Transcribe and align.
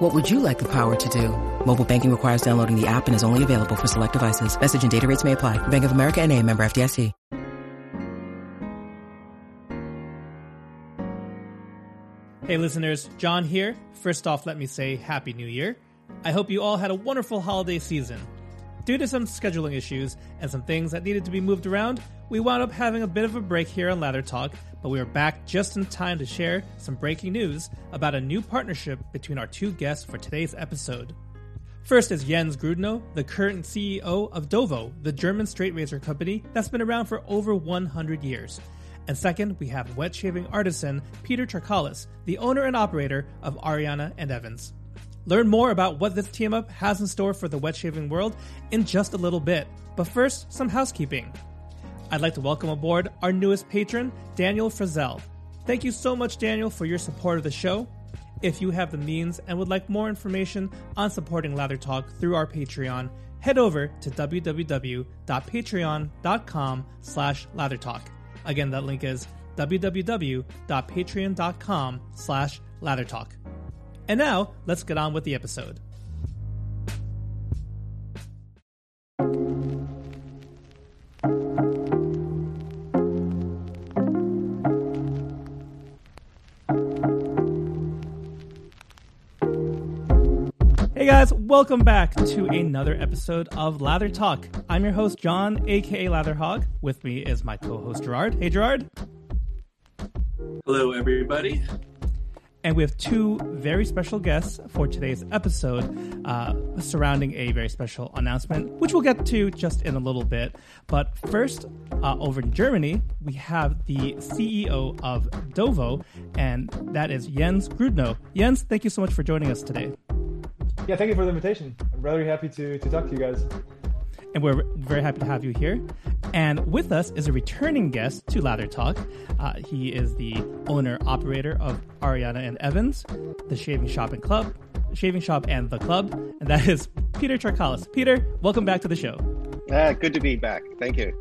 What 0.00 0.14
would 0.14 0.30
you 0.30 0.40
like 0.40 0.58
the 0.58 0.68
power 0.68 0.96
to 0.96 1.08
do? 1.10 1.28
Mobile 1.66 1.84
banking 1.84 2.10
requires 2.10 2.40
downloading 2.40 2.74
the 2.74 2.86
app 2.86 3.06
and 3.06 3.14
is 3.14 3.22
only 3.22 3.42
available 3.42 3.76
for 3.76 3.86
select 3.86 4.14
devices. 4.14 4.58
Message 4.58 4.82
and 4.82 4.90
data 4.90 5.06
rates 5.06 5.24
may 5.24 5.32
apply. 5.32 5.58
Bank 5.68 5.84
of 5.84 5.92
America 5.92 6.22
and 6.22 6.32
a 6.32 6.42
member 6.42 6.62
FDIC. 6.64 7.12
Hey 12.46 12.56
listeners, 12.56 13.10
John 13.18 13.44
here. 13.44 13.76
First 13.92 14.26
off, 14.26 14.46
let 14.46 14.56
me 14.56 14.64
say 14.64 14.96
Happy 14.96 15.34
New 15.34 15.46
Year. 15.46 15.76
I 16.24 16.32
hope 16.32 16.50
you 16.50 16.62
all 16.62 16.78
had 16.78 16.90
a 16.90 16.94
wonderful 16.94 17.42
holiday 17.42 17.78
season. 17.78 18.18
Due 18.86 18.96
to 18.96 19.06
some 19.06 19.26
scheduling 19.26 19.74
issues 19.74 20.16
and 20.40 20.50
some 20.50 20.62
things 20.62 20.92
that 20.92 21.04
needed 21.04 21.26
to 21.26 21.30
be 21.30 21.42
moved 21.42 21.66
around, 21.66 22.02
we 22.30 22.40
wound 22.40 22.62
up 22.62 22.72
having 22.72 23.02
a 23.02 23.06
bit 23.06 23.24
of 23.24 23.36
a 23.36 23.40
break 23.40 23.68
here 23.68 23.90
on 23.90 24.00
Lather 24.00 24.22
Talk, 24.22 24.52
but 24.82 24.88
we 24.88 25.00
are 25.00 25.04
back 25.04 25.46
just 25.46 25.76
in 25.76 25.86
time 25.86 26.18
to 26.18 26.26
share 26.26 26.62
some 26.78 26.94
breaking 26.94 27.32
news 27.32 27.70
about 27.92 28.14
a 28.14 28.20
new 28.20 28.40
partnership 28.40 28.98
between 29.12 29.38
our 29.38 29.46
two 29.46 29.72
guests 29.72 30.04
for 30.04 30.18
today's 30.18 30.54
episode. 30.56 31.14
First 31.82 32.12
is 32.12 32.24
Jens 32.24 32.56
Grudno, 32.56 33.02
the 33.14 33.24
current 33.24 33.64
CEO 33.64 34.30
of 34.32 34.48
Dovo, 34.48 34.92
the 35.02 35.12
German 35.12 35.46
straight 35.46 35.74
razor 35.74 35.98
company 35.98 36.42
that's 36.52 36.68
been 36.68 36.82
around 36.82 37.06
for 37.06 37.22
over 37.26 37.54
100 37.54 38.22
years. 38.22 38.60
And 39.08 39.18
second, 39.18 39.56
we 39.58 39.66
have 39.68 39.96
wet 39.96 40.14
shaving 40.14 40.46
artisan 40.48 41.02
Peter 41.22 41.46
Charkalis, 41.46 42.06
the 42.26 42.38
owner 42.38 42.64
and 42.64 42.76
operator 42.76 43.26
of 43.42 43.56
Ariana 43.56 44.12
and 44.18 44.30
Evans. 44.30 44.72
Learn 45.26 45.48
more 45.48 45.70
about 45.70 45.98
what 45.98 46.14
this 46.14 46.30
team 46.30 46.54
up 46.54 46.70
has 46.70 47.00
in 47.00 47.06
store 47.06 47.34
for 47.34 47.48
the 47.48 47.58
wet 47.58 47.76
shaving 47.76 48.08
world 48.08 48.36
in 48.70 48.84
just 48.84 49.14
a 49.14 49.18
little 49.18 49.40
bit. 49.40 49.66
But 49.96 50.06
first, 50.06 50.52
some 50.52 50.68
housekeeping. 50.68 51.32
I'd 52.10 52.20
like 52.20 52.34
to 52.34 52.40
welcome 52.40 52.68
aboard 52.68 53.10
our 53.22 53.32
newest 53.32 53.68
patron, 53.68 54.10
Daniel 54.34 54.70
Frizzell. 54.70 55.20
Thank 55.66 55.84
you 55.84 55.92
so 55.92 56.16
much, 56.16 56.38
Daniel, 56.38 56.70
for 56.70 56.84
your 56.84 56.98
support 56.98 57.38
of 57.38 57.44
the 57.44 57.50
show. 57.50 57.86
If 58.42 58.60
you 58.60 58.70
have 58.70 58.90
the 58.90 58.98
means 58.98 59.40
and 59.46 59.56
would 59.58 59.68
like 59.68 59.88
more 59.88 60.08
information 60.08 60.70
on 60.96 61.10
supporting 61.10 61.54
Lather 61.54 61.76
Talk 61.76 62.10
through 62.18 62.34
our 62.34 62.46
Patreon, 62.46 63.10
head 63.40 63.58
over 63.58 63.88
to 64.00 64.10
www.patreon.com 64.10 66.86
slash 67.00 67.48
lathertalk. 67.56 68.00
Again, 68.44 68.70
that 68.70 68.84
link 68.84 69.04
is 69.04 69.26
www.patreon.com 69.56 72.00
slash 72.14 72.60
lathertalk. 72.80 73.26
And 74.08 74.18
now, 74.18 74.54
let's 74.66 74.82
get 74.82 74.98
on 74.98 75.12
with 75.12 75.22
the 75.24 75.34
episode. 75.34 75.80
Guys, 91.20 91.34
welcome 91.34 91.80
back 91.80 92.14
to 92.14 92.46
another 92.46 92.96
episode 92.98 93.46
of 93.54 93.82
Lather 93.82 94.08
Talk. 94.08 94.48
I'm 94.70 94.82
your 94.82 94.94
host, 94.94 95.18
John, 95.18 95.68
aka 95.68 96.06
Latherhog. 96.06 96.66
With 96.80 97.04
me 97.04 97.18
is 97.18 97.44
my 97.44 97.58
co 97.58 97.76
host, 97.76 98.04
Gerard. 98.04 98.36
Hey, 98.40 98.48
Gerard. 98.48 98.88
Hello, 100.64 100.92
everybody. 100.92 101.62
And 102.64 102.74
we 102.74 102.82
have 102.82 102.96
two 102.96 103.38
very 103.42 103.84
special 103.84 104.18
guests 104.18 104.60
for 104.68 104.88
today's 104.88 105.22
episode 105.30 106.26
uh, 106.26 106.54
surrounding 106.80 107.34
a 107.34 107.52
very 107.52 107.68
special 107.68 108.10
announcement, 108.14 108.70
which 108.80 108.94
we'll 108.94 109.02
get 109.02 109.26
to 109.26 109.50
just 109.50 109.82
in 109.82 109.96
a 109.96 110.00
little 110.00 110.24
bit. 110.24 110.56
But 110.86 111.18
first, 111.28 111.66
uh, 112.02 112.16
over 112.18 112.40
in 112.40 112.50
Germany, 112.50 113.02
we 113.22 113.34
have 113.34 113.84
the 113.84 114.14
CEO 114.14 114.98
of 115.02 115.24
Dovo, 115.52 116.02
and 116.38 116.70
that 116.94 117.10
is 117.10 117.26
Jens 117.26 117.68
Grudno. 117.68 118.16
Jens, 118.34 118.62
thank 118.62 118.84
you 118.84 118.90
so 118.90 119.02
much 119.02 119.12
for 119.12 119.22
joining 119.22 119.50
us 119.50 119.62
today. 119.62 119.92
Yeah, 120.86 120.96
thank 120.96 121.08
you 121.08 121.14
for 121.14 121.24
the 121.24 121.28
invitation. 121.28 121.76
I'm 121.92 122.02
really 122.02 122.24
happy 122.24 122.48
to, 122.48 122.78
to 122.78 122.90
talk 122.90 123.06
to 123.06 123.12
you 123.12 123.18
guys. 123.18 123.46
And 124.34 124.42
we're 124.42 124.62
very 124.76 125.02
happy 125.02 125.18
to 125.20 125.26
have 125.26 125.44
you 125.44 125.52
here. 125.56 125.80
And 126.34 126.70
with 126.70 126.92
us 126.92 127.10
is 127.12 127.26
a 127.26 127.32
returning 127.32 127.90
guest 127.90 128.26
to 128.28 128.40
Lather 128.40 128.66
Talk. 128.66 128.96
Uh, 129.38 129.54
he 129.66 129.88
is 129.88 130.14
the 130.16 130.34
owner 130.68 130.98
operator 131.06 131.56
of 131.60 131.80
Ariana 132.00 132.46
and 132.46 132.56
Evans, 132.58 133.04
the 133.48 133.56
shaving 133.56 133.88
shop 133.88 134.12
and 134.12 134.22
club, 134.22 134.54
shaving 134.94 135.20
shop 135.20 135.46
and 135.48 135.70
the 135.70 135.78
club, 135.78 136.12
and 136.40 136.48
that 136.48 136.68
is 136.68 136.88
Peter 137.18 137.36
Charkalis. 137.36 137.90
Peter, 137.92 138.24
welcome 138.42 138.64
back 138.64 138.80
to 138.82 138.88
the 138.88 138.96
show. 138.96 139.18
Ah, 139.72 139.92
good 139.92 140.14
to 140.14 140.20
be 140.20 140.36
back. 140.36 140.62
Thank 140.78 140.96
you. 140.96 141.18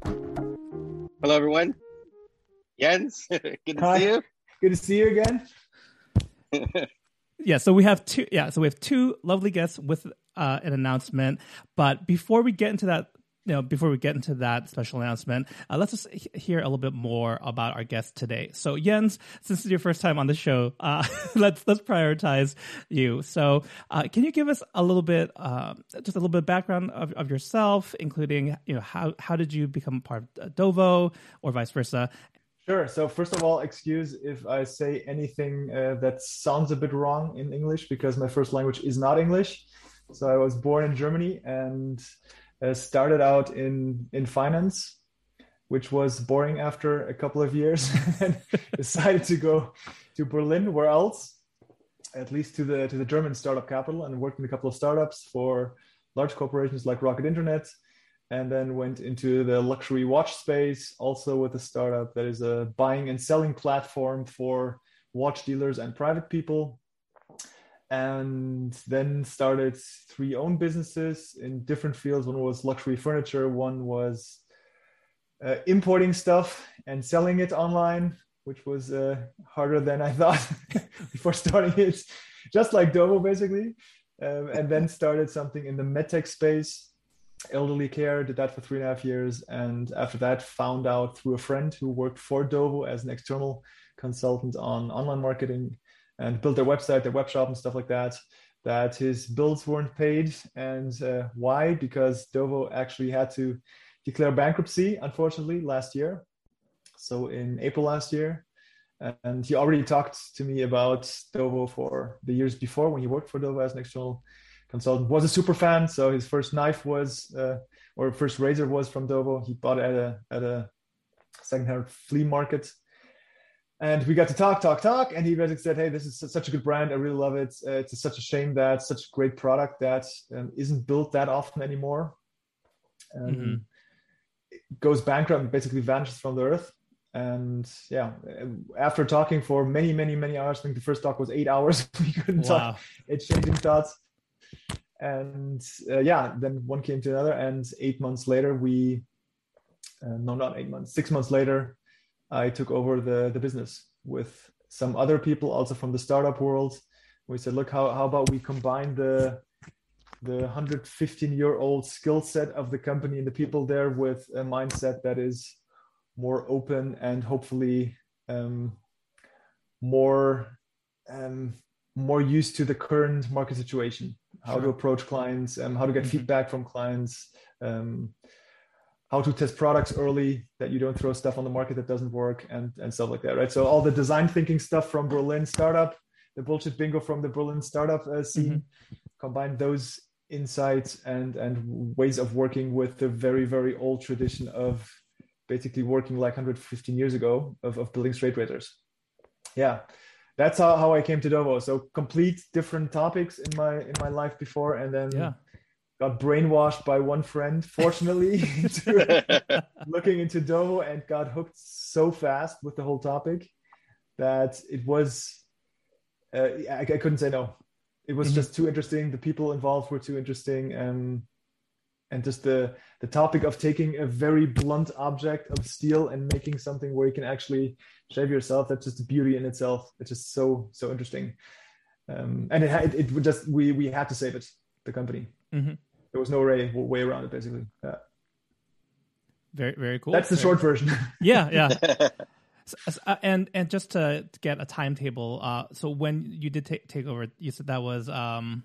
Hello, 1.22 1.36
everyone. 1.36 1.76
Jens, 2.80 3.28
good 3.30 3.58
to 3.68 3.80
Hi. 3.80 3.98
see 4.00 4.06
you. 4.06 4.24
Good 4.62 4.70
to 4.70 4.76
see 4.76 5.00
you 5.00 5.08
again. 5.10 5.48
Yeah, 7.40 7.58
so 7.58 7.74
we 7.74 7.84
have 7.84 8.04
two. 8.06 8.28
Yeah, 8.32 8.50
so 8.50 8.62
we 8.62 8.68
have 8.68 8.80
two 8.80 9.16
lovely 9.24 9.52
guests 9.52 9.80
with 9.80 10.06
uh, 10.36 10.60
an 10.64 10.74
announcement. 10.74 11.40
But 11.76 12.06
before 12.06 12.42
we 12.42 12.52
get 12.52 12.72
into 12.72 12.88
that, 12.88 13.12
you 13.46 13.54
know, 13.54 13.62
before 13.62 13.90
we 13.90 13.98
get 13.98 14.16
into 14.16 14.36
that 14.36 14.70
special 14.70 15.02
announcement, 15.02 15.48
uh, 15.70 15.78
let's 15.78 15.92
just 15.92 16.08
hear 16.36 16.60
a 16.60 16.64
little 16.64 16.78
bit 16.78 16.94
more 16.94 17.40
about 17.42 17.76
our 17.76 17.84
guest 17.84 18.16
today. 18.16 18.52
So 18.54 18.78
Jens, 18.78 19.18
since 19.42 19.62
it's 19.62 19.70
your 19.70 19.80
first 19.80 20.02
time 20.02 20.20
on 20.20 20.28
the 20.28 20.34
show, 20.34 20.74
uh, 20.80 21.04
let's 21.36 21.66
let's 21.66 21.82
prioritize 21.82 22.56
you. 22.90 23.22
So, 23.22 23.64
uh, 23.90 24.04
can 24.12 24.24
you 24.26 24.32
give 24.32 24.50
us 24.50 24.62
a 24.76 24.84
little 24.84 25.02
bit, 25.02 25.32
uh, 25.36 25.76
just 26.04 26.16
a 26.16 26.20
little 26.20 26.30
bit 26.30 26.40
of 26.40 26.46
background 26.46 26.92
of, 26.92 27.14
of 27.14 27.32
yourself, 27.32 27.96
including 28.00 28.58
you 28.66 28.76
know 28.76 28.82
how 28.82 29.14
how 29.18 29.36
did 29.38 29.54
you 29.54 29.68
become 29.68 30.02
part 30.02 30.26
of 30.38 30.56
Dovo 30.56 31.14
or 31.42 31.52
vice 31.52 31.72
versa? 31.72 32.10
Sure. 32.70 32.88
So 32.88 33.08
first 33.08 33.34
of 33.34 33.42
all, 33.42 33.62
excuse 33.62 34.14
if 34.14 34.46
I 34.46 34.64
say 34.64 35.02
anything 35.08 35.72
uh, 35.72 35.96
that 36.02 36.22
sounds 36.22 36.70
a 36.70 36.76
bit 36.76 36.94
wrong 36.94 37.36
in 37.36 37.52
English 37.52 37.90
because 37.90 38.16
my 38.16 38.28
first 38.28 38.54
language 38.54 38.82
is 38.82 38.96
not 38.96 39.18
English. 39.18 39.66
So 40.14 40.30
I 40.30 40.38
was 40.38 40.54
born 40.54 40.86
in 40.86 40.96
Germany 40.96 41.42
and 41.44 42.00
uh, 42.64 42.76
started 42.76 43.22
out 43.22 43.50
in 43.56 44.08
in 44.14 44.28
finance, 44.28 44.98
which 45.70 45.92
was 45.92 46.20
boring 46.20 46.60
after 46.60 47.08
a 47.08 47.14
couple 47.16 47.42
of 47.42 47.56
years, 47.56 47.90
and 48.22 48.38
decided 48.78 49.24
to 49.24 49.38
go 49.38 49.74
to 50.16 50.24
Berlin. 50.24 50.72
Where 50.72 50.92
else? 51.00 51.40
At 52.14 52.32
least 52.32 52.56
to 52.58 52.64
the 52.64 52.88
to 52.88 52.98
the 53.00 53.10
German 53.14 53.34
startup 53.34 53.68
capital, 53.68 54.06
and 54.06 54.22
worked 54.22 54.38
in 54.38 54.46
a 54.46 54.52
couple 54.54 54.70
of 54.70 54.76
startups 54.76 55.28
for 55.34 55.74
large 56.16 56.36
corporations 56.36 56.86
like 56.86 57.02
Rocket 57.02 57.26
Internet, 57.26 57.66
and 58.32 58.52
then 58.52 58.76
went 58.76 59.00
into 59.00 59.44
the 59.44 59.60
luxury 59.60 60.06
watch 60.06 60.36
space, 60.36 60.94
also 61.00 61.36
with 61.36 61.56
a 61.56 61.60
startup 61.60 62.14
that 62.14 62.26
is 62.26 62.42
a 62.42 62.72
buying 62.78 63.10
and 63.10 63.20
selling 63.20 63.54
platform 63.54 64.26
for 64.26 64.80
watch 65.14 65.46
dealers 65.46 65.80
and 65.80 65.96
private 65.96 66.30
people. 66.30 66.80
And 67.90 68.74
then 68.88 69.24
started 69.24 69.76
three 70.10 70.36
own 70.36 70.58
businesses 70.58 71.36
in 71.42 71.66
different 71.66 71.96
fields. 71.96 72.28
One 72.28 72.40
was 72.40 72.64
luxury 72.64 72.96
furniture, 72.96 73.50
one 73.50 73.86
was 73.86 74.40
uh, 75.44 75.56
importing 75.66 76.14
stuff 76.14 76.68
and 76.86 77.04
selling 77.04 77.40
it 77.40 77.52
online, 77.52 78.16
which 78.44 78.64
was 78.68 78.94
uh, 78.94 79.16
harder 79.44 79.80
than 79.80 80.04
I 80.04 80.12
thought 80.12 80.48
before 81.12 81.34
starting 81.34 81.74
it, 81.78 82.04
just 82.54 82.74
like 82.74 82.94
Dovo, 82.94 83.24
basically. 83.24 83.74
Um, 84.22 84.50
and 84.50 84.70
then 84.70 84.88
started 84.88 85.30
something 85.30 85.66
in 85.66 85.78
the 85.78 85.84
medtech 85.84 86.28
space 86.28 86.89
elderly 87.52 87.88
care 87.88 88.24
did 88.24 88.36
that 88.36 88.54
for 88.54 88.62
three 88.62 88.80
and 88.80 88.86
a 88.86 88.90
half 88.90 89.06
years 89.06 89.42
and 89.44 89.92
after 89.96 90.18
that 90.18 90.42
found 90.42 90.86
out 90.86 91.18
through 91.18 91.36
a 91.36 91.38
friend 91.38 91.74
who 91.74 91.90
worked 91.90 92.20
for 92.20 92.46
dovo 92.46 92.88
as 92.88 93.04
an 93.04 93.10
external 93.10 93.64
consultant 93.98 94.56
on 94.58 94.92
online 94.92 95.22
marketing 95.22 95.78
and 96.20 96.42
built 96.42 96.56
their 96.56 96.66
website 96.66 97.02
their 97.02 97.14
web 97.14 97.30
shop 97.30 97.48
and 97.48 97.58
stuff 97.58 97.76
like 97.76 97.88
that 97.88 98.14
that 98.64 98.96
his 98.96 99.26
bills 99.26 99.66
weren't 99.66 99.96
paid. 99.96 100.36
And 100.56 100.92
uh, 101.02 101.30
why? 101.36 101.76
Because 101.76 102.28
dovo 102.34 102.70
actually 102.74 103.12
had 103.12 103.32
to 103.32 103.58
declare 104.06 104.32
bankruptcy 104.32 104.98
unfortunately 105.02 105.62
last 105.62 105.96
year. 105.96 106.24
So 106.98 107.28
in 107.28 107.60
april 107.62 107.86
last 107.86 108.12
year 108.12 108.46
and 109.24 109.46
he 109.46 109.56
already 109.56 109.84
talked 109.84 110.36
to 110.36 110.44
me 110.44 110.64
about 110.64 111.04
dovo 111.34 111.70
for 111.70 112.20
the 112.24 112.34
years 112.34 112.56
before 112.56 112.90
when 112.90 113.02
he 113.02 113.08
worked 113.08 113.30
for 113.30 113.40
dovo 113.40 113.64
as 113.64 113.74
an 113.74 113.80
external 113.80 114.24
consultant 114.70 115.10
was 115.10 115.24
a 115.24 115.28
super 115.28 115.54
fan 115.54 115.88
so 115.88 116.12
his 116.12 116.28
first 116.28 116.54
knife 116.54 116.86
was 116.86 117.34
uh, 117.36 117.58
or 117.96 118.12
first 118.12 118.40
razor 118.40 118.68
was 118.68 118.88
from 118.88 119.08
dovo 119.08 119.46
he 119.46 119.54
bought 119.54 119.80
it 119.80 119.86
at 119.86 119.96
a 119.96 120.20
at 120.32 120.44
a 120.44 120.70
secondhand 121.42 121.90
flea 121.90 122.24
market 122.24 122.72
and 123.82 124.06
we 124.08 124.14
got 124.14 124.28
to 124.28 124.34
talk 124.34 124.62
talk 124.62 124.82
talk 124.82 125.14
and 125.16 125.26
he 125.26 125.36
basically 125.36 125.62
said 125.62 125.76
hey 125.76 125.90
this 125.90 126.06
is 126.06 126.32
such 126.32 126.48
a 126.48 126.52
good 126.52 126.64
brand 126.64 126.92
i 126.92 126.96
really 126.96 127.16
love 127.16 127.36
it 127.36 127.54
uh, 127.68 127.72
it's 127.72 128.00
such 128.00 128.18
a 128.18 128.22
shame 128.22 128.54
that 128.54 128.82
such 128.82 129.02
a 129.06 129.10
great 129.14 129.36
product 129.38 129.80
that 129.80 130.06
um, 130.36 130.52
isn't 130.56 130.86
built 130.86 131.12
that 131.12 131.30
often 131.30 131.62
anymore 131.62 132.14
um, 133.16 133.34
Mhm. 133.36 133.62
goes 134.80 135.02
bankrupt 135.02 135.42
and 135.42 135.52
basically 135.52 135.82
vanishes 135.82 136.20
from 136.20 136.36
the 136.36 136.44
earth. 136.44 136.72
And 137.14 137.70
yeah, 137.90 138.12
after 138.78 139.04
talking 139.04 139.42
for 139.42 139.66
many, 139.66 139.92
many, 139.94 140.16
many 140.16 140.38
hours, 140.38 140.60
I 140.60 140.62
think 140.64 140.76
the 140.76 140.82
first 140.82 141.02
talk 141.02 141.20
was 141.20 141.32
eight 141.32 141.48
hours. 141.48 141.90
we 142.00 142.14
couldn't 142.14 142.48
wow. 142.48 142.58
talk, 142.58 142.80
exchanging 143.08 143.56
thoughts. 143.56 143.98
And 145.00 145.62
uh, 145.90 146.00
yeah, 146.00 146.34
then 146.38 146.64
one 146.66 146.82
came 146.82 147.02
to 147.02 147.12
another. 147.12 147.32
And 147.32 147.66
eight 147.80 148.02
months 148.02 148.28
later, 148.28 148.54
we, 148.54 149.04
uh, 150.06 150.18
no, 150.20 150.36
not 150.36 150.58
eight 150.58 150.70
months, 150.70 150.94
six 150.94 151.10
months 151.12 151.32
later, 151.32 151.78
I 152.32 152.50
took 152.50 152.70
over 152.70 153.00
the, 153.02 153.30
the 153.34 153.40
business 153.40 153.88
with 154.04 154.50
some 154.68 154.96
other 154.96 155.18
people 155.18 155.52
also 155.52 155.74
from 155.74 155.92
the 155.92 156.00
startup 156.00 156.42
world. 156.42 156.78
We 157.28 157.38
said, 157.38 157.54
look, 157.54 157.70
how, 157.70 157.90
how 157.92 158.06
about 158.06 158.30
we 158.30 158.40
combine 158.40 158.96
the 158.96 159.42
the 160.22 160.36
115 160.36 161.32
year 161.32 161.58
old 161.58 161.86
skill 161.86 162.22
set 162.22 162.50
of 162.50 162.72
the 162.72 162.78
company 162.78 163.20
and 163.20 163.28
the 163.28 163.32
people 163.32 163.66
there 163.66 163.90
with 163.90 164.28
a 164.36 164.44
mindset 164.44 165.02
that 165.04 165.18
is 165.18 165.56
more 166.18 166.46
open 166.50 166.98
and 167.00 167.24
hopefully 167.24 167.96
um, 168.28 168.74
more 169.82 170.58
um, 171.10 171.54
more 172.00 172.22
used 172.22 172.56
to 172.56 172.66
the 172.66 172.76
current 172.76 173.30
market 173.32 173.58
situation 173.58 174.16
how 174.44 174.54
sure. 174.54 174.64
to 174.64 174.70
approach 174.70 175.06
clients 175.06 175.58
um, 175.58 175.76
how 175.76 175.86
to 175.86 175.94
get 175.94 176.04
mm-hmm. 176.04 176.18
feedback 176.18 176.50
from 176.50 176.64
clients 176.64 177.30
um, 177.62 178.14
how 179.12 179.22
to 179.22 179.34
test 179.34 179.58
products 179.58 179.98
early 179.98 180.48
that 180.60 180.70
you 180.70 180.80
don't 180.80 180.98
throw 180.98 181.14
stuff 181.14 181.38
on 181.38 181.44
the 181.44 181.50
market 181.50 181.76
that 181.76 181.88
doesn't 181.88 182.12
work 182.12 182.46
and 182.50 182.72
and 182.78 182.94
stuff 182.94 183.10
like 183.10 183.22
that 183.22 183.36
right 183.36 183.52
so 183.52 183.66
all 183.66 183.82
the 183.82 183.92
design 183.92 184.28
thinking 184.28 184.60
stuff 184.60 184.90
from 184.90 185.08
berlin 185.08 185.46
startup 185.46 185.98
the 186.36 186.44
bullshit 186.44 186.78
bingo 186.78 187.00
from 187.00 187.22
the 187.22 187.30
berlin 187.30 187.62
startup 187.62 188.06
uh, 188.08 188.24
scene 188.24 188.46
mm-hmm. 188.46 188.96
combine 189.20 189.58
those 189.58 190.00
insights 190.30 191.02
and 191.06 191.36
and 191.36 191.96
ways 191.98 192.20
of 192.20 192.36
working 192.36 192.74
with 192.74 192.98
the 192.98 193.08
very 193.08 193.46
very 193.46 193.76
old 193.78 194.02
tradition 194.02 194.48
of 194.50 194.90
basically 195.48 195.82
working 195.82 196.18
like 196.18 196.38
115 196.38 196.96
years 196.96 197.16
ago 197.16 197.58
of, 197.64 197.78
of 197.80 197.92
building 197.92 198.14
straight 198.14 198.38
razors 198.38 198.76
yeah 199.56 199.80
that's 200.40 200.58
how, 200.58 200.76
how 200.76 200.94
i 200.94 201.02
came 201.02 201.22
to 201.22 201.30
dovo 201.30 201.62
so 201.62 201.74
complete 201.94 202.42
different 202.54 202.92
topics 202.92 203.38
in 203.38 203.52
my 203.56 203.74
in 203.82 203.94
my 204.00 204.10
life 204.10 204.36
before 204.40 204.78
and 204.82 204.94
then 204.94 205.10
yeah 205.14 205.34
got 206.02 206.20
brainwashed 206.20 206.84
by 206.86 206.98
one 206.98 207.22
friend 207.22 207.66
fortunately 207.66 208.36
into 208.64 209.64
looking 209.88 210.20
into 210.20 210.40
dovo 210.40 210.82
and 210.90 211.06
got 211.08 211.28
hooked 211.28 211.58
so 211.58 212.10
fast 212.10 212.58
with 212.64 212.76
the 212.78 212.84
whole 212.84 213.00
topic 213.00 213.48
that 214.18 214.60
it 214.70 214.86
was 214.86 215.12
uh, 216.36 216.50
I, 216.72 216.82
I 216.82 216.98
couldn't 217.02 217.20
say 217.20 217.30
no 217.30 217.56
it 218.10 218.16
was 218.16 218.30
mm-hmm. 218.30 218.36
just 218.36 218.56
too 218.56 218.68
interesting. 218.68 219.12
The 219.12 219.20
people 219.20 219.52
involved 219.52 219.92
were 219.92 220.00
too 220.00 220.18
interesting, 220.18 220.74
and 220.74 221.22
and 222.12 222.24
just 222.24 222.44
the 222.44 222.76
the 223.00 223.08
topic 223.08 223.44
of 223.44 223.58
taking 223.58 223.98
a 223.98 224.06
very 224.06 224.46
blunt 224.46 224.92
object 224.98 225.50
of 225.58 225.66
steel 225.66 226.10
and 226.10 226.32
making 226.34 226.58
something 226.58 226.94
where 226.94 227.08
you 227.08 227.14
can 227.14 227.24
actually 227.24 227.78
shave 228.12 228.30
yourself. 228.30 228.68
That's 228.68 228.86
just 228.86 229.00
a 229.00 229.04
beauty 229.04 229.38
in 229.38 229.46
itself. 229.46 229.92
It's 230.00 230.10
just 230.10 230.34
so 230.34 230.70
so 230.72 230.92
interesting. 230.92 231.34
Um, 232.08 232.48
and 232.50 232.64
it, 232.64 232.70
had, 232.70 232.96
it, 232.96 233.12
it 233.12 233.22
just 233.22 233.48
we 233.48 233.72
we 233.72 233.88
had 233.88 234.10
to 234.10 234.16
save 234.16 234.36
it. 234.36 234.50
The 234.86 234.94
company. 234.94 235.28
Mm-hmm. 235.54 235.74
There 236.12 236.20
was 236.20 236.30
no 236.30 236.42
way 236.42 236.72
way 236.74 237.02
around 237.02 237.26
it. 237.26 237.32
Basically. 237.32 237.66
Yeah. 237.84 237.96
Very 239.54 239.76
very 239.78 240.00
cool. 240.00 240.14
That's 240.14 240.30
the 240.30 240.36
very... 240.36 240.44
short 240.44 240.62
version. 240.62 240.92
yeah 241.22 241.50
yeah. 241.52 242.10
Uh, 243.08 243.16
and 243.24 243.50
and 243.56 243.68
just 243.68 243.90
to, 243.92 244.28
to 244.32 244.40
get 244.42 244.62
a 244.62 244.66
timetable, 244.66 245.40
uh, 245.42 245.64
so 245.74 245.90
when 245.90 246.26
you 246.28 246.52
did 246.52 246.68
take 246.68 246.88
take 246.88 247.08
over, 247.08 247.26
you 247.40 247.50
said 247.50 247.66
that 247.66 247.82
was, 247.82 248.08
um, 248.10 248.62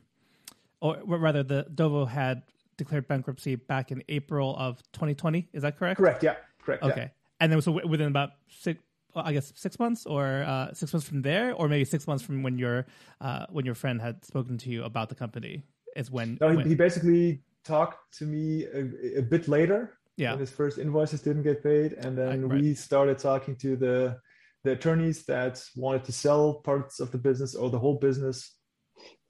or 0.81 0.99
rather, 1.07 1.43
the 1.43 1.65
Dovo 1.75 2.07
had 2.07 2.43
declared 2.77 3.09
bankruptcy 3.09 3.57
back 3.57 3.91
in 3.93 4.03
April 4.09 4.57
of 4.57 4.83
2020. 4.93 5.49
Is 5.53 5.63
that 5.63 5.79
correct? 5.79 5.99
Correct. 5.99 6.23
Yeah. 6.23 6.37
Correct. 6.63 6.83
Okay. 6.83 7.01
Yeah. 7.01 7.09
And 7.41 7.53
then 7.53 7.61
so 7.61 7.73
within 7.87 8.09
about 8.09 8.31
six, 8.49 8.81
I 9.15 9.33
guess 9.33 9.53
six 9.55 9.79
months 9.79 10.07
or 10.07 10.43
uh, 10.43 10.73
six 10.73 10.93
months 10.93 11.09
from 11.09 11.23
there, 11.23 11.53
or 11.55 11.69
maybe 11.69 11.85
six 11.85 12.07
months 12.07 12.25
from 12.25 12.43
when 12.43 12.59
your 12.59 12.87
uh, 13.21 13.47
when 13.51 13.65
your 13.65 13.75
friend 13.75 14.01
had 14.01 14.25
spoken 14.25 14.59
to 14.59 14.71
you 14.71 14.85
about 14.85 15.09
the 15.09 15.15
company 15.15 15.63
is 15.95 16.11
when. 16.11 16.39
No, 16.41 16.51
he, 16.51 16.57
when... 16.57 16.67
he 16.67 16.75
basically 16.75 17.43
talked 17.65 18.19
to 18.19 18.25
me 18.25 18.65
a, 18.65 19.19
a 19.19 19.23
bit 19.23 19.49
later 19.49 19.99
yeah 20.17 20.37
his 20.37 20.51
first 20.51 20.79
invoices 20.79 21.23
didn't 21.23 21.43
get 21.43 21.63
paid 21.63 21.95
and 21.95 22.17
then 22.17 22.49
right. 22.49 22.61
we 22.61 22.75
started 22.75 23.19
talking 23.19 23.57
to 23.57 23.77
the 23.77 24.17
the 24.63 24.73
attorneys 24.73 25.25
that 25.25 25.63
wanted 25.77 26.05
to 26.05 26.13
sell 26.13 26.55
parts 26.55 27.01
of 27.01 27.11
the 27.11 27.19
business 27.19 27.55
or 27.55 27.71
the 27.71 27.79
whole 27.79 27.99
business 27.99 28.57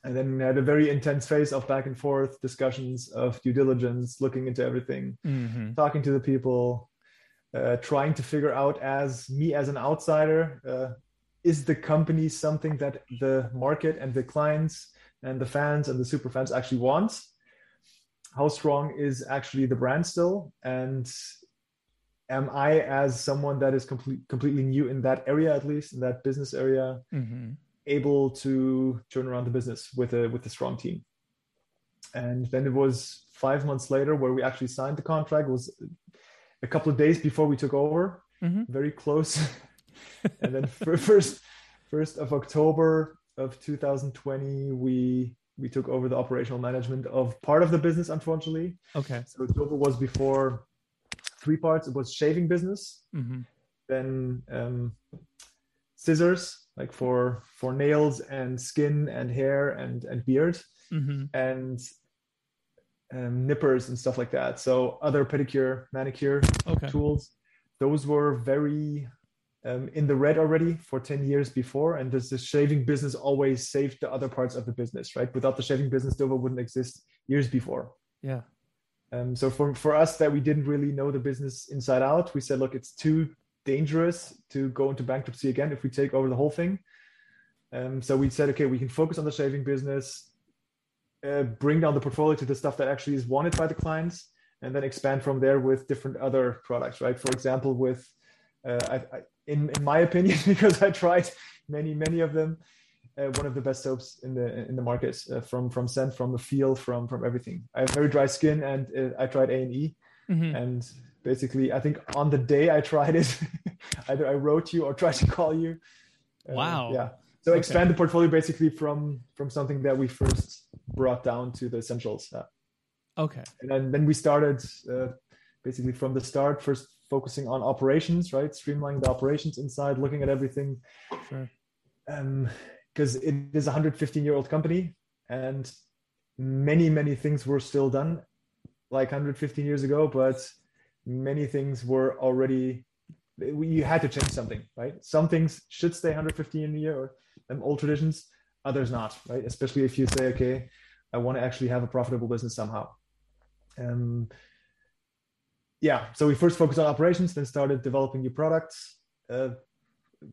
and 0.05 0.15
then 0.15 0.37
we 0.37 0.43
had 0.43 0.59
a 0.59 0.62
very 0.62 0.91
intense 0.91 1.27
phase 1.27 1.53
of 1.53 1.67
back 1.67 1.87
and 1.87 1.99
forth 1.99 2.41
discussions 2.41 3.11
of 3.12 3.41
due 3.41 3.53
diligence 3.53 4.21
looking 4.21 4.47
into 4.47 4.65
everything 4.65 5.17
mm-hmm. 5.27 5.73
talking 5.75 6.03
to 6.03 6.12
the 6.12 6.21
people 6.21 6.91
uh, 7.56 7.77
trying 7.77 8.12
to 8.15 8.23
figure 8.23 8.53
out 8.53 8.81
as 8.83 9.29
me 9.31 9.55
as 9.55 9.69
an 9.69 9.77
outsider 9.77 10.61
uh, 10.69 10.95
is 11.43 11.65
the 11.65 11.75
company 11.75 12.29
something 12.29 12.77
that 12.77 13.03
the 13.21 13.51
market 13.55 13.97
and 13.99 14.12
the 14.15 14.23
clients 14.23 14.93
and 15.23 15.41
the 15.41 15.47
fans 15.47 15.89
and 15.89 15.99
the 15.99 16.05
super 16.05 16.29
fans 16.29 16.53
actually 16.53 16.79
want 16.79 17.21
how 18.37 18.49
strong 18.49 18.95
is 18.99 19.25
actually 19.29 19.67
the 19.67 19.77
brand 19.77 20.06
still 20.06 20.53
and 20.62 21.11
am 22.29 22.51
i 22.51 22.81
as 22.81 23.21
someone 23.21 23.59
that 23.59 23.75
is 23.75 23.85
complete, 23.85 24.21
completely 24.29 24.62
new 24.62 24.89
in 24.89 25.03
that 25.03 25.25
area 25.27 25.55
at 25.55 25.67
least 25.67 25.93
in 25.93 26.01
that 26.01 26.23
business 26.25 26.53
area 26.53 27.01
mm-hmm. 27.12 27.53
Able 27.86 28.31
to 28.31 29.00
turn 29.10 29.26
around 29.26 29.44
the 29.44 29.50
business 29.50 29.90
with 29.96 30.12
a 30.14 30.28
with 30.28 30.44
a 30.46 30.48
strong 30.48 30.76
team 30.76 31.04
and 32.14 32.46
then 32.46 32.66
it 32.66 32.72
was 32.72 33.26
five 33.32 33.64
months 33.64 33.90
later 33.90 34.14
where 34.14 34.32
we 34.32 34.42
actually 34.42 34.69
signed 34.69 34.96
the 34.96 35.02
contract 35.02 35.48
it 35.48 35.52
was 35.52 35.75
a 36.62 36.66
couple 36.66 36.90
of 36.90 36.98
days 36.98 37.19
before 37.20 37.46
we 37.46 37.56
took 37.56 37.75
over 37.75 38.22
mm-hmm. 38.42 38.62
very 38.69 38.90
close 38.90 39.38
and 40.40 40.54
then 40.54 40.66
first 40.66 41.40
first 41.90 42.19
of 42.19 42.32
october 42.32 43.19
of 43.36 43.60
2020 43.60 44.72
we 44.72 45.36
we 45.56 45.69
took 45.69 45.88
over 45.88 46.08
the 46.08 46.16
operational 46.16 46.58
management 46.58 47.06
of 47.06 47.40
part 47.42 47.62
of 47.62 47.70
the 47.70 47.78
business, 47.78 48.08
unfortunately. 48.08 48.76
Okay. 48.96 49.22
So 49.26 49.46
Dovo 49.46 49.72
was 49.72 49.96
before 49.96 50.64
three 51.40 51.56
parts. 51.56 51.86
It 51.86 51.94
was 51.94 52.12
shaving 52.12 52.48
business, 52.48 53.02
mm-hmm. 53.14 53.40
then 53.88 54.42
um, 54.50 54.92
scissors, 55.96 56.63
like 56.76 56.93
for 56.93 57.43
for 57.56 57.73
nails 57.73 58.21
and 58.21 58.61
skin 58.61 59.09
and 59.09 59.31
hair 59.31 59.71
and 59.71 60.05
and 60.05 60.25
beard, 60.26 60.59
mm-hmm. 60.93 61.25
and 61.35 61.81
um, 63.15 63.47
nippers 63.47 63.88
and 63.88 63.99
stuff 63.99 64.19
like 64.19 64.31
that. 64.32 64.59
So 64.59 64.99
other 65.03 65.25
pedicure, 65.25 65.87
manicure 65.93 66.43
okay. 66.67 66.88
tools. 66.88 67.31
Those 67.81 68.06
were 68.06 68.37
very 68.37 69.06
um, 69.65 69.88
in 69.94 70.06
the 70.06 70.15
red 70.15 70.39
already 70.39 70.75
for 70.75 71.01
10 71.01 71.27
years 71.27 71.48
before. 71.48 71.96
And 71.96 72.10
this, 72.10 72.31
the 72.31 72.39
shaving 72.39 72.84
business 72.84 73.15
always 73.15 73.69
saved 73.69 73.98
the 74.01 74.13
other 74.13 74.29
parts 74.29 74.55
of 74.55 74.67
the 74.67 74.72
business, 74.72 75.17
right? 75.17 75.32
Without 75.34 75.56
the 75.56 75.63
shaving 75.63 75.91
business, 75.91 76.17
Dovo 76.17 76.39
wouldn't 76.39 76.60
exist 76.60 77.05
years 77.29 77.48
before. 77.48 77.93
Yeah. 78.22 78.43
Um, 79.13 79.37
so 79.37 79.48
for, 79.48 79.75
for 79.75 79.94
us 79.94 80.17
that 80.19 80.32
we 80.32 80.41
didn't 80.41 80.65
really 80.65 80.93
know 80.93 81.10
the 81.10 81.19
business 81.19 81.69
inside 81.69 82.03
out, 82.03 82.34
we 82.34 82.41
said, 82.41 82.58
look, 82.58 82.75
it's 82.75 82.94
too 82.94 83.31
dangerous 83.65 84.35
to 84.51 84.69
go 84.71 84.91
into 84.91 85.03
bankruptcy 85.03 85.49
again 85.49 85.73
if 85.73 85.83
we 85.83 85.91
take 85.91 86.15
over 86.15 86.29
the 86.29 86.37
whole 86.37 86.51
thing. 86.51 86.79
Um, 87.73 88.03
so 88.03 88.17
we 88.17 88.31
said, 88.31 88.51
okay, 88.51 88.67
we 88.67 88.79
can 88.79 88.89
focus 88.89 89.19
on 89.19 89.25
the 89.25 89.33
shaving 89.33 89.65
business, 89.65 90.31
uh, 91.27 91.43
bring 91.43 91.81
down 91.81 91.94
the 91.94 92.01
portfolio 92.01 92.37
to 92.37 92.44
the 92.44 92.55
stuff 92.55 92.77
that 92.77 92.89
actually 92.89 93.17
is 93.17 93.27
wanted 93.27 93.56
by 93.56 93.67
the 93.67 93.75
clients, 93.75 94.29
and 94.63 94.75
then 94.75 94.85
expand 94.85 95.23
from 95.23 95.41
there 95.41 95.59
with 95.59 95.89
different 95.89 96.17
other 96.19 96.61
products, 96.65 97.01
right? 97.01 97.19
For 97.19 97.31
example, 97.31 97.75
with 97.75 98.09
uh, 98.67 98.79
I, 98.89 98.94
I, 99.17 99.21
in 99.47 99.71
in 99.77 99.85
my 99.85 99.99
opinion, 100.01 100.39
because 100.47 100.83
I 100.83 100.91
tried 100.91 101.29
many 101.69 101.94
many 101.94 102.21
of 102.21 102.33
them. 102.33 102.59
Uh, 103.17 103.31
one 103.37 103.47
of 103.47 103.55
the 103.55 103.61
best 103.61 103.85
soaps 103.85 104.19
in 104.25 104.35
the 104.35 104.67
in 104.69 104.75
the 104.75 104.83
market 104.83 105.17
uh, 105.33 105.41
from 105.41 105.71
from 105.71 105.87
scent, 105.87 106.15
from 106.15 106.33
the 106.33 106.39
feel, 106.39 106.75
from 106.75 107.06
from 107.06 107.25
everything. 107.25 107.63
I 107.75 107.81
have 107.81 107.91
very 107.91 108.09
dry 108.09 108.27
skin, 108.27 108.63
and 108.63 108.87
uh, 108.97 109.23
I 109.23 109.27
tried 109.27 109.51
A 109.51 109.63
and 109.63 109.73
E, 109.73 109.94
mm-hmm. 110.29 110.56
and 110.56 110.91
basically, 111.24 111.72
I 111.72 111.81
think 111.81 111.98
on 112.14 112.31
the 112.31 112.38
day 112.38 112.70
I 112.70 112.81
tried 112.81 113.16
it, 113.16 113.38
either 114.08 114.26
I 114.28 114.34
wrote 114.34 114.72
you 114.72 114.84
or 114.84 114.94
tried 114.94 115.14
to 115.14 115.26
call 115.26 115.54
you. 115.54 115.78
Uh, 116.48 116.54
wow. 116.54 116.93
Yeah. 116.93 117.08
So 117.43 117.52
okay. 117.52 117.58
expand 117.58 117.90
the 117.90 117.94
portfolio 117.94 118.28
basically 118.28 118.70
from 118.70 119.20
from 119.34 119.50
something 119.50 119.82
that 119.82 119.96
we 119.96 120.08
first 120.08 120.66
brought 120.94 121.22
down 121.24 121.52
to 121.52 121.69
the 121.69 121.78
essentials. 121.78 122.32
okay. 123.19 123.44
And 123.60 123.70
then 123.70 123.93
then 123.93 124.06
we 124.06 124.14
started 124.14 124.64
uh, 124.90 125.08
basically 125.62 125.93
from 125.93 126.14
the 126.14 126.20
start. 126.20 126.62
First 126.62 126.86
focusing 127.10 127.46
on 127.48 127.62
operations, 127.62 128.32
right? 128.32 128.50
Streamlining 128.50 129.02
the 129.02 129.10
operations 129.10 129.58
inside, 129.58 129.98
looking 129.98 130.22
at 130.22 130.28
everything. 130.28 130.81
Sure. 131.28 131.50
Because 132.06 133.16
um, 133.16 133.22
it 133.22 133.34
is 133.54 133.66
a 133.66 133.70
115 133.70 134.24
year 134.24 134.34
old 134.34 134.48
company 134.48 134.94
and 135.28 135.70
many, 136.38 136.90
many 136.90 137.14
things 137.14 137.46
were 137.46 137.60
still 137.60 137.90
done 137.90 138.22
like 138.90 139.10
115 139.10 139.64
years 139.64 139.82
ago, 139.82 140.06
but 140.06 140.36
many 141.06 141.46
things 141.46 141.84
were 141.84 142.19
already, 142.19 142.84
you 143.39 143.84
had 143.84 144.03
to 144.03 144.08
change 144.08 144.31
something, 144.31 144.63
right? 144.77 144.94
Some 145.05 145.29
things 145.29 145.63
should 145.69 145.94
stay 145.94 146.11
115 146.11 146.75
a 146.75 146.79
year 146.79 146.96
or 146.96 147.13
um, 147.51 147.63
old 147.63 147.79
traditions, 147.79 148.29
others 148.65 148.91
not, 148.91 149.17
right? 149.29 149.44
Especially 149.44 149.84
if 149.84 149.99
you 149.99 150.06
say, 150.06 150.27
okay, 150.27 150.69
I 151.13 151.19
want 151.19 151.39
to 151.39 151.44
actually 151.44 151.69
have 151.69 151.82
a 151.82 151.87
profitable 151.87 152.29
business 152.29 152.55
somehow. 152.55 152.89
Um, 153.79 154.29
yeah, 155.81 156.06
so 156.15 156.27
we 156.27 156.34
first 156.34 156.56
focused 156.56 156.79
on 156.79 156.87
operations, 156.87 157.34
then 157.34 157.44
started 157.44 157.82
developing 157.82 158.23
new 158.23 158.31
products 158.31 158.96
uh, 159.31 159.51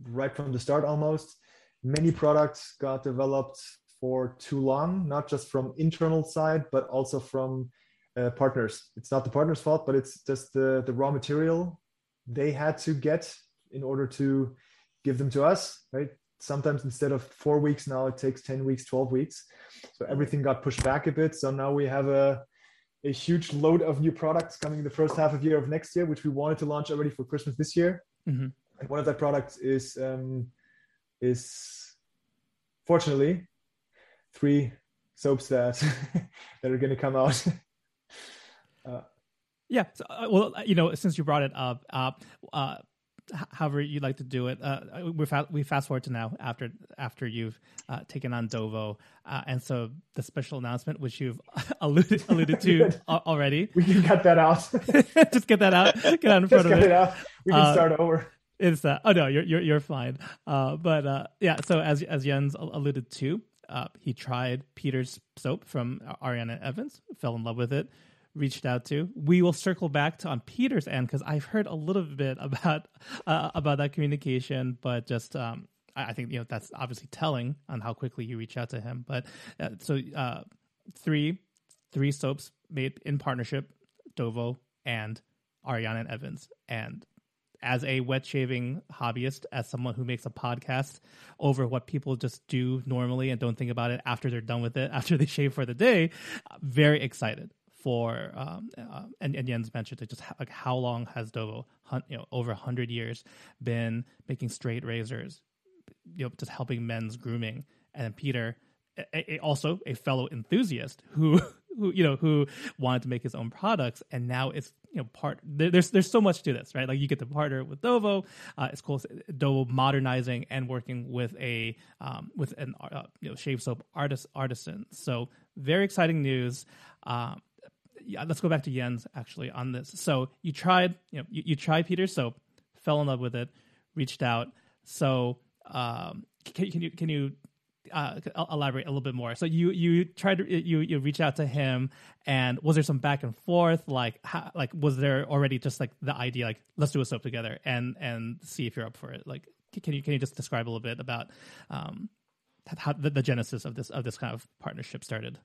right 0.03 0.33
from 0.33 0.51
the 0.51 0.59
start 0.59 0.85
almost. 0.85 1.37
Many 1.83 2.11
products 2.11 2.75
got 2.79 3.03
developed 3.03 3.59
for 3.99 4.35
too 4.39 4.59
long, 4.59 5.07
not 5.07 5.27
just 5.27 5.49
from 5.49 5.73
internal 5.77 6.23
side, 6.23 6.65
but 6.71 6.87
also 6.87 7.19
from 7.19 7.69
uh, 8.17 8.29
partners. 8.31 8.89
It's 8.95 9.11
not 9.11 9.23
the 9.23 9.29
partner's 9.29 9.61
fault, 9.61 9.85
but 9.85 9.95
it's 9.95 10.23
just 10.23 10.53
the, 10.53 10.83
the 10.85 10.93
raw 10.93 11.11
material 11.11 11.79
they 12.27 12.51
had 12.51 12.77
to 12.79 12.93
get 12.93 13.33
in 13.71 13.83
order 13.83 14.05
to 14.05 14.55
give 15.03 15.17
them 15.17 15.29
to 15.31 15.43
us, 15.43 15.85
right? 15.91 16.09
Sometimes 16.39 16.83
instead 16.83 17.11
of 17.11 17.23
four 17.23 17.59
weeks, 17.59 17.87
now 17.87 18.07
it 18.07 18.17
takes 18.17 18.41
10 18.41 18.65
weeks, 18.65 18.85
12 18.85 19.11
weeks. 19.11 19.45
So 19.93 20.05
everything 20.09 20.41
got 20.41 20.63
pushed 20.63 20.83
back 20.83 21.07
a 21.07 21.11
bit. 21.11 21.35
So 21.35 21.51
now 21.51 21.71
we 21.71 21.85
have 21.85 22.07
a, 22.07 22.43
a 23.03 23.11
huge 23.11 23.53
load 23.53 23.81
of 23.81 24.01
new 24.01 24.11
products 24.11 24.57
coming 24.57 24.79
in 24.79 24.83
the 24.83 24.89
first 24.89 25.15
half 25.15 25.33
of 25.33 25.43
year 25.43 25.57
of 25.57 25.69
next 25.69 25.95
year, 25.95 26.05
which 26.05 26.23
we 26.23 26.29
wanted 26.29 26.57
to 26.59 26.65
launch 26.65 26.91
already 26.91 27.09
for 27.09 27.23
Christmas 27.23 27.55
this 27.55 27.75
year. 27.75 28.03
Mm-hmm. 28.27 28.47
And 28.79 28.89
one 28.89 28.99
of 28.99 29.05
that 29.05 29.17
products 29.19 29.57
is 29.57 29.97
um, 30.01 30.47
is 31.21 31.95
fortunately 32.87 33.47
three 34.33 34.73
soaps 35.15 35.47
that 35.49 35.77
that 36.61 36.71
are 36.71 36.77
going 36.77 36.89
to 36.89 36.95
come 36.95 37.15
out. 37.15 37.43
uh, 38.85 39.01
yeah. 39.71 39.85
So, 39.93 40.05
uh, 40.09 40.27
well, 40.29 40.53
you 40.65 40.75
know, 40.75 40.93
since 40.95 41.17
you 41.17 41.23
brought 41.23 41.43
it 41.43 41.51
up, 41.55 41.85
uh, 41.91 42.11
uh, 42.51 42.75
however 43.51 43.79
you'd 43.81 44.03
like 44.03 44.17
to 44.17 44.23
do 44.23 44.47
it. 44.47 44.59
Uh, 44.61 45.11
we 45.13 45.25
fa- 45.25 45.47
we 45.49 45.63
fast 45.63 45.87
forward 45.87 46.03
to 46.03 46.11
now 46.11 46.35
after 46.39 46.69
after 46.97 47.25
you've 47.25 47.57
uh, 47.87 48.01
taken 48.07 48.33
on 48.33 48.49
Dovo, 48.49 48.97
uh, 49.25 49.41
and 49.47 49.63
so 49.63 49.91
the 50.15 50.23
special 50.23 50.57
announcement, 50.57 50.99
which 50.99 51.21
you've 51.21 51.39
alluded 51.81 52.23
alluded 52.29 52.59
to 52.61 52.89
already. 53.07 53.69
We 53.75 53.85
can 53.85 54.03
cut 54.03 54.23
that 54.23 54.37
out. 54.37 54.69
Just 55.31 55.47
get 55.47 55.59
that 55.59 55.73
out. 55.73 55.95
Get 56.03 56.25
out 56.25 56.43
in 56.43 56.49
front 56.49 56.63
Just 56.63 56.65
of 56.65 56.79
it. 56.79 56.83
it 56.83 56.91
out. 56.91 57.13
We 57.45 57.53
can 57.53 57.73
start 57.73 57.93
over. 57.93 58.27
It's 58.59 58.83
uh, 58.83 58.99
oh 59.05 59.13
no, 59.13 59.27
you're 59.27 59.43
you're 59.43 59.61
you're 59.61 59.79
fine. 59.79 60.19
but 60.45 61.31
yeah, 61.39 61.57
so 61.65 61.79
as 61.79 62.03
as 62.03 62.25
Jens 62.25 62.55
alluded 62.59 63.09
to, 63.11 63.41
he 64.01 64.13
tried 64.13 64.63
Peter's 64.75 65.21
soap 65.37 65.63
from 65.65 66.01
Ariana 66.21 66.61
Evans, 66.61 67.01
fell 67.19 67.35
in 67.35 67.43
love 67.45 67.55
with 67.55 67.71
it 67.71 67.87
reached 68.35 68.65
out 68.65 68.85
to. 68.85 69.09
We 69.15 69.41
will 69.41 69.53
circle 69.53 69.89
back 69.89 70.19
to 70.19 70.29
on 70.29 70.41
Peter's 70.41 70.87
end 70.87 71.07
because 71.07 71.21
I've 71.21 71.45
heard 71.45 71.67
a 71.67 71.75
little 71.75 72.03
bit 72.03 72.37
about 72.39 72.87
uh, 73.27 73.51
about 73.55 73.77
that 73.79 73.93
communication, 73.93 74.77
but 74.81 75.07
just 75.07 75.35
um, 75.35 75.67
I, 75.95 76.05
I, 76.05 76.13
think 76.13 76.31
you 76.31 76.39
know 76.39 76.45
that's 76.47 76.71
obviously 76.75 77.07
telling 77.11 77.55
on 77.69 77.81
how 77.81 77.93
quickly 77.93 78.25
you 78.25 78.37
reach 78.37 78.57
out 78.57 78.69
to 78.69 78.81
him. 78.81 79.05
But 79.07 79.25
uh, 79.59 79.69
so 79.79 79.99
uh, 80.15 80.41
three 80.97 81.39
three 81.91 82.11
soaps 82.11 82.51
made 82.69 82.99
in 83.05 83.17
partnership, 83.17 83.71
Dovo 84.15 84.57
and 84.85 85.21
Ariana 85.67 86.01
and 86.01 86.09
Evans, 86.09 86.49
and 86.67 87.05
as 87.63 87.83
a 87.83 87.99
wet 87.99 88.25
shaving 88.25 88.81
hobbyist, 88.91 89.45
as 89.51 89.69
someone 89.69 89.93
who 89.93 90.03
makes 90.03 90.25
a 90.25 90.31
podcast 90.31 90.99
over 91.39 91.67
what 91.67 91.85
people 91.85 92.15
just 92.15 92.41
do 92.47 92.81
normally 92.87 93.29
and 93.29 93.39
don't 93.39 93.55
think 93.55 93.69
about 93.69 93.91
it 93.91 94.01
after 94.03 94.31
they're 94.31 94.41
done 94.41 94.63
with 94.63 94.75
it, 94.77 94.89
after 94.93 95.15
they 95.17 95.27
shave 95.27 95.53
for 95.53 95.65
the 95.65 95.75
day, 95.75 96.09
very 96.61 97.01
excited 97.01 97.51
for 97.81 98.31
um, 98.35 98.69
uh, 98.77 99.03
and, 99.19 99.35
and 99.35 99.47
Jens 99.47 99.73
mentioned 99.73 99.99
that 99.99 100.09
just 100.09 100.21
like 100.39 100.49
how 100.49 100.75
long 100.75 101.07
has 101.13 101.31
Dovo, 101.31 101.65
you 102.07 102.17
know, 102.17 102.25
over 102.31 102.53
hundred 102.53 102.89
years 102.89 103.23
been 103.61 104.05
making 104.27 104.49
straight 104.49 104.85
razors, 104.85 105.41
you 106.15 106.25
know, 106.25 106.31
just 106.37 106.51
helping 106.51 106.85
men's 106.85 107.17
grooming, 107.17 107.65
and 107.93 108.15
Peter, 108.15 108.57
a, 108.97 109.33
a, 109.33 109.39
also 109.39 109.79
a 109.85 109.93
fellow 109.93 110.27
enthusiast 110.31 111.03
who 111.11 111.39
who 111.77 111.91
you 111.93 112.03
know 112.03 112.15
who 112.15 112.47
wanted 112.77 113.01
to 113.03 113.07
make 113.07 113.23
his 113.23 113.35
own 113.35 113.49
products, 113.49 114.03
and 114.11 114.27
now 114.27 114.49
it's 114.51 114.73
you 114.91 114.97
know 114.97 115.07
part 115.13 115.39
there, 115.43 115.69
there's 115.69 115.91
there's 115.91 116.09
so 116.09 116.21
much 116.21 116.43
to 116.43 116.53
this, 116.53 116.75
right? 116.75 116.87
Like 116.87 116.99
you 116.99 117.07
get 117.07 117.19
to 117.19 117.25
partner 117.25 117.63
with 117.63 117.81
Dovo, 117.81 118.25
uh, 118.57 118.69
it's 118.71 118.81
cool 118.81 119.01
Dovo 119.31 119.67
modernizing 119.67 120.45
and 120.49 120.67
working 120.67 121.11
with 121.11 121.35
a 121.39 121.75
um, 121.99 122.31
with 122.35 122.53
an 122.57 122.75
uh, 122.79 123.03
you 123.21 123.29
know 123.29 123.35
shave 123.35 123.61
soap 123.61 123.85
artist 123.93 124.27
artisan. 124.35 124.85
So 124.91 125.29
very 125.57 125.83
exciting 125.85 126.21
news. 126.21 126.65
Um, 127.03 127.41
yeah, 128.05 128.23
let's 128.27 128.41
go 128.41 128.49
back 128.49 128.63
to 128.63 128.71
Jens 128.71 129.07
actually 129.15 129.49
on 129.49 129.71
this. 129.71 129.91
So 129.95 130.29
you 130.41 130.51
tried, 130.51 130.95
you 131.11 131.19
know, 131.19 131.25
you, 131.29 131.43
you 131.45 131.55
tried 131.55 131.87
Peter 131.87 132.07
soap, 132.07 132.39
fell 132.75 133.01
in 133.01 133.07
love 133.07 133.19
with 133.19 133.35
it, 133.35 133.49
reached 133.95 134.23
out. 134.23 134.47
So 134.83 135.37
um, 135.65 136.25
can, 136.45 136.71
can 136.71 136.81
you 136.81 136.91
can 136.91 137.09
you 137.09 137.31
uh, 137.91 138.19
elaborate 138.49 138.85
a 138.87 138.89
little 138.89 139.01
bit 139.01 139.15
more? 139.15 139.35
So 139.35 139.45
you 139.45 139.71
you 139.71 140.05
tried 140.05 140.39
to 140.39 140.51
you 140.51 140.79
you 140.79 140.99
reached 140.99 141.21
out 141.21 141.37
to 141.37 141.45
him, 141.45 141.89
and 142.25 142.59
was 142.61 142.75
there 142.75 142.83
some 142.83 142.99
back 142.99 143.23
and 143.23 143.35
forth? 143.35 143.87
Like 143.87 144.19
how, 144.23 144.51
like 144.55 144.71
was 144.73 144.97
there 144.97 145.25
already 145.25 145.59
just 145.59 145.79
like 145.79 145.91
the 146.01 146.15
idea 146.15 146.45
like 146.45 146.61
let's 146.77 146.91
do 146.91 147.01
a 147.01 147.05
soap 147.05 147.23
together 147.23 147.59
and 147.65 147.95
and 147.99 148.39
see 148.43 148.67
if 148.67 148.75
you're 148.75 148.85
up 148.85 148.97
for 148.97 149.11
it? 149.11 149.25
Like 149.25 149.47
can 149.81 149.93
you 149.93 150.03
can 150.03 150.13
you 150.13 150.19
just 150.19 150.35
describe 150.35 150.67
a 150.67 150.69
little 150.69 150.79
bit 150.79 150.99
about 150.99 151.27
um, 151.69 152.09
how 152.65 152.93
the, 152.93 153.09
the 153.09 153.23
genesis 153.23 153.65
of 153.65 153.75
this 153.75 153.89
of 153.89 154.03
this 154.03 154.17
kind 154.17 154.33
of 154.33 154.47
partnership 154.59 155.03
started? 155.03 155.39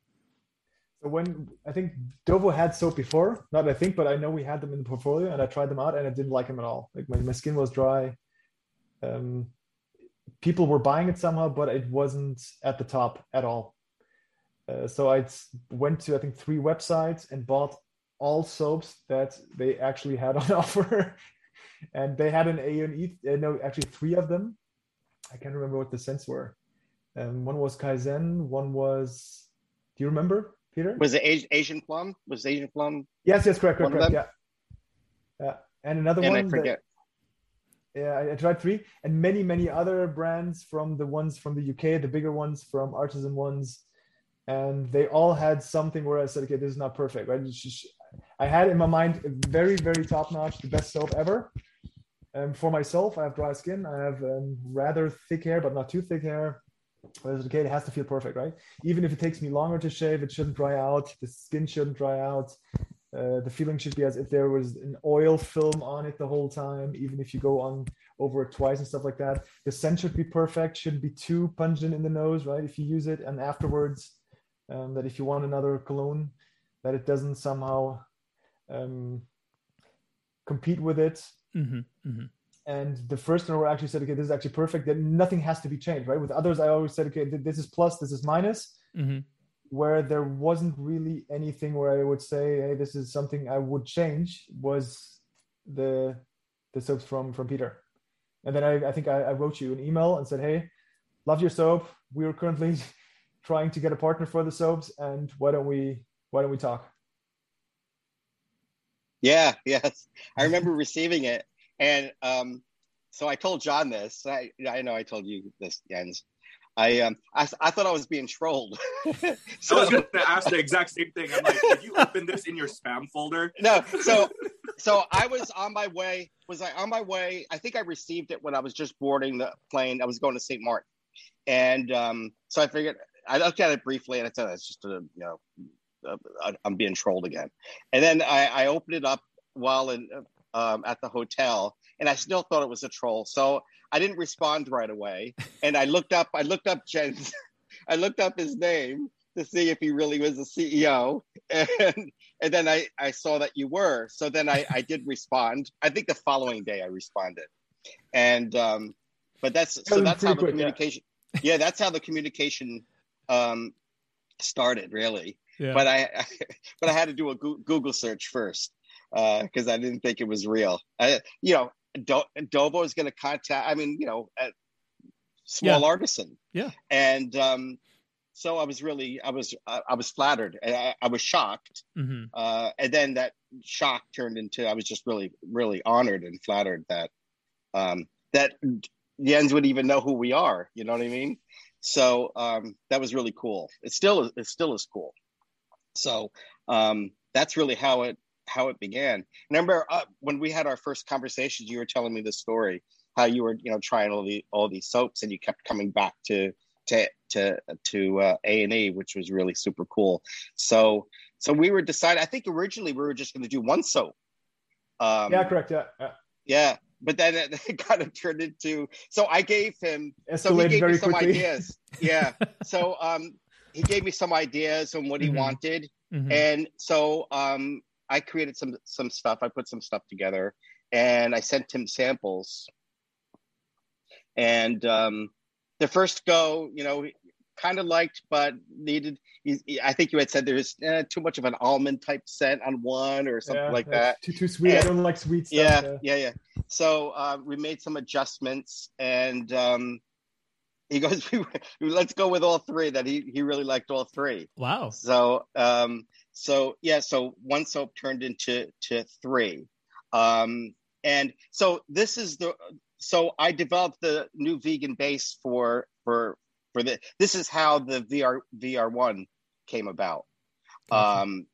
When 1.06 1.48
I 1.66 1.72
think 1.72 1.92
Dovo 2.26 2.54
had 2.54 2.75
soap 2.75 2.96
before, 2.96 3.46
not 3.52 3.68
I 3.68 3.75
think, 3.75 3.96
but 3.96 4.06
I 4.06 4.16
know 4.16 4.30
we 4.30 4.44
had 4.44 4.60
them 4.60 4.72
in 4.72 4.78
the 4.78 4.88
portfolio, 4.88 5.32
and 5.32 5.40
I 5.40 5.46
tried 5.46 5.68
them 5.68 5.78
out, 5.78 5.96
and 5.96 6.06
I 6.06 6.10
didn't 6.10 6.32
like 6.32 6.46
them 6.46 6.58
at 6.58 6.64
all. 6.64 6.90
Like 6.94 7.08
my, 7.08 7.18
my 7.18 7.32
skin 7.32 7.54
was 7.54 7.70
dry. 7.70 8.16
Um, 9.02 9.48
people 10.40 10.66
were 10.66 10.78
buying 10.78 11.08
it 11.08 11.18
somehow, 11.18 11.48
but 11.48 11.68
it 11.68 11.88
wasn't 11.88 12.42
at 12.62 12.78
the 12.78 12.84
top 12.84 13.25
at 13.32 13.44
all. 13.44 13.75
Uh, 14.68 14.86
so 14.86 15.10
I 15.10 15.25
went 15.70 16.00
to 16.00 16.16
I 16.16 16.18
think 16.18 16.36
three 16.36 16.58
websites 16.58 17.30
and 17.30 17.46
bought 17.46 17.76
all 18.18 18.42
soaps 18.42 18.96
that 19.08 19.38
they 19.56 19.78
actually 19.78 20.16
had 20.16 20.36
on 20.42 20.50
offer, 20.52 21.16
and 21.94 22.16
they 22.16 22.30
had 22.30 22.48
an 22.48 22.58
A 22.58 22.80
and 22.80 22.94
E. 23.00 23.16
Uh, 23.28 23.36
no, 23.36 23.58
actually 23.62 23.88
three 23.90 24.14
of 24.14 24.28
them. 24.28 24.56
I 25.32 25.36
can't 25.36 25.54
remember 25.54 25.78
what 25.78 25.90
the 25.90 25.98
scents 25.98 26.26
were. 26.28 26.56
Um, 27.18 27.44
one 27.44 27.58
was 27.58 27.76
Kaizen. 27.76 28.46
One 28.48 28.72
was. 28.72 29.48
Do 29.96 30.04
you 30.04 30.08
remember? 30.08 30.55
Peter? 30.76 30.97
Was 31.00 31.14
it 31.14 31.23
Asian 31.50 31.80
plum? 31.80 32.14
Was 32.28 32.47
Asian 32.47 32.68
plum? 32.68 33.06
Yes, 33.25 33.47
yes, 33.47 33.59
correct, 33.59 33.78
correct, 33.78 33.95
correct. 33.95 34.12
Yeah. 34.12 34.26
Yeah. 35.40 35.54
And 35.83 35.99
another 35.99 36.23
and 36.23 36.30
one. 36.30 36.47
I 36.47 36.49
forget. 36.49 36.80
That, 37.95 38.00
yeah, 38.00 38.33
I 38.33 38.37
tried 38.37 38.61
three, 38.61 38.85
and 39.04 39.21
many, 39.21 39.42
many 39.42 39.71
other 39.71 40.06
brands 40.06 40.64
from 40.64 40.99
the 40.99 41.06
ones 41.06 41.38
from 41.38 41.54
the 41.54 41.71
UK, 41.71 42.02
the 42.02 42.09
bigger 42.09 42.30
ones, 42.30 42.62
from 42.62 42.95
artisan 42.95 43.35
ones, 43.35 43.85
and 44.49 44.92
they 44.92 45.06
all 45.06 45.33
had 45.33 45.62
something 45.62 46.04
where 46.04 46.18
I 46.18 46.26
said, 46.26 46.45
okay, 46.45 46.56
this 46.56 46.71
is 46.71 46.76
not 46.76 46.95
perfect, 46.95 47.26
right? 47.26 47.40
I 48.38 48.47
had 48.47 48.68
in 48.68 48.76
my 48.76 48.87
mind 48.87 49.23
a 49.25 49.49
very, 49.49 49.76
very 49.76 50.04
top 50.04 50.30
notch, 50.30 50.59
the 50.59 50.68
best 50.68 50.92
soap 50.92 51.14
ever. 51.16 51.50
Um, 52.35 52.52
for 52.52 52.71
myself, 52.71 53.16
I 53.16 53.25
have 53.25 53.35
dry 53.35 53.54
skin. 53.54 53.87
I 53.87 53.97
have 53.97 54.23
um, 54.23 54.59
rather 54.62 55.09
thick 55.30 55.42
hair, 55.42 55.62
but 55.62 55.73
not 55.73 55.88
too 55.88 56.02
thick 56.02 56.23
hair. 56.23 56.61
Whereas 57.22 57.46
okay, 57.46 57.60
it 57.60 57.66
has 57.66 57.84
to 57.84 57.90
feel 57.90 58.04
perfect, 58.04 58.36
right? 58.36 58.54
Even 58.84 59.04
if 59.04 59.12
it 59.12 59.18
takes 59.18 59.42
me 59.42 59.50
longer 59.50 59.78
to 59.78 59.90
shave, 59.90 60.22
it 60.22 60.32
shouldn't 60.32 60.56
dry 60.56 60.78
out. 60.78 61.14
The 61.20 61.26
skin 61.26 61.66
shouldn't 61.66 61.96
dry 61.96 62.20
out. 62.20 62.52
Uh, 63.16 63.40
the 63.40 63.50
feeling 63.50 63.78
should 63.78 63.96
be 63.96 64.04
as 64.04 64.16
if 64.16 64.28
there 64.28 64.50
was 64.50 64.76
an 64.76 64.96
oil 65.04 65.38
film 65.38 65.82
on 65.82 66.04
it 66.04 66.18
the 66.18 66.26
whole 66.26 66.48
time, 66.48 66.92
even 66.94 67.18
if 67.18 67.32
you 67.32 67.40
go 67.40 67.60
on 67.60 67.86
over 68.18 68.42
it 68.42 68.52
twice 68.52 68.78
and 68.78 68.86
stuff 68.86 69.04
like 69.04 69.16
that. 69.16 69.44
The 69.64 69.72
scent 69.72 70.00
should 70.00 70.16
be 70.16 70.25
perfect, 70.25 70.76
shouldn't 70.76 71.02
be 71.02 71.10
too 71.10 71.52
pungent 71.56 71.94
in 71.94 72.02
the 72.02 72.10
nose, 72.10 72.44
right? 72.44 72.64
If 72.64 72.78
you 72.78 72.84
use 72.84 73.06
it 73.06 73.20
and 73.20 73.40
afterwards, 73.40 74.12
um, 74.68 74.94
that 74.94 75.06
if 75.06 75.18
you 75.18 75.25
want 75.25 75.44
another 75.44 75.78
cologne, 75.78 76.30
that 76.82 76.94
it 76.94 77.06
doesn't 77.06 77.36
somehow 77.36 78.00
um, 78.68 79.22
compete 80.46 80.80
with 80.80 80.98
it. 80.98 81.25
Mm-hmm, 81.56 81.78
mm-hmm 82.08 82.26
and 82.66 82.96
the 83.08 83.16
first 83.16 83.49
row 83.49 83.64
actually 83.64 83.88
said, 83.88 84.02
okay, 84.02 84.14
this 84.14 84.25
is 84.25 84.30
actually 84.30 84.50
perfect. 84.50 84.87
That 84.87 84.99
nothing 84.99 85.40
has 85.40 85.61
to 85.61 85.68
be 85.68 85.78
changed, 85.78 86.08
right? 86.08 86.20
With 86.20 86.32
others, 86.32 86.58
I 86.58 86.68
always 86.68 86.92
said, 86.94 87.06
okay, 87.06 87.25
this 87.25 87.58
is 87.58 87.66
plus, 87.66 87.99
this 87.99 88.11
is 88.11 88.25
minus. 88.25 88.76
Mm-hmm. 88.96 89.18
Where 89.68 90.02
there 90.02 90.25
wasn't 90.25 90.75
really 90.76 91.25
anything 91.30 91.75
where 91.75 91.99
I 91.99 92.02
would 92.02 92.20
say, 92.20 92.61
hey, 92.61 92.75
this 92.75 92.96
is 92.96 93.12
something 93.12 93.49
I 93.49 93.58
would 93.58 93.85
change 93.85 94.46
was 94.61 95.20
the 95.66 96.16
the 96.73 96.80
soaps 96.80 97.04
from 97.04 97.32
from 97.32 97.49
Peter. 97.49 97.78
And 98.44 98.54
then 98.54 98.62
I, 98.62 98.88
I 98.88 98.92
think 98.92 99.08
I, 99.08 99.23
I 99.23 99.32
wrote 99.32 99.61
you 99.61 99.73
an 99.73 99.80
email 99.80 100.18
and 100.18 100.26
said, 100.26 100.40
hey, 100.40 100.70
love 101.25 101.40
your 101.40 101.50
soap. 101.50 101.88
We 102.12 102.25
are 102.25 102.32
currently 102.32 102.76
trying 103.44 103.70
to 103.73 103.80
get 103.80 103.92
a 103.92 103.96
partner 103.96 104.26
for 104.26 104.44
the 104.44 104.52
soaps, 104.52 104.90
and 104.99 105.32
why 105.38 105.52
don't 105.52 105.66
we 105.66 106.00
why 106.30 106.42
don't 106.42 106.50
we 106.50 106.56
talk? 106.56 106.88
Yeah, 109.23 109.54
yes, 109.64 110.08
I 110.37 110.44
remember 110.44 110.73
receiving 110.73 111.25
it 111.25 111.44
and 111.78 112.12
um, 112.23 112.62
so 113.11 113.28
I 113.28 113.35
told 113.35 113.61
John 113.61 113.90
this. 113.90 114.25
I, 114.26 114.50
I 114.68 114.83
know 114.83 114.95
I 114.95 115.02
told 115.02 115.26
you 115.26 115.52
this, 115.61 115.80
Jens. 115.90 116.25
I 116.76 117.00
um 117.00 117.16
I, 117.35 117.49
I 117.61 117.71
thought 117.71 117.87
I 117.87 117.90
was 117.90 118.06
being 118.06 118.26
trolled. 118.26 118.78
so, 119.61 119.76
I 119.78 119.80
was 119.80 119.90
going 119.90 120.04
to 120.12 120.30
ask 120.30 120.50
the 120.50 120.59
exact 120.59 120.90
same 120.90 121.11
thing. 121.12 121.30
I'm 121.35 121.42
like, 121.42 121.59
did 121.61 121.83
you 121.83 121.95
open 121.97 122.26
this 122.26 122.47
in 122.47 122.56
your 122.56 122.68
spam 122.68 123.09
folder? 123.11 123.52
No. 123.61 123.83
So 124.02 124.28
so 124.78 125.04
I 125.11 125.26
was 125.26 125.50
on 125.52 125.73
my 125.73 125.87
way. 125.88 126.30
Was 126.49 126.61
I 126.61 126.73
on 126.73 126.90
my 126.90 127.00
way? 127.00 127.47
I 127.50 127.56
think 127.56 127.76
I 127.76 127.80
received 127.80 128.30
it 128.30 128.42
when 128.42 128.54
I 128.54 128.61
was 128.61 128.75
just 128.75 128.99
boarding 128.99 129.38
the 129.38 129.52
plane. 129.71 130.02
I 130.02 130.04
was 130.04 130.18
going 130.18 130.35
to 130.35 130.40
St. 130.40 130.61
Martin, 130.62 130.87
and 131.47 131.90
um, 131.92 132.33
so 132.49 132.61
I 132.61 132.66
figured 132.66 132.97
I 133.26 133.38
looked 133.38 133.61
at 133.61 133.71
it 133.71 133.83
briefly, 133.83 134.18
and 134.18 134.28
I 134.28 134.30
said 134.35 134.49
it's 134.50 134.68
just 134.68 134.85
a 134.85 134.88
you 134.88 135.09
know 135.16 135.40
I'm 136.64 136.76
being 136.76 136.95
trolled 136.95 137.25
again. 137.25 137.50
And 137.92 138.02
then 138.02 138.23
I, 138.23 138.47
I 138.47 138.66
opened 138.66 138.97
it 138.97 139.04
up 139.04 139.21
while 139.54 139.90
in 139.90 140.09
um, 140.56 140.84
at 140.86 140.98
the 141.02 141.08
hotel, 141.08 141.76
and 142.00 142.08
I 142.08 142.14
still 142.14 142.42
thought 142.42 142.62
it 142.62 142.68
was 142.68 142.82
a 142.82 142.88
troll. 142.88 143.26
So 143.26 143.60
I 143.92 143.98
didn't 143.98 144.16
respond 144.16 144.68
right 144.70 144.88
away, 144.88 145.34
and 145.62 145.76
I 145.76 145.84
looked 145.84 146.12
up. 146.12 146.28
I 146.34 146.42
looked 146.42 146.66
up 146.66 146.86
Jens. 146.86 147.32
I 147.88 147.96
looked 147.96 148.20
up 148.20 148.38
his 148.38 148.56
name 148.56 149.10
to 149.36 149.44
see 149.44 149.68
if 149.68 149.76
he 149.80 149.90
really 149.90 150.18
was 150.18 150.38
a 150.38 150.44
CEO, 150.44 151.20
and 151.50 152.10
and 152.42 152.54
then 152.54 152.66
I 152.66 152.88
I 152.98 153.10
saw 153.10 153.38
that 153.38 153.52
you 153.54 153.68
were. 153.68 154.08
So 154.10 154.30
then 154.30 154.48
I 154.48 154.64
I 154.70 154.80
did 154.80 155.06
respond. 155.06 155.70
I 155.82 155.90
think 155.90 156.08
the 156.08 156.14
following 156.14 156.64
day 156.64 156.80
I 156.80 156.86
responded, 156.86 157.46
and 158.14 158.54
um, 158.56 158.94
but 159.42 159.52
that's 159.52 159.78
so 159.86 160.00
that's 160.00 160.25
how 160.25 160.34
the 160.34 160.46
communication. 160.46 161.02
Yeah. 161.34 161.40
yeah, 161.42 161.56
that's 161.58 161.78
how 161.78 161.90
the 161.90 162.00
communication 162.00 162.86
um 163.28 163.75
started 164.40 164.92
really. 164.92 165.36
Yeah. 165.58 165.75
But 165.75 165.86
I, 165.86 166.08
I, 166.16 166.25
but 166.80 166.90
I 166.90 166.92
had 166.92 167.08
to 167.08 167.14
do 167.14 167.30
a 167.30 167.34
Google 167.34 167.92
search 167.92 168.28
first 168.28 168.72
because 169.12 169.68
uh, 169.68 169.72
I 169.72 169.78
didn't 169.78 170.00
think 170.00 170.20
it 170.20 170.28
was 170.28 170.46
real. 170.46 170.80
I, 170.98 171.20
you 171.42 171.54
know, 171.54 171.70
Do- 171.94 172.25
Dovo 172.38 172.84
is 172.84 172.94
going 172.94 173.06
to 173.06 173.12
contact. 173.12 173.68
I 173.68 173.75
mean, 173.75 173.96
you 174.00 174.06
know, 174.06 174.28
small 175.44 175.80
yeah. 175.80 175.86
artisan. 175.86 176.36
Yeah. 176.52 176.70
And 176.90 177.34
um, 177.36 177.78
so 178.32 178.58
I 178.58 178.64
was 178.64 178.82
really, 178.82 179.20
I 179.22 179.30
was, 179.30 179.54
I, 179.66 179.80
I 179.88 179.94
was 179.94 180.10
flattered. 180.10 180.58
I, 180.62 180.94
I 181.00 181.08
was 181.08 181.22
shocked. 181.22 181.84
Mm-hmm. 181.96 182.25
Uh, 182.34 182.70
and 182.78 182.92
then 182.92 183.14
that 183.14 183.32
shock 183.64 184.02
turned 184.14 184.36
into, 184.36 184.68
I 184.68 184.75
was 184.75 184.84
just 184.84 185.06
really, 185.06 185.32
really 185.50 185.80
honored 185.84 186.25
and 186.25 186.38
flattered 186.44 186.84
that 186.88 187.10
um, 187.72 188.06
that 188.32 188.54
Jens 189.22 189.54
would 189.54 189.66
even 189.66 189.86
know 189.86 190.00
who 190.00 190.14
we 190.14 190.32
are. 190.32 190.68
You 190.75 190.84
know 190.84 190.92
what 190.92 191.02
I 191.02 191.08
mean? 191.08 191.38
So 191.80 192.32
um, 192.36 192.75
that 192.90 193.00
was 193.00 193.14
really 193.14 193.32
cool. 193.34 193.70
It 193.82 193.92
still, 193.92 194.30
it 194.36 194.46
still 194.46 194.75
is 194.75 194.86
cool. 194.92 195.14
So 195.94 196.30
um, 196.68 197.12
that's 197.32 197.56
really 197.56 197.75
how 197.75 198.02
it 198.02 198.18
how 198.48 198.68
it 198.68 198.78
began. 198.80 199.24
Remember 199.50 199.86
uh, 199.90 200.02
when 200.20 200.38
we 200.38 200.50
had 200.50 200.66
our 200.66 200.76
first 200.76 201.06
conversations, 201.06 201.70
you 201.70 201.78
were 201.78 201.86
telling 201.86 202.14
me 202.14 202.20
the 202.20 202.32
story 202.32 202.82
how 203.16 203.24
you 203.24 203.42
were 203.42 203.56
you 203.60 203.70
know 203.70 203.78
trying 203.82 204.10
all 204.10 204.24
the 204.24 204.44
all 204.52 204.68
these 204.68 204.86
soaps 204.86 205.22
and 205.22 205.32
you 205.32 205.38
kept 205.38 205.64
coming 205.64 205.90
back 205.90 206.14
to 206.26 206.52
to 206.86 207.08
to 207.30 207.58
to 207.84 208.20
uh, 208.20 208.36
A 208.44 208.62
and 208.62 208.72
E, 208.72 208.90
which 208.90 209.14
was 209.16 209.30
really 209.30 209.54
super 209.54 209.84
cool. 209.86 210.22
So 210.54 211.06
so 211.38 211.52
we 211.52 211.70
were 211.70 211.82
deciding. 211.82 212.22
I 212.22 212.26
think 212.26 212.44
originally 212.46 212.92
we 212.92 212.98
were 212.98 213.14
just 213.14 213.34
going 213.34 213.42
to 213.42 213.48
do 213.48 213.60
one 213.60 213.82
soap. 213.82 214.14
Um, 215.00 215.32
yeah, 215.32 215.44
correct. 215.44 215.70
Yeah, 215.70 215.84
yeah. 216.00 216.10
Yeah, 216.46 216.76
but 217.02 217.16
then 217.16 217.34
it, 217.34 217.60
it, 217.68 217.78
kind 217.78 218.02
of 218.02 218.12
turned 218.14 218.40
into. 218.40 218.88
So 219.10 219.26
I 219.26 219.42
gave 219.42 219.74
him. 219.80 220.14
Escalated 220.32 220.38
so 220.38 220.56
he 220.56 220.68
gave 220.68 220.82
me 220.82 220.96
some 220.96 221.12
quickly. 221.12 221.30
ideas. 221.30 221.78
Yeah. 222.00 222.32
so 222.64 222.96
um, 223.00 223.34
he 223.72 223.82
gave 223.82 224.04
me 224.04 224.10
some 224.10 224.32
ideas 224.32 224.94
on 224.94 225.08
what 225.08 225.20
he 225.20 225.28
mm-hmm. 225.28 225.38
wanted, 225.38 225.90
mm-hmm. 226.12 226.32
and 226.32 226.68
so 226.76 227.26
um, 227.30 227.82
I 228.08 228.20
created 228.20 228.56
some 228.56 228.76
some 228.84 229.10
stuff. 229.10 229.38
I 229.42 229.48
put 229.48 229.68
some 229.68 229.80
stuff 229.80 230.02
together, 230.08 230.54
and 230.92 231.34
I 231.34 231.40
sent 231.40 231.72
him 231.75 231.86
samples. 231.86 232.68
And 234.36 234.84
um, 234.84 235.30
the 235.80 235.88
first 235.88 236.26
go, 236.26 236.68
you 236.75 236.84
know, 236.84 237.06
kind 237.56 237.78
of 237.78 237.86
liked, 237.86 238.22
but 238.30 238.54
needed. 238.76 239.18
I 239.82 239.92
think 239.92 240.12
you 240.12 240.18
had 240.18 240.30
said 240.30 240.44
there's 240.44 240.75
eh, 240.82 241.04
too 241.08 241.20
much 241.20 241.38
of 241.38 241.44
an 241.44 241.54
almond 241.60 242.02
type 242.02 242.22
scent 242.26 242.62
on 242.62 242.82
one 242.82 243.28
or 243.28 243.40
something 243.40 243.64
yeah, 243.64 243.70
like 243.70 243.90
that. 243.90 244.20
Too 244.22 244.32
too 244.32 244.48
sweet. 244.48 244.72
And, 244.72 244.78
I 244.80 244.82
don't 244.82 245.02
like 245.02 245.16
sweet 245.16 245.46
stuff. 245.46 245.58
Yeah, 245.58 245.80
yeah, 245.82 245.96
yeah. 246.02 246.16
yeah. 246.16 246.62
So 246.68 247.10
uh, 247.10 247.38
we 247.44 247.56
made 247.56 247.80
some 247.80 247.96
adjustments, 247.96 248.90
and 248.98 249.52
um, 249.52 250.00
he 250.88 251.00
goes, 251.00 251.28
"Let's 251.80 252.14
go 252.14 252.28
with 252.28 252.42
all 252.42 252.58
three. 252.58 252.90
That 252.90 253.06
he 253.06 253.30
he 253.32 253.42
really 253.42 253.64
liked 253.64 253.90
all 253.90 254.04
three. 254.04 254.48
Wow. 254.56 254.90
So 254.90 255.46
um, 255.54 256.06
so 256.38 256.76
yeah, 256.83 257.00
so 257.00 257.35
one 257.43 257.64
soap 257.64 257.95
turned 257.99 258.23
into 258.23 258.71
to 258.83 259.05
three, 259.23 259.69
um, 260.12 260.75
and 261.02 261.33
so 261.50 261.81
this 261.88 262.19
is 262.19 262.37
the 262.37 262.55
so 262.99 263.33
I 263.38 263.52
developed 263.52 264.02
the 264.02 264.28
new 264.35 264.61
vegan 264.61 264.95
base 264.95 265.38
for 265.43 265.87
for 266.05 266.37
for 266.75 266.83
the. 266.83 266.99
This 267.18 267.35
is 267.35 267.49
how 267.49 267.79
the 267.79 268.03
VR 268.03 268.40
VR 268.57 268.92
one 268.92 269.27
came 269.66 269.88
about. 269.88 270.27
Um, 270.90 271.46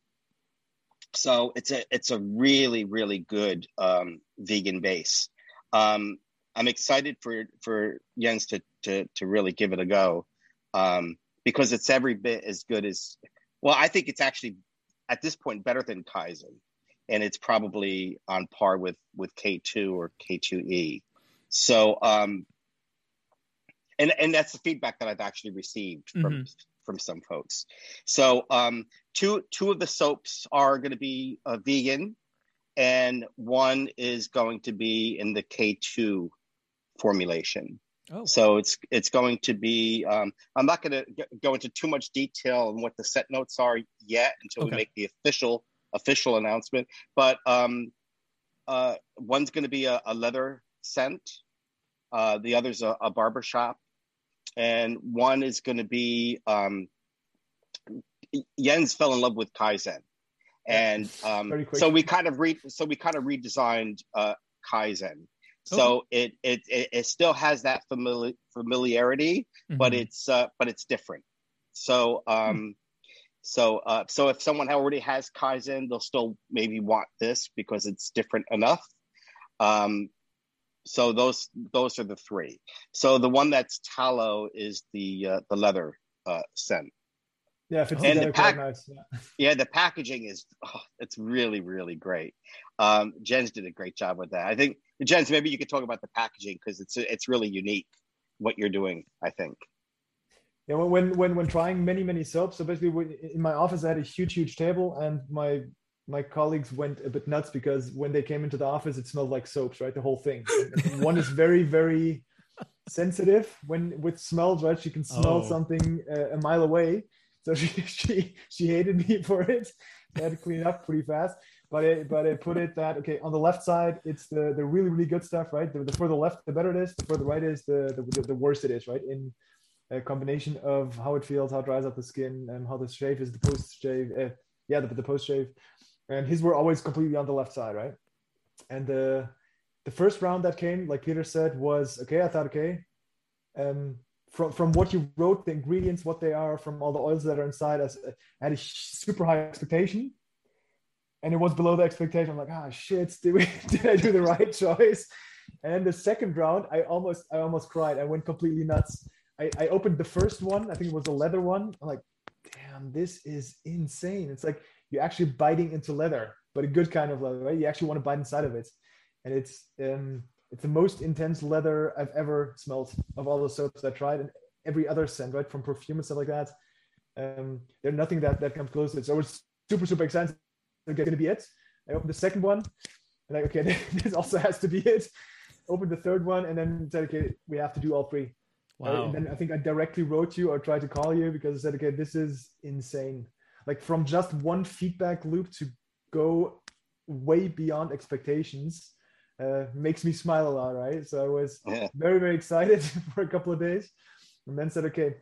so 1.14 1.52
it's 1.54 1.70
a 1.70 1.84
it's 1.92 2.10
a 2.10 2.18
really 2.18 2.84
really 2.84 3.20
good 3.20 3.68
um, 3.78 4.20
vegan 4.36 4.80
base. 4.80 5.28
Um, 5.72 6.18
I'm 6.56 6.66
excited 6.66 7.18
for 7.20 7.44
for 7.60 8.00
Jens 8.18 8.46
to 8.46 8.60
to 8.82 9.06
to 9.14 9.28
really 9.28 9.52
give 9.52 9.72
it 9.72 9.78
a 9.78 9.86
go 9.86 10.26
um, 10.74 11.18
because 11.44 11.72
it's 11.72 11.88
every 11.88 12.14
bit 12.14 12.42
as 12.42 12.64
good 12.64 12.84
as. 12.84 13.16
Well, 13.60 13.76
I 13.78 13.86
think 13.86 14.08
it's 14.08 14.20
actually 14.20 14.56
at 15.12 15.20
this 15.20 15.36
point 15.36 15.62
better 15.62 15.82
than 15.82 16.04
Kaizen, 16.04 16.54
and 17.06 17.22
it's 17.22 17.36
probably 17.36 18.18
on 18.26 18.46
par 18.46 18.78
with 18.78 18.96
with 19.14 19.34
K2 19.36 19.92
or 19.92 20.10
K2E. 20.26 21.02
So, 21.50 21.98
um, 22.00 22.46
and 23.98 24.10
and 24.18 24.32
that's 24.32 24.52
the 24.52 24.58
feedback 24.64 24.98
that 24.98 25.08
I've 25.08 25.20
actually 25.20 25.50
received 25.50 26.08
from 26.08 26.22
mm-hmm. 26.22 26.42
from 26.86 26.98
some 26.98 27.20
folks. 27.20 27.66
So, 28.06 28.46
um, 28.48 28.86
two 29.12 29.44
two 29.50 29.70
of 29.70 29.78
the 29.78 29.86
soaps 29.86 30.46
are 30.50 30.78
going 30.78 30.92
to 30.92 30.98
be 30.98 31.38
uh, 31.44 31.58
vegan, 31.58 32.16
and 32.78 33.26
one 33.36 33.90
is 33.98 34.28
going 34.28 34.60
to 34.60 34.72
be 34.72 35.18
in 35.20 35.34
the 35.34 35.42
K2 35.42 36.30
formulation. 36.98 37.80
Oh. 38.12 38.24
So 38.26 38.58
it's 38.58 38.76
it's 38.90 39.08
going 39.08 39.38
to 39.42 39.54
be. 39.54 40.04
Um, 40.04 40.32
I'm 40.54 40.66
not 40.66 40.82
going 40.82 40.92
to 40.92 41.26
go 41.42 41.54
into 41.54 41.70
too 41.70 41.88
much 41.88 42.10
detail 42.10 42.68
on 42.68 42.82
what 42.82 42.92
the 42.98 43.04
set 43.04 43.26
notes 43.30 43.58
are 43.58 43.78
yet 44.04 44.34
until 44.42 44.64
okay. 44.64 44.70
we 44.70 44.76
make 44.76 44.90
the 44.94 45.06
official 45.24 45.64
official 45.94 46.36
announcement. 46.36 46.88
But 47.16 47.38
um, 47.46 47.92
uh, 48.68 48.96
one's 49.16 49.50
going 49.50 49.64
to 49.64 49.70
be 49.70 49.86
a, 49.86 50.00
a, 50.04 50.14
leather 50.14 50.62
scent. 50.82 51.22
Uh, 52.12 52.38
the 52.38 52.56
other's 52.56 52.82
a, 52.82 52.96
a 53.00 53.10
barbershop, 53.10 53.78
and 54.56 54.98
one 55.00 55.42
is 55.42 55.60
going 55.60 55.78
to 55.78 55.84
be. 55.84 56.40
Um, 56.46 56.88
Jens 58.60 58.94
fell 58.94 59.14
in 59.14 59.20
love 59.20 59.36
with 59.36 59.52
Kaizen, 59.54 60.00
and 60.68 61.10
um, 61.24 61.66
so 61.72 61.88
we 61.88 62.02
kind 62.02 62.26
of 62.26 62.40
re 62.40 62.58
so 62.68 62.84
we 62.84 62.96
kind 62.96 63.16
of 63.16 63.24
redesigned 63.24 64.00
uh, 64.14 64.34
Kaizen 64.70 65.26
so 65.64 66.06
it, 66.10 66.32
it 66.42 66.62
it 66.68 67.06
still 67.06 67.32
has 67.32 67.62
that 67.62 67.82
famili- 67.90 68.36
familiarity, 68.52 69.46
mm-hmm. 69.70 69.78
but 69.78 69.94
it's 69.94 70.28
uh, 70.28 70.48
but 70.58 70.68
it's 70.68 70.84
different. 70.84 71.24
So 71.72 72.22
um, 72.26 72.36
mm-hmm. 72.36 72.68
so 73.42 73.78
uh, 73.78 74.04
so 74.08 74.28
if 74.28 74.42
someone 74.42 74.68
already 74.68 75.00
has 75.00 75.30
Kaizen, 75.30 75.88
they'll 75.88 76.00
still 76.00 76.36
maybe 76.50 76.80
want 76.80 77.06
this 77.20 77.50
because 77.56 77.86
it's 77.86 78.10
different 78.10 78.46
enough. 78.50 78.84
Um, 79.60 80.08
so 80.84 81.12
those 81.12 81.48
those 81.72 81.98
are 81.98 82.04
the 82.04 82.16
three. 82.16 82.60
So 82.92 83.18
the 83.18 83.28
one 83.28 83.50
that's 83.50 83.80
tallow 83.96 84.48
is 84.52 84.82
the 84.92 85.26
uh, 85.30 85.40
the 85.48 85.56
leather 85.56 85.98
uh, 86.26 86.42
scent. 86.54 86.92
Yeah, 87.70 87.82
if 87.82 87.92
it's 87.92 88.04
and 88.04 88.20
the 88.20 88.32
pack- 88.32 88.56
nice. 88.56 88.86
yeah. 88.86 89.18
yeah. 89.38 89.54
the 89.54 89.64
packaging 89.64 90.24
is 90.24 90.44
oh, 90.64 90.80
it's 90.98 91.16
really 91.16 91.60
really 91.60 91.94
great. 91.94 92.34
Um, 92.78 93.14
Jens 93.22 93.52
did 93.52 93.64
a 93.64 93.70
great 93.70 93.96
job 93.96 94.18
with 94.18 94.30
that. 94.32 94.46
I 94.46 94.56
think 94.56 94.76
Jens, 95.04 95.30
maybe 95.30 95.50
you 95.50 95.58
could 95.58 95.68
talk 95.68 95.82
about 95.82 96.00
the 96.00 96.08
packaging 96.08 96.58
because 96.64 96.80
it's 96.80 96.96
it's 96.96 97.28
really 97.28 97.48
unique 97.48 97.86
what 98.38 98.58
you're 98.58 98.68
doing. 98.68 99.04
I 99.22 99.30
think. 99.30 99.56
Yeah, 100.68 100.76
when 100.76 101.12
when 101.16 101.34
when 101.34 101.46
trying 101.46 101.84
many 101.84 102.02
many 102.02 102.24
soaps, 102.24 102.58
so 102.58 102.64
basically 102.64 103.16
in 103.34 103.40
my 103.40 103.52
office 103.52 103.84
I 103.84 103.88
had 103.88 103.98
a 103.98 104.02
huge 104.02 104.34
huge 104.34 104.56
table, 104.56 104.98
and 104.98 105.20
my 105.28 105.62
my 106.08 106.22
colleagues 106.22 106.72
went 106.72 107.04
a 107.04 107.10
bit 107.10 107.26
nuts 107.26 107.50
because 107.50 107.92
when 107.92 108.12
they 108.12 108.22
came 108.22 108.44
into 108.44 108.56
the 108.56 108.64
office, 108.64 108.98
it 108.98 109.06
smelled 109.06 109.30
like 109.30 109.46
soaps, 109.46 109.80
right? 109.80 109.94
The 109.94 110.00
whole 110.00 110.18
thing. 110.18 110.44
One 110.98 111.18
is 111.18 111.28
very 111.28 111.62
very 111.62 112.24
sensitive 112.88 113.56
when 113.66 114.00
with 114.00 114.20
smells, 114.20 114.62
right? 114.62 114.80
She 114.80 114.90
can 114.90 115.04
smell 115.04 115.42
oh. 115.44 115.48
something 115.48 116.02
uh, 116.10 116.30
a 116.30 116.36
mile 116.38 116.62
away, 116.62 117.04
so 117.44 117.54
she 117.60 117.66
she 117.82 118.34
she 118.48 118.66
hated 118.68 119.08
me 119.08 119.22
for 119.22 119.42
it. 119.42 119.68
I 120.16 120.22
had 120.22 120.32
to 120.32 120.36
clean 120.36 120.64
up 120.64 120.86
pretty 120.86 121.02
fast 121.02 121.36
but 121.72 121.84
it 121.84 122.08
but 122.08 122.26
it 122.26 122.40
put 122.42 122.58
it 122.58 122.76
that 122.76 122.98
okay 122.98 123.18
on 123.20 123.32
the 123.32 123.38
left 123.38 123.62
side 123.64 123.98
it's 124.04 124.26
the 124.28 124.52
the 124.54 124.64
really 124.64 124.90
really 124.90 125.06
good 125.06 125.24
stuff 125.24 125.48
right? 125.52 125.72
The, 125.72 125.82
the 125.82 125.96
further 126.00 126.14
left 126.14 126.44
the 126.46 126.52
better 126.52 126.70
it 126.70 126.76
is. 126.76 126.94
The 126.94 127.06
further 127.06 127.24
right 127.24 127.42
is 127.42 127.64
the 127.64 127.80
the, 127.96 128.22
the 128.22 128.34
worse 128.34 128.62
it 128.62 128.70
is 128.70 128.86
right? 128.86 129.00
In 129.08 129.32
a 129.90 130.00
combination 130.00 130.58
of 130.62 130.96
how 130.96 131.16
it 131.16 131.24
feels 131.24 131.50
how 131.50 131.60
it 131.60 131.64
dries 131.64 131.86
out 131.86 131.96
the 131.96 132.02
skin 132.02 132.46
and 132.50 132.68
how 132.68 132.76
the 132.76 132.88
shave 132.88 133.20
is 133.22 133.32
the 133.32 133.38
post 133.38 133.80
shave 133.82 134.10
uh, 134.20 134.28
yeah 134.68 134.80
the, 134.80 134.94
the 134.94 135.02
post 135.02 135.26
shave. 135.26 135.48
And 136.10 136.26
his 136.26 136.42
were 136.42 136.54
always 136.54 136.82
completely 136.82 137.16
on 137.16 137.26
the 137.26 137.32
left 137.40 137.54
side 137.54 137.74
right? 137.74 137.94
And 138.68 138.86
the 138.86 139.28
the 139.86 139.90
first 139.90 140.20
round 140.22 140.44
that 140.44 140.56
came 140.56 140.86
like 140.86 141.02
peter 141.02 141.24
said 141.24 141.58
was 141.58 142.00
okay 142.02 142.22
i 142.22 142.28
thought 142.28 142.46
okay 142.46 142.78
um 143.58 143.96
from 144.30 144.52
from 144.52 144.70
what 144.72 144.92
you 144.92 145.08
wrote 145.16 145.44
the 145.44 145.52
ingredients 145.52 146.04
what 146.04 146.20
they 146.20 146.32
are 146.32 146.56
from 146.56 146.80
all 146.82 146.92
the 146.92 146.98
oils 146.98 147.24
that 147.24 147.38
are 147.40 147.44
inside 147.44 147.80
I 147.80 147.88
had 148.40 148.52
a 148.52 148.56
super 148.56 149.24
high 149.24 149.40
expectation 149.40 150.12
and 151.22 151.32
it 151.32 151.36
was 151.36 151.54
below 151.54 151.76
the 151.76 151.82
expectation. 151.82 152.30
I'm 152.30 152.38
like, 152.38 152.48
ah, 152.50 152.70
shit, 152.70 153.16
did 153.22 153.34
we 153.34 153.48
did 153.68 153.86
I 153.86 153.96
do 153.96 154.12
the 154.12 154.22
right 154.22 154.52
choice? 154.64 155.06
And 155.64 155.84
the 155.84 155.92
second 155.92 156.36
round, 156.36 156.66
I 156.70 156.82
almost 156.82 157.24
I 157.32 157.38
almost 157.38 157.68
cried. 157.68 157.98
I 157.98 158.04
went 158.04 158.24
completely 158.24 158.64
nuts. 158.64 159.08
I, 159.40 159.50
I 159.58 159.68
opened 159.68 159.98
the 159.98 160.04
first 160.04 160.42
one. 160.42 160.70
I 160.70 160.74
think 160.74 160.90
it 160.90 160.94
was 160.94 161.06
a 161.06 161.12
leather 161.12 161.40
one. 161.40 161.74
I'm 161.80 161.88
like, 161.88 162.00
damn, 162.52 162.92
this 162.92 163.24
is 163.24 163.56
insane. 163.64 164.30
It's 164.30 164.44
like 164.44 164.62
you're 164.90 165.02
actually 165.02 165.26
biting 165.26 165.72
into 165.72 165.92
leather. 165.92 166.34
but 166.54 166.64
a 166.64 166.66
good 166.66 166.90
kind 166.90 167.10
of 167.10 167.22
leather, 167.22 167.38
right? 167.38 167.58
You 167.58 167.66
actually 167.66 167.88
want 167.88 167.98
to 167.98 168.02
bite 168.02 168.18
inside 168.18 168.44
of 168.44 168.54
it, 168.54 168.68
and 169.24 169.32
it's 169.34 169.68
um, 169.80 170.22
it's 170.50 170.62
the 170.62 170.68
most 170.68 171.00
intense 171.00 171.42
leather 171.42 171.92
I've 171.98 172.14
ever 172.14 172.54
smelled 172.58 172.92
of 173.16 173.26
all 173.26 173.42
the 173.42 173.48
soaps 173.48 173.84
I 173.84 173.90
tried, 173.90 174.20
and 174.20 174.30
every 174.66 174.86
other 174.86 175.06
scent, 175.06 175.34
right, 175.34 175.50
from 175.50 175.62
perfume 175.62 175.98
and 175.98 176.04
stuff 176.04 176.18
like 176.18 176.28
that. 176.28 176.50
Um, 177.16 177.60
there's 177.82 177.94
nothing 177.94 178.20
that 178.20 178.40
that 178.40 178.54
comes 178.54 178.70
close 178.70 178.94
it's 178.94 179.10
super 179.70 179.86
super 179.86 180.04
excited. 180.04 180.36
Okay, 180.90 181.04
gonna 181.04 181.16
be 181.16 181.26
it. 181.26 181.46
I 181.88 181.92
opened 181.92 182.10
the 182.10 182.14
second 182.14 182.42
one, 182.42 182.58
and 182.58 183.30
like, 183.30 183.44
okay, 183.44 183.76
this 183.92 184.14
also 184.14 184.38
has 184.38 184.58
to 184.60 184.68
be 184.68 184.80
it. 184.80 185.08
Opened 185.68 185.90
the 185.90 185.96
third 185.96 186.24
one, 186.24 186.46
and 186.46 186.56
then 186.58 186.88
said, 186.90 187.04
okay, 187.04 187.34
we 187.48 187.56
have 187.58 187.72
to 187.74 187.80
do 187.80 187.94
all 187.94 188.04
three. 188.04 188.34
Wow. 188.78 189.04
And 189.06 189.14
then 189.14 189.28
I 189.32 189.36
think 189.36 189.52
I 189.52 189.56
directly 189.58 190.02
wrote 190.02 190.36
you 190.36 190.50
or 190.50 190.58
tried 190.58 190.80
to 190.80 190.88
call 190.88 191.14
you 191.14 191.30
because 191.30 191.64
I 191.64 191.70
said, 191.70 191.74
okay, 191.76 191.90
this 191.90 192.14
is 192.16 192.50
insane. 192.64 193.26
Like 193.66 193.80
from 193.80 194.04
just 194.04 194.34
one 194.34 194.64
feedback 194.64 195.24
loop 195.24 195.50
to 195.52 195.66
go 196.12 196.62
way 197.06 197.46
beyond 197.46 197.92
expectations 197.92 198.90
uh, 199.40 199.66
makes 199.74 200.04
me 200.04 200.12
smile 200.12 200.48
a 200.48 200.50
lot, 200.50 200.70
right? 200.74 201.06
So 201.06 201.24
I 201.24 201.28
was 201.28 201.60
Yeah. 201.66 201.88
very, 201.94 202.18
very 202.18 202.34
excited 202.34 202.82
for 203.14 203.22
a 203.22 203.28
couple 203.28 203.52
of 203.52 203.60
days 203.60 203.88
and 204.48 204.58
then 204.58 204.68
said, 204.68 204.84
okay, 204.86 205.14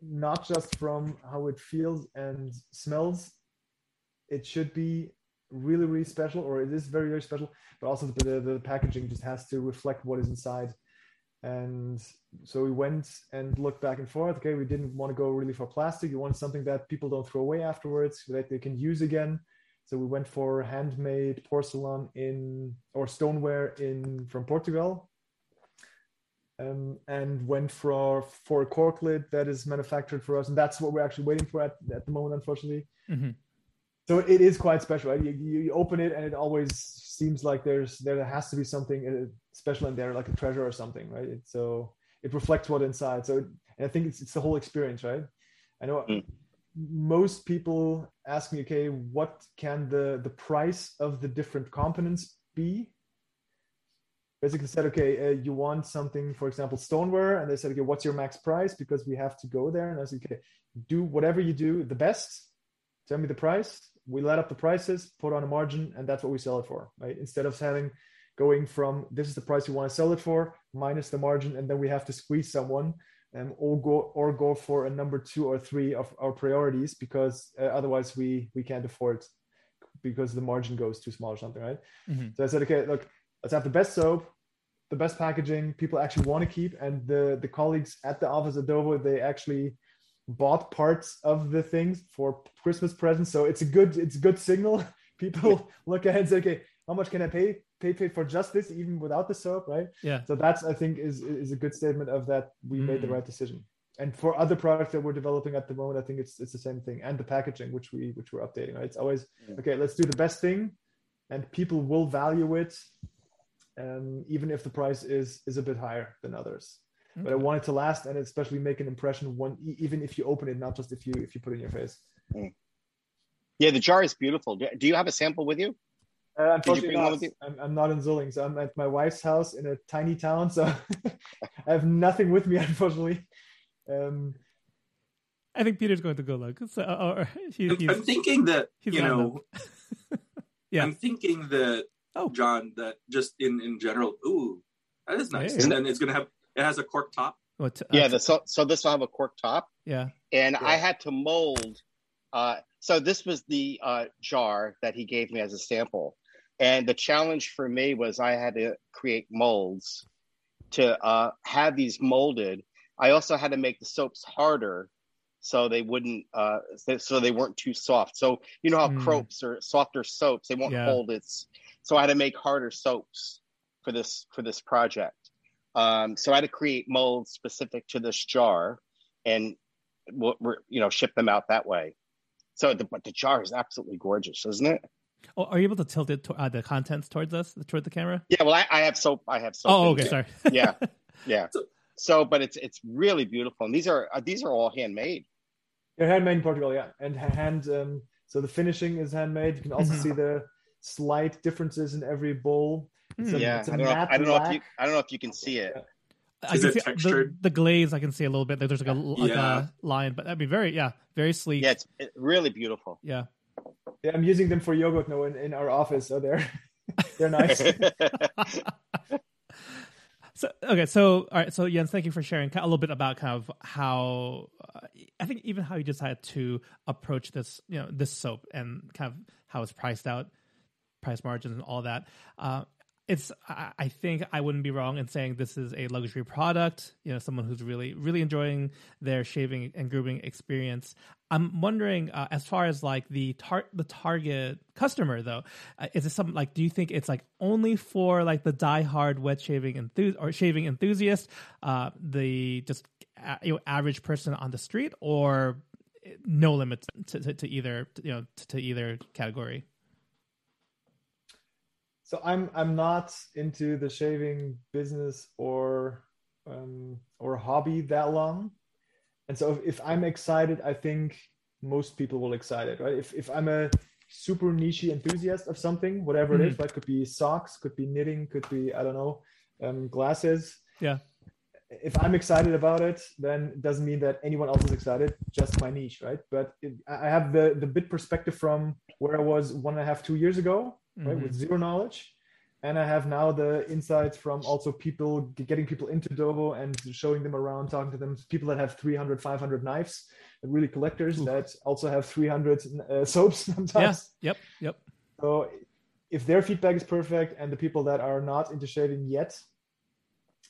not 0.00 0.46
just 0.48 0.76
from 0.76 1.16
how 1.30 1.48
it 1.48 1.58
feels 1.58 2.06
and 2.14 2.52
smells, 2.70 3.32
it 4.32 4.46
should 4.46 4.72
be 4.72 5.10
really, 5.50 5.84
really 5.84 6.04
special, 6.04 6.42
or 6.42 6.62
it 6.62 6.72
is 6.72 6.86
very, 6.86 7.08
very 7.08 7.22
special, 7.22 7.52
but 7.80 7.86
also 7.86 8.06
the, 8.06 8.40
the, 8.40 8.58
packaging 8.60 9.08
just 9.08 9.22
has 9.22 9.46
to 9.48 9.60
reflect 9.60 10.04
what 10.04 10.18
is 10.18 10.28
inside. 10.28 10.72
And 11.42 12.00
so 12.44 12.62
we 12.62 12.70
went 12.70 13.06
and 13.32 13.58
looked 13.58 13.82
back 13.82 13.98
and 13.98 14.08
forth. 14.08 14.36
Okay, 14.36 14.54
we 14.54 14.64
didn't 14.64 14.94
want 14.96 15.10
to 15.10 15.14
go 15.14 15.28
really 15.30 15.52
for 15.52 15.66
plastic. 15.66 16.10
We 16.10 16.16
wanted 16.16 16.36
something 16.36 16.64
that 16.64 16.88
people 16.88 17.10
don't 17.10 17.28
throw 17.28 17.42
away 17.42 17.62
afterwards, 17.62 18.24
that 18.28 18.48
they 18.48 18.58
can 18.58 18.78
use 18.78 19.02
again. 19.02 19.40
So 19.84 19.98
we 19.98 20.06
went 20.06 20.26
for 20.26 20.62
handmade 20.62 21.44
porcelain 21.44 22.08
in 22.14 22.74
or 22.94 23.06
stoneware 23.06 23.74
in 23.78 24.26
from 24.28 24.44
Portugal, 24.44 25.10
um, 26.60 26.98
and 27.08 27.46
went 27.46 27.70
for 27.70 28.24
for 28.46 28.62
a 28.62 28.66
cork 28.66 29.02
lid 29.02 29.24
that 29.32 29.48
is 29.48 29.66
manufactured 29.66 30.22
for 30.22 30.38
us, 30.38 30.48
and 30.48 30.56
that's 30.56 30.80
what 30.80 30.92
we're 30.92 31.02
actually 31.06 31.24
waiting 31.24 31.46
for 31.46 31.60
at, 31.60 31.74
at 31.92 32.06
the 32.06 32.12
moment, 32.12 32.34
unfortunately. 32.34 32.86
Mhm. 33.10 33.34
So 34.08 34.18
it 34.18 34.40
is 34.40 34.56
quite 34.58 34.82
special, 34.82 35.12
right? 35.12 35.22
You, 35.22 35.30
you, 35.30 35.72
open 35.72 36.00
it, 36.00 36.12
and 36.12 36.24
it 36.24 36.34
always 36.34 36.76
seems 36.76 37.44
like 37.44 37.62
there's 37.62 37.98
there 37.98 38.24
has 38.24 38.50
to 38.50 38.56
be 38.56 38.64
something 38.64 39.06
uh, 39.06 39.26
special 39.52 39.86
in 39.88 39.96
there, 39.96 40.12
like 40.12 40.28
a 40.28 40.36
treasure 40.36 40.66
or 40.66 40.72
something, 40.72 41.08
right? 41.08 41.28
It, 41.28 41.42
so 41.44 41.94
it 42.22 42.34
reflects 42.34 42.68
what 42.68 42.82
inside. 42.82 43.26
So 43.26 43.38
and 43.78 43.86
I 43.86 43.88
think 43.88 44.06
it's 44.06 44.20
it's 44.20 44.32
the 44.32 44.40
whole 44.40 44.56
experience, 44.56 45.04
right? 45.04 45.24
I 45.80 45.86
know 45.86 46.06
Mm. 46.08 46.24
most 46.74 47.46
people 47.46 48.12
ask 48.26 48.52
me, 48.52 48.60
okay, 48.62 48.88
what 48.88 49.44
can 49.56 49.88
the 49.88 50.20
the 50.22 50.30
price 50.30 50.94
of 50.98 51.20
the 51.20 51.28
different 51.28 51.70
components 51.70 52.36
be? 52.54 52.90
Basically 54.40 54.66
said, 54.66 54.86
okay, 54.86 55.28
uh, 55.28 55.30
you 55.30 55.52
want 55.52 55.86
something, 55.86 56.34
for 56.34 56.48
example, 56.48 56.76
stoneware, 56.76 57.38
and 57.38 57.48
they 57.48 57.56
said, 57.56 57.70
okay, 57.70 57.80
what's 57.80 58.04
your 58.04 58.14
max 58.14 58.36
price? 58.36 58.74
Because 58.74 59.06
we 59.06 59.14
have 59.14 59.38
to 59.38 59.46
go 59.46 59.70
there. 59.70 59.92
And 59.92 60.00
I 60.00 60.04
said, 60.04 60.20
okay, 60.24 60.40
do 60.88 61.04
whatever 61.04 61.40
you 61.40 61.52
do 61.52 61.84
the 61.84 61.94
best. 61.94 62.48
Tell 63.06 63.18
me 63.18 63.28
the 63.28 63.34
price. 63.34 63.91
We 64.06 64.20
let 64.20 64.38
up 64.38 64.48
the 64.48 64.54
prices, 64.54 65.12
put 65.20 65.32
on 65.32 65.44
a 65.44 65.46
margin, 65.46 65.94
and 65.96 66.08
that's 66.08 66.22
what 66.22 66.32
we 66.32 66.38
sell 66.38 66.58
it 66.58 66.66
for, 66.66 66.90
right? 66.98 67.16
Instead 67.18 67.46
of 67.46 67.58
having 67.58 67.90
going 68.38 68.66
from 68.66 69.06
this 69.10 69.28
is 69.28 69.34
the 69.34 69.40
price 69.40 69.68
you 69.68 69.74
want 69.74 69.88
to 69.90 69.94
sell 69.94 70.12
it 70.12 70.20
for 70.20 70.54
minus 70.74 71.10
the 71.10 71.18
margin, 71.18 71.56
and 71.56 71.68
then 71.68 71.78
we 71.78 71.88
have 71.88 72.04
to 72.06 72.12
squeeze 72.12 72.50
someone 72.50 72.94
um, 73.36 73.54
or 73.58 73.80
go 73.80 74.12
or 74.14 74.32
go 74.32 74.54
for 74.54 74.86
a 74.86 74.90
number 74.90 75.18
two 75.18 75.46
or 75.46 75.58
three 75.58 75.94
of 75.94 76.14
our 76.18 76.32
priorities 76.32 76.94
because 76.94 77.50
uh, 77.60 77.64
otherwise 77.64 78.16
we 78.16 78.50
we 78.54 78.62
can't 78.62 78.84
afford 78.84 79.24
because 80.02 80.34
the 80.34 80.40
margin 80.40 80.74
goes 80.76 81.00
too 81.00 81.10
small 81.10 81.32
or 81.32 81.36
something, 81.36 81.62
right? 81.62 81.78
Mhm. 82.08 82.34
So 82.36 82.44
I 82.44 82.46
said, 82.46 82.62
okay, 82.62 82.86
look, 82.86 83.06
let's 83.42 83.52
have 83.52 83.64
the 83.64 83.70
best 83.70 83.94
soap, 83.94 84.26
the 84.90 84.96
best 84.96 85.18
packaging, 85.18 85.74
people 85.74 85.98
actually 85.98 86.26
want 86.26 86.42
to 86.42 86.54
keep, 86.54 86.74
and 86.80 87.06
the 87.06 87.38
the 87.40 87.48
colleagues 87.48 87.98
at 88.04 88.20
the 88.20 88.28
office 88.28 88.56
at 88.56 88.66
Dovo 88.66 89.02
they 89.02 89.20
actually 89.20 89.76
bought 90.28 90.70
parts 90.70 91.18
of 91.24 91.50
the 91.50 91.62
things 91.62 92.04
for 92.10 92.42
Christmas 92.62 92.92
presents. 92.92 93.30
So 93.30 93.44
it's 93.44 93.62
a 93.62 93.64
good 93.66 93.96
it's 93.96 94.16
a 94.16 94.20
good 94.20 94.38
signal. 94.38 94.84
People 95.18 95.70
look 95.86 96.06
ahead 96.06 96.20
and 96.22 96.28
say, 96.28 96.36
okay, 96.36 96.62
how 96.88 96.94
much 96.94 97.10
can 97.10 97.22
I 97.22 97.28
pay 97.28 97.58
pay 97.80 97.92
pay 97.92 98.08
for 98.08 98.24
just 98.24 98.52
this, 98.52 98.70
even 98.70 98.98
without 98.98 99.28
the 99.28 99.34
soap, 99.34 99.66
right? 99.68 99.88
Yeah. 100.02 100.24
So 100.24 100.34
that's 100.34 100.64
I 100.64 100.72
think 100.74 100.98
is 100.98 101.22
is 101.22 101.52
a 101.52 101.56
good 101.56 101.74
statement 101.74 102.10
of 102.10 102.26
that 102.26 102.52
we 102.68 102.80
made 102.80 103.00
the 103.02 103.06
Mm. 103.06 103.12
right 103.16 103.24
decision. 103.24 103.64
And 103.98 104.16
for 104.16 104.36
other 104.38 104.56
products 104.56 104.92
that 104.92 105.00
we're 105.00 105.12
developing 105.12 105.54
at 105.54 105.68
the 105.68 105.74
moment, 105.74 105.98
I 106.02 106.06
think 106.06 106.18
it's 106.18 106.40
it's 106.40 106.52
the 106.52 106.58
same 106.58 106.80
thing. 106.80 107.02
And 107.02 107.18
the 107.18 107.24
packaging, 107.24 107.72
which 107.72 107.92
we 107.92 108.12
which 108.16 108.32
we're 108.32 108.46
updating, 108.48 108.74
right? 108.76 108.84
It's 108.84 108.96
always 108.96 109.26
Yeah. 109.48 109.56
okay. 109.60 109.74
Let's 109.76 109.94
do 109.94 110.04
the 110.04 110.16
best 110.16 110.40
thing, 110.40 110.72
and 111.30 111.50
people 111.52 111.82
will 111.82 112.06
value 112.06 112.54
it, 112.56 112.74
um, 113.78 114.24
even 114.28 114.50
if 114.50 114.62
the 114.64 114.70
price 114.70 115.02
is 115.02 115.42
is 115.46 115.56
a 115.56 115.62
bit 115.62 115.76
higher 115.76 116.16
than 116.22 116.34
others. 116.34 116.78
But 117.16 117.32
I 117.32 117.36
want 117.36 117.58
it 117.58 117.64
to 117.64 117.72
last, 117.72 118.06
and 118.06 118.16
especially 118.16 118.58
make 118.58 118.80
an 118.80 118.86
impression 118.86 119.36
one 119.36 119.58
e- 119.64 119.76
even 119.78 120.02
if 120.02 120.16
you 120.16 120.24
open 120.24 120.48
it, 120.48 120.58
not 120.58 120.74
just 120.74 120.92
if 120.92 121.06
you 121.06 121.12
if 121.16 121.34
you 121.34 121.40
put 121.40 121.52
it 121.52 121.56
in 121.56 121.62
your 121.62 121.70
face. 121.70 121.98
Yeah, 123.58 123.70
the 123.70 123.80
jar 123.80 124.02
is 124.02 124.14
beautiful. 124.14 124.56
Do 124.56 124.68
do 124.78 124.86
you 124.86 124.94
have 124.94 125.06
a 125.06 125.12
sample 125.12 125.44
with 125.44 125.58
you? 125.58 125.76
Uh, 126.38 126.54
unfortunately, 126.54 126.88
bring 126.88 127.02
one 127.02 127.04
not. 127.04 127.12
with 127.12 127.22
you? 127.22 127.32
I'm, 127.42 127.56
I'm 127.60 127.74
not 127.74 127.90
in 127.90 128.00
Solingen, 128.00 128.32
so 128.32 128.42
I'm 128.42 128.56
at 128.56 128.74
my 128.74 128.86
wife's 128.86 129.20
house 129.20 129.52
in 129.52 129.66
a 129.66 129.76
tiny 129.88 130.14
town, 130.14 130.50
so 130.50 130.64
I 131.66 131.70
have 131.70 131.84
nothing 131.84 132.30
with 132.30 132.46
me, 132.46 132.56
unfortunately. 132.68 133.26
Um, 133.86 134.34
I 135.54 135.62
think 135.62 135.78
Peter's 135.78 136.00
going 136.00 136.16
to 136.16 136.22
go 136.22 136.36
look. 136.36 136.58
So, 136.70 136.82
uh, 136.82 137.14
or 137.18 137.28
he, 137.52 137.68
I'm, 137.68 137.76
he's, 137.76 137.90
I'm 137.90 138.02
thinking 138.02 138.46
that 138.46 138.68
he's 138.80 138.94
you 138.94 139.02
know. 139.02 139.40
Yeah. 140.70 140.84
I'm 140.84 140.94
thinking 140.94 141.48
that 141.50 141.84
Oh. 142.14 142.28
John, 142.30 142.72
that 142.76 142.96
just 143.10 143.34
in 143.38 143.60
in 143.60 143.78
general, 143.78 144.14
ooh, 144.26 144.62
that 145.06 145.20
is 145.20 145.30
nice. 145.30 145.56
Hey. 145.56 145.62
And 145.62 145.72
then 145.72 145.86
it's 145.86 145.98
gonna 145.98 146.12
have 146.12 146.26
it 146.56 146.62
has 146.62 146.78
a 146.78 146.84
cork 146.84 147.12
top. 147.12 147.36
what, 147.56 147.80
uh, 147.82 147.84
Yeah, 147.92 148.08
the, 148.08 148.18
so 148.18 148.42
so 148.46 148.64
this 148.64 148.84
will 148.84 148.90
have 148.92 149.02
a 149.02 149.06
cork 149.06 149.36
top, 149.36 149.68
yeah. 149.84 150.08
and 150.32 150.56
I 150.56 150.76
had 150.76 151.00
to 151.00 151.10
mold. 151.10 151.80
Uh, 152.32 152.56
so 152.80 152.98
this 152.98 153.24
was 153.24 153.42
the 153.44 153.78
uh, 153.82 154.04
jar 154.20 154.76
that 154.82 154.94
he 154.94 155.04
gave 155.04 155.30
me 155.30 155.40
as 155.40 155.52
a 155.52 155.58
sample, 155.58 156.16
and 156.58 156.88
the 156.88 156.94
challenge 156.94 157.52
for 157.54 157.68
me 157.68 157.94
was 157.94 158.18
I 158.18 158.32
had 158.32 158.54
to 158.54 158.76
create 158.92 159.26
molds 159.30 160.06
to 160.72 160.98
uh, 161.04 161.32
have 161.44 161.76
these 161.76 162.00
molded. 162.00 162.62
I 162.98 163.10
also 163.10 163.36
had 163.36 163.50
to 163.50 163.56
make 163.56 163.78
the 163.80 163.86
soaps 163.86 164.24
harder 164.24 164.88
so 165.40 165.68
they 165.68 165.82
wouldn't 165.82 166.24
uh, 166.32 166.58
so 166.98 167.18
they 167.20 167.32
weren't 167.32 167.56
too 167.56 167.74
soft. 167.74 168.16
So 168.16 168.40
you 168.62 168.70
know 168.70 168.78
how 168.78 168.88
Mm. 168.88 168.98
croaps 168.98 169.42
or 169.42 169.60
softer 169.60 170.04
soaps 170.04 170.48
they 170.48 170.54
won't 170.54 170.72
Yeah. 170.72 170.84
hold 170.84 171.10
its. 171.10 171.46
So 171.82 171.96
I 171.96 172.02
had 172.02 172.06
to 172.10 172.14
make 172.14 172.36
harder 172.36 172.70
soaps 172.70 173.40
for 173.82 173.92
this 173.92 174.26
for 174.32 174.42
this 174.42 174.60
project. 174.60 175.21
Um, 175.74 176.16
so 176.16 176.32
I 176.32 176.36
had 176.36 176.40
to 176.42 176.48
create 176.48 176.86
molds 176.88 177.30
specific 177.30 177.86
to 177.88 178.00
this 178.00 178.22
jar, 178.24 178.78
and 179.24 179.56
we're, 180.12 180.34
we're 180.40 180.56
you 180.68 180.80
know 180.80 180.90
ship 180.90 181.14
them 181.14 181.28
out 181.28 181.44
that 181.48 181.66
way. 181.66 181.94
So 182.54 182.74
the 182.74 182.84
but 182.84 183.04
the 183.04 183.12
jar 183.12 183.42
is 183.42 183.52
absolutely 183.52 183.96
gorgeous, 183.98 184.44
isn't 184.46 184.66
it? 184.66 184.84
Oh, 185.36 185.44
are 185.44 185.58
you 185.58 185.64
able 185.64 185.76
to 185.76 185.84
tilt 185.84 186.10
it 186.10 186.24
to, 186.24 186.34
uh, 186.34 186.48
the 186.48 186.62
contents 186.62 187.08
towards 187.08 187.32
us, 187.32 187.54
toward 187.68 187.84
the 187.84 187.90
camera? 187.90 188.22
Yeah. 188.28 188.42
Well, 188.42 188.54
I, 188.54 188.66
I 188.70 188.80
have 188.80 188.96
soap. 188.98 189.22
I 189.28 189.38
have 189.38 189.54
soap. 189.54 189.70
oh, 189.72 189.88
okay. 189.90 190.02
here. 190.02 190.10
Sorry. 190.10 190.26
Yeah, 190.52 190.74
yeah. 191.26 191.46
So- 191.52 191.64
So, 191.96 192.24
but 192.24 192.42
it's 192.42 192.56
it's 192.56 192.80
really 192.84 193.24
beautiful, 193.24 193.66
and 193.66 193.74
these 193.74 193.86
are 193.86 194.08
uh, 194.14 194.20
these 194.24 194.42
are 194.42 194.50
all 194.50 194.70
handmade. 194.74 195.24
they're 195.96 196.08
handmade 196.08 196.38
in 196.38 196.42
Portugal, 196.42 196.72
yeah, 196.74 196.88
and 197.00 197.14
hand. 197.16 197.68
Um, 197.68 198.02
so 198.26 198.40
the 198.40 198.48
finishing 198.48 198.96
is 198.98 199.12
handmade. 199.12 199.56
You 199.56 199.62
can 199.62 199.72
also 199.72 199.92
Mhm. 199.92 200.02
see 200.02 200.10
the 200.10 200.42
slight 200.80 201.40
differences 201.42 201.94
in 201.94 202.02
every 202.02 202.32
bowl. 202.34 202.88
It's 203.18 203.28
a- 203.28 203.32
Hmm. 203.32 203.38
yeah, 203.38 203.58
it's 203.60 203.68
a 203.68 203.72
I 203.74 203.76
don't 203.76 203.86
know. 203.86 204.06
I 204.10 204.18
don't 204.18 204.26
know 204.28 204.36
if 204.44 204.52
you. 204.54 204.60
I 204.78 204.84
don't 204.84 204.94
know 204.94 205.00
if 205.00 205.12
you 205.12 205.18
can 205.18 205.32
see 205.32 205.58
it. 205.58 205.74
I 206.48 206.54
Is 206.54 206.60
can 206.60 206.70
it 206.70 206.72
see 206.74 206.78
the, 206.80 206.84
textured? 206.84 207.38
the 207.40 207.50
glaze. 207.50 207.92
I 207.94 208.00
can 208.00 208.10
see 208.12 208.24
a 208.24 208.30
little 208.30 208.44
bit. 208.44 208.58
There's 208.58 208.80
like 208.80 208.88
a 208.88 208.92
like 208.98 209.30
Yeah. 209.30 209.66
a 209.82 209.86
line, 209.86 210.12
but 210.14 210.24
that'd 210.24 210.38
be 210.38 210.46
very 210.46 210.74
yeah, 210.74 210.92
very 211.14 211.32
sleek. 211.32 211.62
Yeah, 211.62 211.70
it's 211.72 211.86
it, 211.98 212.12
really 212.16 212.50
beautiful. 212.50 212.98
yeah. 213.02 213.24
Yeah, 214.02 214.10
I'm 214.14 214.24
using 214.24 214.48
them 214.48 214.58
for 214.58 214.74
yogurt 214.74 215.08
now 215.08 215.22
in, 215.24 215.36
in 215.36 215.54
our 215.54 215.70
office, 215.70 216.08
so 216.08 216.18
they're 216.18 216.44
they're 217.18 217.28
nice. 217.30 217.62
So 220.34 220.50
okay, 220.64 220.86
so 220.86 221.28
all 221.30 221.38
right, 221.38 221.52
so 221.52 221.68
Jens, 221.68 221.90
thank 221.90 222.04
you 222.06 222.10
for 222.10 222.22
sharing 222.22 222.50
a 222.56 222.62
little 222.62 222.78
bit 222.78 222.90
about 222.90 223.16
kind 223.18 223.34
of 223.36 223.50
how 223.60 224.48
uh, 224.74 224.80
I 225.20 225.26
think 225.26 225.42
even 225.44 225.62
how 225.62 225.76
you 225.76 225.84
decided 225.84 226.22
to 226.34 226.62
approach 226.86 227.30
this, 227.32 227.60
you 227.68 227.78
know, 227.78 227.86
this 227.92 228.10
soap 228.10 228.46
and 228.52 228.90
kind 228.94 229.12
of 229.12 229.18
how 229.46 229.62
it's 229.62 229.72
priced 229.72 230.06
out, 230.06 230.28
price 231.00 231.22
margins 231.22 231.54
and 231.54 231.62
all 231.62 231.82
that. 231.82 232.08
Uh, 232.38 232.64
it's 233.08 233.32
I, 233.48 233.88
think 233.88 234.22
I 234.32 234.40
wouldn't 234.40 234.62
be 234.62 234.70
wrong 234.70 234.96
in 234.96 235.08
saying 235.08 235.34
this 235.34 235.58
is 235.58 235.74
a 235.76 235.88
luxury 235.88 236.24
product. 236.24 236.94
You 237.04 237.12
know, 237.12 237.18
someone 237.18 237.44
who's 237.46 237.62
really 237.62 237.94
really 237.94 238.22
enjoying 238.22 238.70
their 239.00 239.24
shaving 239.24 239.72
and 239.74 239.90
grooming 239.90 240.20
experience. 240.20 240.94
I'm 241.30 241.60
wondering, 241.60 242.10
uh, 242.10 242.28
as 242.30 242.46
far 242.46 242.66
as 242.66 242.82
like 242.82 243.08
the 243.08 243.32
tar- 243.34 243.66
the 243.72 243.84
target 243.84 244.58
customer 244.74 245.20
though, 245.22 245.42
uh, 245.78 245.88
is 245.94 246.06
it 246.06 246.10
something 246.10 246.34
like? 246.34 246.54
Do 246.54 246.62
you 246.62 246.70
think 246.70 246.90
it's 246.90 247.08
like 247.08 247.24
only 247.40 247.76
for 247.76 248.22
like 248.22 248.44
the 248.44 248.52
diehard 248.52 249.18
wet 249.18 249.40
shaving 249.40 249.76
enthusi- 249.76 250.16
or 250.18 250.30
shaving 250.30 250.66
enthusiast, 250.66 251.28
uh, 251.62 251.90
the 252.00 252.60
just 252.62 252.86
uh, 253.24 253.36
you 253.42 253.54
know 253.54 253.60
average 253.66 254.02
person 254.02 254.34
on 254.34 254.52
the 254.52 254.58
street, 254.58 254.92
or 255.00 255.58
no 256.24 256.54
limits 256.54 256.86
to, 257.06 257.20
to, 257.20 257.34
to 257.34 257.48
either 257.48 257.88
you 258.02 258.12
know 258.12 258.26
to, 258.36 258.46
to 258.48 258.60
either 258.60 258.98
category? 259.12 259.64
So 262.12 262.20
I'm 262.22 262.50
I'm 262.54 262.76
not 262.76 263.16
into 263.36 263.78
the 263.78 263.88
shaving 263.88 264.58
business 264.74 265.28
or 265.38 266.04
um, 266.46 266.98
or 267.18 267.38
hobby 267.38 267.80
that 267.92 268.12
long, 268.12 268.50
and 269.30 269.38
so 269.38 269.52
if, 269.52 269.60
if 269.64 269.80
I'm 269.82 270.04
excited, 270.04 270.60
I 270.60 270.74
think 270.74 271.16
most 271.62 271.96
people 271.96 272.20
will 272.20 272.34
excited, 272.34 272.80
right? 272.80 272.92
If 272.92 273.14
if 273.14 273.30
I'm 273.30 273.48
a 273.48 273.70
super 274.10 274.52
niche 274.52 274.84
enthusiast 274.84 275.48
of 275.48 275.56
something, 275.56 276.04
whatever 276.04 276.34
mm-hmm. 276.34 276.42
it 276.42 276.52
is, 276.52 276.58
right? 276.58 276.70
Could 276.70 276.84
be 276.84 277.06
socks, 277.06 277.56
could 277.56 277.74
be 277.76 277.86
knitting, 277.86 278.28
could 278.30 278.46
be 278.50 278.74
I 278.74 278.82
don't 278.82 278.98
know, 279.00 279.22
um, 279.62 279.88
glasses. 279.88 280.58
Yeah. 280.80 280.98
If 281.70 281.96
I'm 282.02 282.14
excited 282.14 282.52
about 282.52 282.82
it, 282.82 283.00
then 283.18 283.52
it 283.54 283.62
doesn't 283.62 283.86
mean 283.86 284.00
that 284.00 284.20
anyone 284.22 284.50
else 284.50 284.62
is 284.66 284.72
excited. 284.72 285.14
Just 285.30 285.58
my 285.62 285.70
niche, 285.70 286.02
right? 286.02 286.20
But 286.30 286.52
it, 286.60 286.74
I 286.86 287.08
have 287.08 287.32
the 287.32 287.56
the 287.58 287.66
bit 287.66 287.88
perspective 287.88 288.34
from 288.34 288.76
where 288.98 289.16
I 289.18 289.22
was 289.22 289.54
one 289.54 289.72
and 289.72 289.82
a 289.82 289.86
half, 289.86 290.02
two 290.02 290.16
years 290.16 290.36
ago, 290.36 290.76
mm-hmm. 290.98 291.08
right, 291.08 291.20
with 291.20 291.32
zero 291.32 291.56
knowledge, 291.56 292.14
and 292.64 292.78
I 292.78 292.86
have 292.86 293.06
now 293.06 293.32
the 293.32 293.68
insights 293.70 294.16
from 294.16 294.42
also 294.44 294.70
people 294.70 295.22
getting 295.46 295.66
people 295.66 295.88
into 295.88 296.08
Dovo 296.10 296.60
and 296.60 296.76
showing 296.94 297.22
them 297.22 297.34
around, 297.34 297.68
talking 297.68 297.90
to 297.90 297.96
them, 297.96 298.16
people 298.28 298.48
that 298.48 298.58
have 298.58 298.76
300, 298.76 299.20
500 299.20 299.64
knives, 299.64 300.06
really 300.42 300.68
collectors 300.68 301.18
Ooh. 301.20 301.24
that 301.24 301.54
also 301.64 301.88
have 301.88 302.06
300 302.06 302.62
uh, 302.88 303.04
soaps 303.14 303.38
sometimes. 303.38 304.10
Yeah. 304.20 304.30
Yep. 304.30 304.36
Yep. 304.60 304.76
So 305.20 305.50
if 306.10 306.24
their 306.24 306.40
feedback 306.42 306.76
is 306.76 306.84
perfect 306.84 307.34
and 307.40 307.50
the 307.50 307.56
people 307.56 307.82
that 307.84 308.00
are 308.00 308.20
not 308.20 308.52
into 308.52 308.66
shaving 308.66 309.06
yet 309.06 309.36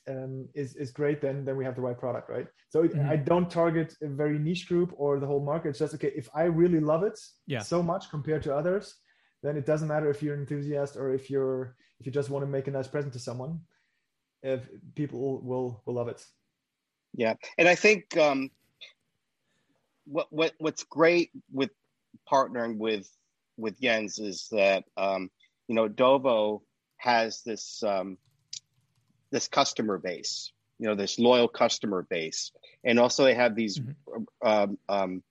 um, 0.09 0.49
is 0.55 0.75
is 0.75 0.91
great, 0.91 1.21
then 1.21 1.45
then 1.45 1.57
we 1.57 1.65
have 1.65 1.77
the 1.77 1.81
right 1.81 1.99
product, 1.99 2.29
right? 2.29 2.47
So 2.69 2.83
mm-hmm. 2.83 3.09
I 3.09 3.17
don't 3.17 3.49
target 3.49 3.95
a 4.03 4.09
very 4.09 4.39
niche 4.39 4.67
group 4.67 4.93
or 4.97 5.21
the 5.21 5.27
whole 5.27 5.45
market. 5.45 5.71
It's 5.71 5.79
just 5.79 5.95
okay 5.95 6.13
if 6.17 6.29
I 6.35 6.45
really 6.45 6.81
love 6.81 7.05
it 7.05 7.19
yeah. 7.47 7.61
so 7.61 7.83
much 7.83 8.11
compared 8.11 8.43
to 8.43 8.55
others, 8.55 8.97
then 9.43 9.57
it 9.57 9.67
doesn't 9.67 9.89
matter 9.89 10.11
if 10.11 10.23
you're 10.23 10.35
an 10.35 10.41
enthusiast 10.41 10.97
or 10.97 11.13
if 11.13 11.31
you're 11.31 11.77
if 12.01 12.07
you 12.07 12.13
just 12.13 12.31
want 12.31 12.45
to 12.45 12.51
make 12.51 12.69
a 12.69 12.71
nice 12.71 12.89
present 12.89 13.13
to 13.13 13.19
someone. 13.19 13.61
If 14.43 14.69
people 14.95 15.41
will 15.43 15.83
will 15.85 15.95
love 15.95 16.09
it. 16.09 16.25
Yeah, 17.15 17.35
and 17.59 17.69
I 17.69 17.75
think 17.75 18.17
um, 18.17 18.51
what 20.05 20.27
what 20.31 20.53
what's 20.59 20.85
great 20.85 21.31
with 21.53 21.71
partnering 22.31 22.79
with 22.79 23.09
with 23.57 23.81
Jens 23.81 24.19
is 24.19 24.49
that 24.51 24.85
um, 24.97 25.31
you 25.69 25.75
know 25.75 25.89
Dovo 25.89 26.63
has 26.97 27.43
this 27.43 27.83
um, 27.83 28.19
this 29.33 29.49
customer 29.49 29.99
base, 29.99 30.53
you 30.79 30.87
know, 30.87 30.95
this 30.95 31.19
loyal 31.19 31.49
customer 31.49 32.07
base, 32.09 32.53
and 32.85 32.99
also 32.99 33.25
they 33.25 33.35
have 33.35 33.57
these 33.57 33.79
mm-hmm. 33.79 34.49
um, 34.49 34.79
um, 34.89 35.23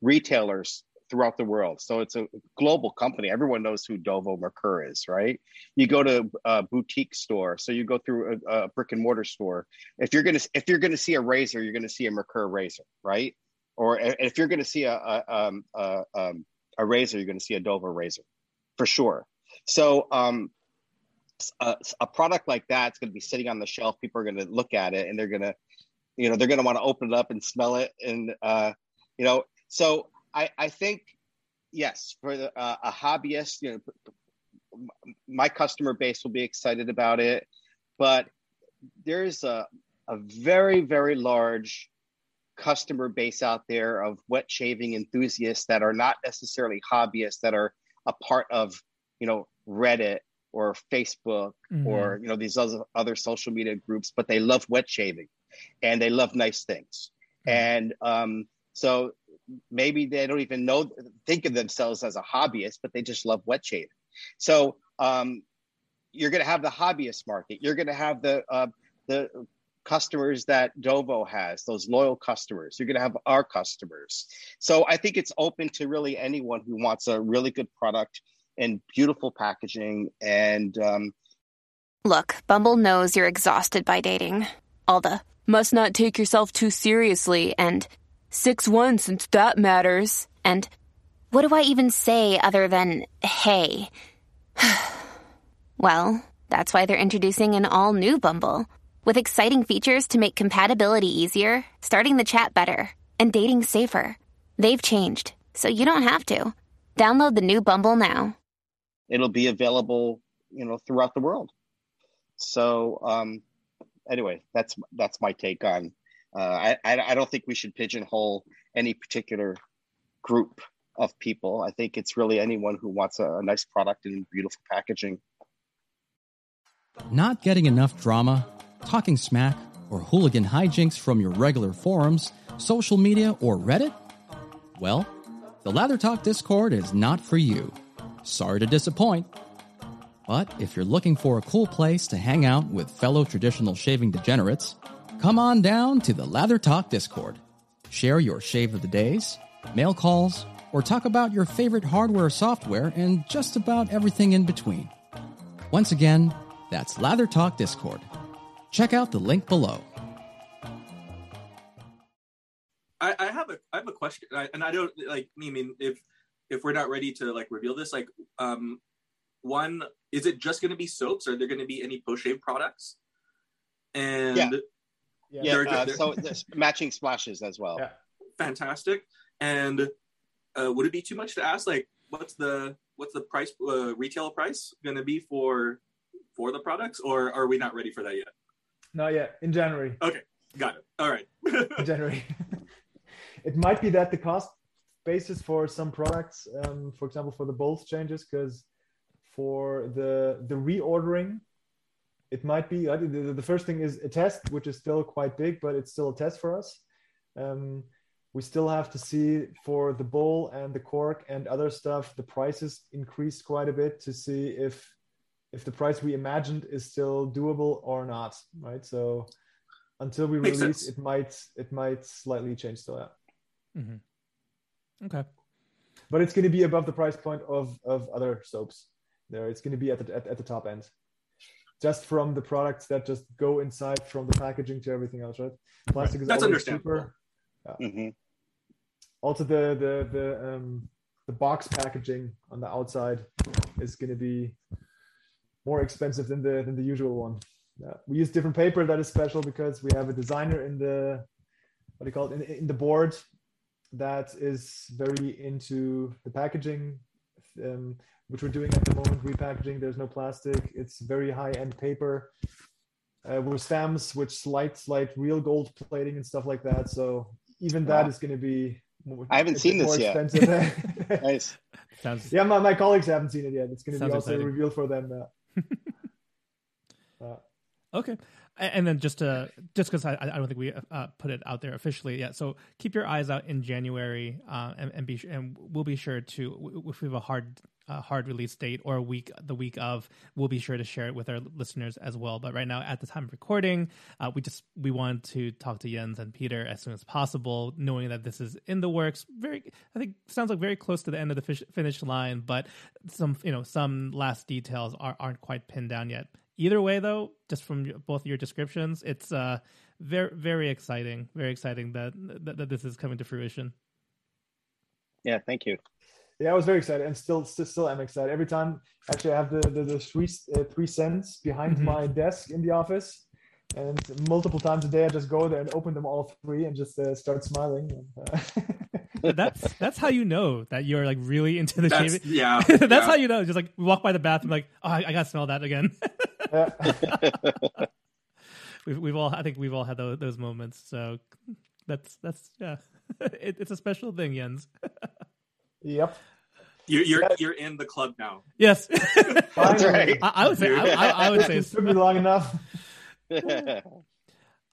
retailers 0.00 0.84
throughout 1.10 1.36
the 1.36 1.44
world. 1.44 1.80
So 1.80 2.00
it's 2.00 2.16
a 2.16 2.26
global 2.56 2.90
company. 2.90 3.30
Everyone 3.30 3.62
knows 3.62 3.84
who 3.84 3.96
Dovo 3.96 4.38
Merkur 4.38 4.90
is, 4.90 5.06
right? 5.08 5.40
You 5.76 5.86
go 5.86 6.02
to 6.02 6.30
a 6.44 6.62
boutique 6.62 7.14
store, 7.14 7.58
so 7.58 7.72
you 7.72 7.84
go 7.84 7.98
through 7.98 8.40
a, 8.46 8.50
a 8.50 8.68
brick 8.68 8.92
and 8.92 9.00
mortar 9.00 9.24
store. 9.24 9.66
If 9.98 10.12
you're 10.12 10.22
gonna 10.22 10.40
if 10.54 10.68
you're 10.68 10.78
gonna 10.78 10.96
see 10.96 11.14
a 11.14 11.20
razor, 11.20 11.62
you're 11.62 11.72
gonna 11.72 11.88
see 11.88 12.06
a 12.06 12.10
Merkur 12.10 12.50
razor, 12.50 12.84
right? 13.02 13.36
Or 13.76 13.98
if 14.00 14.38
you're 14.38 14.48
gonna 14.48 14.64
see 14.64 14.84
a 14.84 14.94
a, 14.94 15.24
um, 15.28 15.64
a, 15.74 16.02
um, 16.14 16.44
a 16.78 16.84
razor, 16.84 17.18
you're 17.18 17.26
gonna 17.26 17.40
see 17.40 17.54
a 17.54 17.60
Dovo 17.60 17.94
razor, 17.94 18.22
for 18.76 18.86
sure. 18.86 19.24
So 19.66 20.08
um, 20.10 20.50
a, 21.60 21.76
a 22.00 22.06
product 22.06 22.48
like 22.48 22.64
that's 22.68 22.98
to 23.00 23.06
be 23.06 23.20
sitting 23.20 23.48
on 23.48 23.58
the 23.58 23.66
shelf. 23.66 24.00
People 24.00 24.20
are 24.20 24.24
to 24.32 24.44
look 24.44 24.74
at 24.74 24.94
it 24.94 25.08
and 25.08 25.18
they're 25.18 25.28
to, 25.42 25.54
you 26.16 26.28
know, 26.28 26.36
they're 26.36 26.48
to 26.48 26.62
want 26.62 26.78
to 26.78 26.82
open 26.82 27.12
it 27.12 27.16
up 27.16 27.30
and 27.30 27.42
smell 27.42 27.76
it. 27.76 27.92
And, 28.04 28.34
uh, 28.42 28.72
you 29.16 29.24
know, 29.24 29.44
so 29.68 30.08
I, 30.34 30.50
I 30.56 30.68
think, 30.68 31.02
yes, 31.72 32.16
for 32.20 32.36
the, 32.36 32.58
uh, 32.58 32.76
a 32.82 32.90
hobbyist, 32.90 33.62
you 33.62 33.72
know, 33.72 34.88
my 35.26 35.48
customer 35.48 35.94
base 35.94 36.22
will 36.24 36.30
be 36.30 36.42
excited 36.42 36.88
about 36.88 37.20
it, 37.20 37.46
but 37.98 38.28
there's 39.04 39.44
a, 39.44 39.66
a 40.08 40.16
very, 40.18 40.82
very 40.82 41.14
large 41.14 41.90
customer 42.56 43.08
base 43.08 43.42
out 43.42 43.62
there 43.68 44.02
of 44.02 44.18
wet 44.28 44.50
shaving 44.50 44.94
enthusiasts 44.94 45.66
that 45.66 45.82
are 45.82 45.92
not 45.92 46.16
necessarily 46.24 46.80
hobbyists 46.92 47.40
that 47.40 47.54
are 47.54 47.72
a 48.06 48.12
part 48.12 48.46
of, 48.50 48.80
you 49.20 49.26
know, 49.26 49.46
Reddit 49.68 50.18
or 50.52 50.74
Facebook 50.92 51.52
mm-hmm. 51.72 51.86
or 51.86 52.18
you 52.20 52.28
know 52.28 52.36
these 52.36 52.56
other 52.56 52.82
other 52.94 53.16
social 53.16 53.52
media 53.52 53.76
groups, 53.76 54.12
but 54.16 54.28
they 54.28 54.40
love 54.40 54.66
wet 54.68 54.88
shaving 54.88 55.28
and 55.82 56.00
they 56.00 56.10
love 56.10 56.34
nice 56.34 56.64
things. 56.64 57.10
Mm-hmm. 57.46 57.56
And 57.58 57.94
um, 58.00 58.48
so 58.72 59.12
maybe 59.70 60.06
they 60.06 60.26
don't 60.26 60.40
even 60.40 60.64
know 60.64 60.90
think 61.26 61.44
of 61.44 61.54
themselves 61.54 62.02
as 62.02 62.16
a 62.16 62.22
hobbyist, 62.22 62.78
but 62.82 62.92
they 62.92 63.02
just 63.02 63.26
love 63.26 63.42
wet 63.46 63.64
shaving. 63.64 63.88
So 64.38 64.76
um, 64.98 65.42
you're 66.12 66.30
going 66.30 66.42
to 66.42 66.50
have 66.50 66.62
the 66.62 66.70
hobbyist 66.70 67.26
market. 67.26 67.58
You're 67.60 67.74
going 67.74 67.86
to 67.86 67.94
have 67.94 68.22
the 68.22 68.44
uh, 68.50 68.68
the 69.06 69.30
customers 69.84 70.44
that 70.44 70.72
Dovo 70.78 71.26
has, 71.26 71.64
those 71.64 71.88
loyal 71.88 72.14
customers. 72.14 72.76
You're 72.78 72.86
going 72.86 72.96
to 72.96 73.02
have 73.02 73.16
our 73.24 73.42
customers. 73.42 74.26
So 74.58 74.84
I 74.86 74.98
think 74.98 75.16
it's 75.16 75.32
open 75.38 75.70
to 75.70 75.88
really 75.88 76.18
anyone 76.18 76.60
who 76.66 76.82
wants 76.82 77.08
a 77.08 77.18
really 77.18 77.50
good 77.50 77.68
product 77.74 78.20
and 78.58 78.82
beautiful 78.94 79.32
packaging. 79.36 80.10
And 80.20 80.76
um, 80.78 81.12
look, 82.04 82.36
Bumble 82.46 82.76
knows 82.76 83.16
you're 83.16 83.26
exhausted 83.26 83.86
by 83.86 84.02
dating. 84.02 84.46
All 84.86 85.00
the 85.00 85.22
must 85.46 85.72
not 85.72 85.94
take 85.94 86.18
yourself 86.18 86.52
too 86.52 86.68
seriously 86.70 87.54
and 87.56 87.88
6 88.30 88.68
1 88.68 88.98
since 88.98 89.26
that 89.28 89.58
matters. 89.58 90.26
And 90.44 90.68
what 91.30 91.46
do 91.46 91.54
I 91.54 91.62
even 91.62 91.90
say 91.90 92.38
other 92.38 92.68
than 92.68 93.04
hey? 93.22 93.88
well, 95.78 96.24
that's 96.48 96.72
why 96.72 96.86
they're 96.86 96.96
introducing 96.96 97.54
an 97.54 97.66
all 97.66 97.92
new 97.92 98.18
Bumble 98.18 98.66
with 99.04 99.16
exciting 99.16 99.64
features 99.64 100.06
to 100.08 100.18
make 100.18 100.34
compatibility 100.34 101.08
easier, 101.08 101.64
starting 101.80 102.16
the 102.16 102.24
chat 102.24 102.54
better, 102.54 102.90
and 103.18 103.32
dating 103.32 103.62
safer. 103.62 104.16
They've 104.58 104.82
changed, 104.82 105.34
so 105.54 105.68
you 105.68 105.84
don't 105.84 106.02
have 106.02 106.24
to. 106.26 106.52
Download 106.96 107.34
the 107.34 107.40
new 107.40 107.60
Bumble 107.60 107.96
now 107.96 108.36
it'll 109.08 109.28
be 109.28 109.46
available, 109.46 110.20
you 110.50 110.64
know, 110.64 110.78
throughout 110.86 111.14
the 111.14 111.20
world. 111.20 111.50
So 112.36 113.00
um, 113.04 113.42
anyway, 114.10 114.42
that's 114.54 114.76
that's 114.92 115.20
my 115.20 115.32
take 115.32 115.64
on. 115.64 115.92
Uh, 116.34 116.38
I 116.40 116.76
I 116.84 117.14
don't 117.14 117.30
think 117.30 117.44
we 117.46 117.54
should 117.54 117.74
pigeonhole 117.74 118.44
any 118.76 118.94
particular 118.94 119.56
group 120.22 120.60
of 120.96 121.18
people. 121.18 121.62
I 121.62 121.70
think 121.70 121.96
it's 121.96 122.16
really 122.16 122.40
anyone 122.40 122.76
who 122.80 122.88
wants 122.88 123.18
a, 123.18 123.38
a 123.38 123.42
nice 123.42 123.64
product 123.64 124.04
and 124.04 124.26
beautiful 124.30 124.60
packaging. 124.70 125.18
Not 127.10 127.42
getting 127.42 127.66
enough 127.66 128.00
drama, 128.00 128.46
talking 128.84 129.16
smack, 129.16 129.56
or 129.90 130.00
hooligan 130.00 130.44
hijinks 130.44 130.98
from 130.98 131.20
your 131.20 131.30
regular 131.30 131.72
forums, 131.72 132.32
social 132.58 132.96
media, 132.96 133.36
or 133.40 133.56
Reddit? 133.56 133.94
Well, 134.80 135.06
the 135.62 135.70
Lather 135.70 135.96
Talk 135.96 136.22
Discord 136.22 136.72
is 136.72 136.92
not 136.92 137.20
for 137.20 137.36
you. 137.36 137.72
Sorry 138.22 138.60
to 138.60 138.66
disappoint. 138.66 139.26
But 140.26 140.52
if 140.60 140.76
you're 140.76 140.84
looking 140.84 141.16
for 141.16 141.38
a 141.38 141.42
cool 141.42 141.66
place 141.66 142.06
to 142.08 142.18
hang 142.18 142.44
out 142.44 142.66
with 142.66 142.90
fellow 142.90 143.24
traditional 143.24 143.74
shaving 143.74 144.10
degenerates, 144.10 144.74
come 145.20 145.38
on 145.38 145.62
down 145.62 146.00
to 146.02 146.12
the 146.12 146.26
Lather 146.26 146.58
Talk 146.58 146.90
Discord. 146.90 147.38
Share 147.90 148.20
your 148.20 148.40
shave 148.40 148.74
of 148.74 148.82
the 148.82 148.88
days, 148.88 149.38
mail 149.74 149.94
calls, 149.94 150.46
or 150.72 150.82
talk 150.82 151.04
about 151.04 151.32
your 151.32 151.44
favorite 151.44 151.84
hardware 151.84 152.30
software 152.30 152.92
and 152.94 153.24
just 153.28 153.56
about 153.56 153.90
everything 153.90 154.32
in 154.32 154.44
between. 154.44 154.88
Once 155.70 155.92
again, 155.92 156.34
that's 156.70 156.98
Lather 156.98 157.26
Talk 157.26 157.56
Discord. 157.56 158.00
Check 158.70 158.92
out 158.92 159.10
the 159.10 159.18
link 159.18 159.46
below. 159.46 159.82
I, 163.00 163.14
I 163.18 163.26
have 163.26 163.48
a 163.50 163.58
I 163.72 163.78
have 163.78 163.88
a 163.88 163.92
question, 163.92 164.28
I, 164.34 164.48
and 164.52 164.64
I 164.64 164.72
don't 164.72 164.90
like. 165.06 165.28
I 165.40 165.50
mean, 165.50 165.74
if 165.78 166.00
if 166.50 166.64
we're 166.64 166.72
not 166.72 166.90
ready 166.90 167.12
to 167.12 167.32
like 167.32 167.46
reveal 167.50 167.76
this, 167.76 167.92
like 167.92 168.08
um 168.38 168.80
one, 169.42 169.82
is 170.10 170.26
it 170.26 170.38
just 170.38 170.60
going 170.60 170.70
to 170.70 170.76
be 170.76 170.86
soaps? 170.88 171.28
Are 171.28 171.36
there 171.38 171.46
going 171.46 171.60
to 171.60 171.66
be 171.66 171.82
any 171.82 172.02
post 172.06 172.24
shave 172.24 172.40
products? 172.40 172.96
And 173.94 174.36
yeah, 174.36 174.50
yeah. 175.30 175.42
They're, 175.42 175.68
uh, 175.68 175.84
they're... 175.84 175.94
so 175.96 176.14
matching 176.54 176.90
splashes 176.90 177.42
as 177.42 177.58
well. 177.58 177.76
Yeah. 177.78 177.90
Fantastic. 178.38 179.02
And 179.40 179.88
uh, 180.58 180.72
would 180.72 180.86
it 180.86 180.92
be 180.92 181.02
too 181.02 181.14
much 181.14 181.34
to 181.34 181.44
ask? 181.44 181.66
Like, 181.66 181.88
what's 182.08 182.34
the 182.34 182.76
what's 182.96 183.12
the 183.12 183.20
price 183.20 183.52
uh, 183.66 183.94
retail 183.96 184.30
price 184.30 184.74
going 184.84 184.96
to 184.96 185.04
be 185.04 185.20
for 185.20 185.80
for 186.34 186.52
the 186.52 186.60
products, 186.60 187.00
or 187.00 187.32
are 187.32 187.46
we 187.46 187.58
not 187.58 187.74
ready 187.74 187.90
for 187.90 188.02
that 188.02 188.16
yet? 188.16 188.28
Not 188.94 189.12
yet. 189.12 189.36
In 189.42 189.52
January. 189.52 189.96
Okay, 190.00 190.20
got 190.56 190.76
it. 190.76 190.84
All 190.98 191.10
right. 191.10 191.26
in 191.78 191.84
January. 191.84 192.24
it 193.44 193.56
might 193.56 193.80
be 193.80 193.90
that 193.90 194.10
the 194.10 194.16
cost 194.16 194.50
basis 195.04 195.40
for 195.42 195.66
some 195.66 195.90
products, 195.90 196.46
um, 196.64 196.92
for 196.98 197.06
example, 197.06 197.32
for 197.32 197.46
the 197.46 197.52
bolt 197.52 197.86
changes, 197.86 198.24
because 198.24 198.64
for 199.34 199.92
the 199.94 200.44
the 200.48 200.54
reordering, 200.54 201.40
it 202.30 202.44
might 202.44 202.68
be 202.68 202.86
the, 202.86 203.32
the 203.34 203.42
first 203.42 203.66
thing 203.66 203.80
is 203.80 203.98
a 203.98 204.08
test, 204.08 204.50
which 204.50 204.66
is 204.66 204.76
still 204.76 205.02
quite 205.02 205.36
big, 205.36 205.60
but 205.60 205.74
it's 205.74 205.92
still 205.92 206.10
a 206.10 206.16
test 206.16 206.40
for 206.40 206.56
us. 206.56 206.80
Um, 207.36 207.84
we 208.34 208.42
still 208.42 208.68
have 208.68 208.90
to 208.90 208.98
see 208.98 209.46
for 209.64 209.92
the 209.94 210.04
bowl 210.04 210.50
and 210.50 210.74
the 210.74 210.80
cork 210.80 211.24
and 211.28 211.46
other 211.46 211.70
stuff, 211.70 212.14
the 212.16 212.22
prices 212.22 212.82
increased 212.92 213.44
quite 213.44 213.68
a 213.68 213.72
bit 213.72 214.00
to 214.02 214.12
see 214.12 214.48
if 214.48 214.94
if 215.52 215.64
the 215.64 215.72
price 215.72 216.02
we 216.02 216.12
imagined 216.12 216.66
is 216.70 216.90
still 216.92 217.30
doable 217.32 217.80
or 217.82 218.04
not, 218.04 218.36
right? 218.60 218.84
So 218.84 219.26
until 219.98 220.26
we 220.26 220.38
Makes 220.38 220.60
release, 220.60 220.84
sense. 220.84 220.98
it 220.98 221.02
might 221.02 221.34
it 221.56 221.72
might 221.72 222.04
slightly 222.04 222.54
change 222.54 222.78
still, 222.80 222.98
yeah. 222.98 223.80
Mm-hmm. 223.82 225.06
Okay. 225.06 225.24
But 226.10 226.20
it's 226.20 226.34
going 226.34 226.44
to 226.44 226.50
be 226.50 226.64
above 226.64 226.84
the 226.84 226.92
price 226.92 227.16
point 227.16 227.42
of 227.48 227.78
of 227.84 228.08
other 228.10 228.42
soaps. 228.44 228.88
There, 229.30 229.48
it's 229.48 229.62
going 229.62 229.72
to 229.72 229.78
be 229.78 229.90
at 229.90 230.06
the 230.06 230.14
at, 230.14 230.26
at 230.26 230.36
the 230.36 230.44
top 230.44 230.66
end, 230.66 230.86
just 231.80 232.04
from 232.06 232.34
the 232.34 232.40
products 232.40 232.86
that 232.86 233.06
just 233.06 233.24
go 233.36 233.60
inside 233.60 234.02
from 234.06 234.26
the 234.26 234.38
packaging 234.38 234.80
to 234.82 234.90
everything 234.90 235.20
else, 235.20 235.38
right? 235.38 235.52
Plastic 235.88 236.22
is 236.22 236.28
That's 236.28 236.42
always 236.42 236.64
cheaper. 236.64 237.14
hmm 237.80 238.08
Also, 239.22 239.44
the 239.44 239.76
the 239.84 240.08
the 240.16 240.54
um 240.54 240.88
the 241.26 241.32
box 241.32 241.68
packaging 241.68 242.32
on 242.50 242.60
the 242.60 242.68
outside 242.68 243.24
is 243.80 243.96
going 243.96 244.10
to 244.10 244.16
be 244.16 244.54
more 245.66 245.82
expensive 245.82 246.26
than 246.28 246.42
the 246.42 246.62
than 246.62 246.74
the 246.76 246.82
usual 246.82 247.14
one. 247.14 247.38
Yeah. 247.78 247.94
We 248.06 248.16
use 248.18 248.30
different 248.30 248.56
paper 248.56 248.84
that 248.84 248.98
is 248.98 249.08
special 249.08 249.40
because 249.42 249.82
we 249.82 249.90
have 249.94 250.08
a 250.08 250.12
designer 250.12 250.64
in 250.68 250.78
the 250.78 251.24
what 251.96 252.04
do 252.04 252.08
you 252.08 252.12
call 252.12 252.32
it 252.32 252.34
in, 252.36 252.42
in 252.42 252.66
the 252.66 252.74
board 252.74 253.14
that 253.92 254.34
is 254.34 254.86
very 254.96 255.40
into 255.42 256.14
the 256.24 256.30
packaging, 256.30 256.98
um, 257.64 257.96
which 258.28 258.42
we're 258.42 258.48
doing 258.48 258.72
at 258.74 258.84
the 258.84 258.94
moment. 258.94 259.22
Repackaging. 259.24 259.80
There's 259.80 259.96
no 259.96 260.06
plastic. 260.06 260.70
It's 260.74 261.00
very 261.00 261.30
high 261.30 261.52
end 261.52 261.76
paper. 261.78 262.30
Uh, 263.28 263.42
with 263.42 263.60
stamps, 263.60 264.14
which 264.14 264.46
light 264.46 264.80
like 264.86 265.10
real 265.16 265.40
gold 265.40 265.74
plating 265.76 266.16
and 266.16 266.24
stuff 266.24 266.46
like 266.46 266.62
that. 266.62 266.88
So 266.88 267.26
even 267.60 267.84
that 267.86 268.04
Wow. 268.04 268.08
is 268.08 268.18
going 268.18 268.30
to 268.30 268.38
be. 268.38 268.80
more- 269.04 269.26
I 269.30 269.38
haven't 269.38 269.58
seen 269.58 269.76
this 269.78 269.86
more 269.88 269.98
yet. 269.98 270.16
expensive. 270.16 270.72
Nice. 271.22 271.56
Sounds 272.00 272.32
yeah, 272.32 272.44
my, 272.44 272.58
my 272.58 272.74
colleagues 272.74 273.06
haven't 273.06 273.30
seen 273.32 273.44
it 273.44 273.52
yet. 273.52 273.68
It's 273.72 273.82
going 273.82 273.98
to 273.98 274.06
be 274.06 274.12
also 274.12 274.30
exciting. 274.32 274.46
reveal 274.46 274.70
for 274.70 274.86
them. 274.86 275.10
Uh, 277.20 277.24
uh, 277.24 277.36
Okay, 277.98 278.16
and 278.58 278.86
then 278.86 278.98
just 278.98 279.18
to 279.18 279.50
just 279.74 279.90
because 279.90 280.04
I, 280.04 280.16
I 280.20 280.36
don't 280.36 280.46
think 280.46 280.58
we 280.58 280.72
uh, 280.90 281.06
put 281.18 281.30
it 281.30 281.42
out 281.46 281.60
there 281.60 281.74
officially 281.74 282.18
yet, 282.18 282.36
so 282.36 282.56
keep 282.78 282.94
your 282.94 283.06
eyes 283.06 283.28
out 283.28 283.46
in 283.46 283.62
January, 283.62 284.38
uh, 284.48 284.74
and, 284.78 284.92
and 284.94 285.06
be 285.06 285.20
and 285.28 285.56
we'll 285.58 285.84
be 285.84 285.96
sure 285.96 286.20
to 286.20 286.84
if 286.88 287.00
we 287.00 287.06
have 287.06 287.14
a 287.14 287.20
hard 287.20 287.60
uh, 287.88 288.00
hard 288.00 288.28
release 288.28 288.54
date 288.54 288.80
or 288.84 288.96
a 288.96 289.02
week 289.02 289.30
the 289.42 289.54
week 289.54 289.78
of, 289.78 290.08
we'll 290.36 290.48
be 290.48 290.58
sure 290.58 290.76
to 290.76 290.84
share 290.84 291.08
it 291.08 291.14
with 291.14 291.28
our 291.28 291.40
listeners 291.56 291.96
as 291.96 292.16
well. 292.16 292.38
But 292.38 292.54
right 292.54 292.68
now, 292.68 292.82
at 292.82 293.00
the 293.00 293.06
time 293.06 293.24
of 293.24 293.32
recording, 293.32 293.90
uh, 294.20 294.30
we 294.34 294.42
just 294.42 294.62
we 294.76 294.90
want 294.90 295.24
to 295.30 295.50
talk 295.52 295.80
to 295.80 295.88
Jens 295.88 296.18
and 296.18 296.32
Peter 296.32 296.66
as 296.66 296.82
soon 296.82 296.92
as 296.92 297.04
possible, 297.04 297.74
knowing 297.76 298.10
that 298.10 298.24
this 298.24 298.40
is 298.40 298.56
in 298.66 298.80
the 298.80 298.88
works. 298.88 299.26
Very, 299.38 299.64
I 299.94 299.98
think 299.98 300.14
sounds 300.28 300.50
like 300.50 300.58
very 300.58 300.76
close 300.76 301.02
to 301.04 301.10
the 301.10 301.18
end 301.18 301.30
of 301.30 301.36
the 301.36 301.54
finish 301.72 302.02
line, 302.02 302.42
but 302.44 302.66
some 303.08 303.36
you 303.42 303.52
know 303.52 303.62
some 303.62 304.12
last 304.12 304.46
details 304.46 304.94
are, 304.98 305.16
aren't 305.18 305.40
quite 305.40 305.68
pinned 305.68 305.88
down 305.88 306.10
yet. 306.10 306.26
Either 306.58 306.82
way, 306.82 306.98
though, 306.98 307.32
just 307.48 307.62
from 307.64 307.90
both 308.06 308.26
your 308.26 308.36
descriptions, 308.36 309.02
it's 309.04 309.30
uh, 309.32 309.58
very 310.00 310.30
very 310.34 310.68
exciting, 310.68 311.28
very 311.34 311.50
exciting 311.52 311.92
that, 311.92 312.12
that 312.44 312.56
that 312.58 312.68
this 312.68 312.84
is 312.84 312.96
coming 312.96 313.16
to 313.18 313.24
fruition. 313.24 313.72
Yeah, 315.24 315.38
thank 315.46 315.66
you. 315.66 315.76
yeah, 316.40 316.50
I 316.50 316.54
was 316.54 316.64
very 316.64 316.78
excited, 316.78 317.06
and 317.06 317.16
still, 317.16 317.44
still, 317.44 317.66
still 317.66 317.88
am 317.88 318.00
excited. 318.00 318.30
Every 318.32 318.46
time, 318.46 318.80
actually, 319.10 319.32
I 319.32 319.36
have 319.36 319.50
the 319.50 319.60
the, 319.70 319.84
the 319.84 319.98
three 319.98 320.28
uh, 320.56 320.64
three 320.64 320.86
scents 320.86 321.40
behind 321.42 321.76
Mhm. 321.76 321.82
my 321.84 322.06
desk 322.06 322.50
in 322.50 322.60
the 322.62 322.70
office, 322.70 323.26
and 323.76 323.98
multiple 324.28 324.58
times 324.60 324.84
a 324.84 324.88
day, 324.88 325.04
I 325.04 325.08
just 325.08 325.28
go 325.28 325.48
there 325.48 325.60
and 325.60 325.72
open 325.74 325.94
them 325.94 326.06
all 326.06 326.32
three 326.44 326.64
and 326.64 326.74
just 326.76 326.98
uh, 326.98 327.14
start 327.14 327.44
smiling. 327.44 327.90
And, 327.92 328.30
uh, 328.30 328.38
That's 329.34 329.72
that's 329.74 329.98
how 329.98 330.08
you 330.08 330.24
know 330.24 330.62
that 330.70 330.84
you're 330.84 331.04
like 331.04 331.18
really 331.20 331.58
into 331.58 331.80
the 331.80 331.88
That's 331.88 332.12
shaving. 332.14 332.20
yeah. 332.32 332.60
that's 332.68 332.90
yeah. 332.90 333.00
how 333.00 333.14
you 333.14 333.26
know. 333.26 333.42
Just 333.44 333.56
like 333.56 333.72
walk 333.76 334.00
by 334.00 334.12
the 334.12 334.20
bathroom, 334.20 334.52
like 334.52 334.66
oh, 334.84 334.88
I, 334.90 334.98
I 335.08 335.12
gotta 335.12 335.28
smell 335.28 335.46
that 335.48 335.64
again. 335.64 335.90
yeah. 336.52 336.70
we've 338.86 338.98
we've 338.98 339.16
all 339.16 339.34
I 339.34 339.42
think 339.42 339.58
we've 339.58 339.74
all 339.74 339.84
had 339.84 339.96
those, 339.96 340.18
those 340.18 340.38
moments. 340.38 340.82
So 340.86 341.18
that's 341.86 342.16
that's 342.22 342.50
yeah, 342.60 342.76
it, 343.20 343.56
it's 343.58 343.70
a 343.70 343.76
special 343.76 344.12
thing, 344.12 344.34
Jens. 344.34 344.68
yep. 345.82 346.16
You're 346.86 347.02
you're, 347.02 347.28
you're 347.38 347.52
in 347.52 347.76
the 347.76 347.84
club 347.84 348.14
now. 348.18 348.44
Yes, 348.56 348.86
That's 349.54 349.84
right. 349.84 350.18
I, 350.22 350.32
I 350.34 350.48
would 350.48 350.56
say 350.56 350.74
I, 350.74 350.86
I, 350.86 351.26
I 351.26 351.30
would 351.30 351.44
say 351.44 351.58
It 351.58 351.66
took 351.66 351.84
me 351.84 351.92
long 351.92 352.16
enough. 352.16 352.56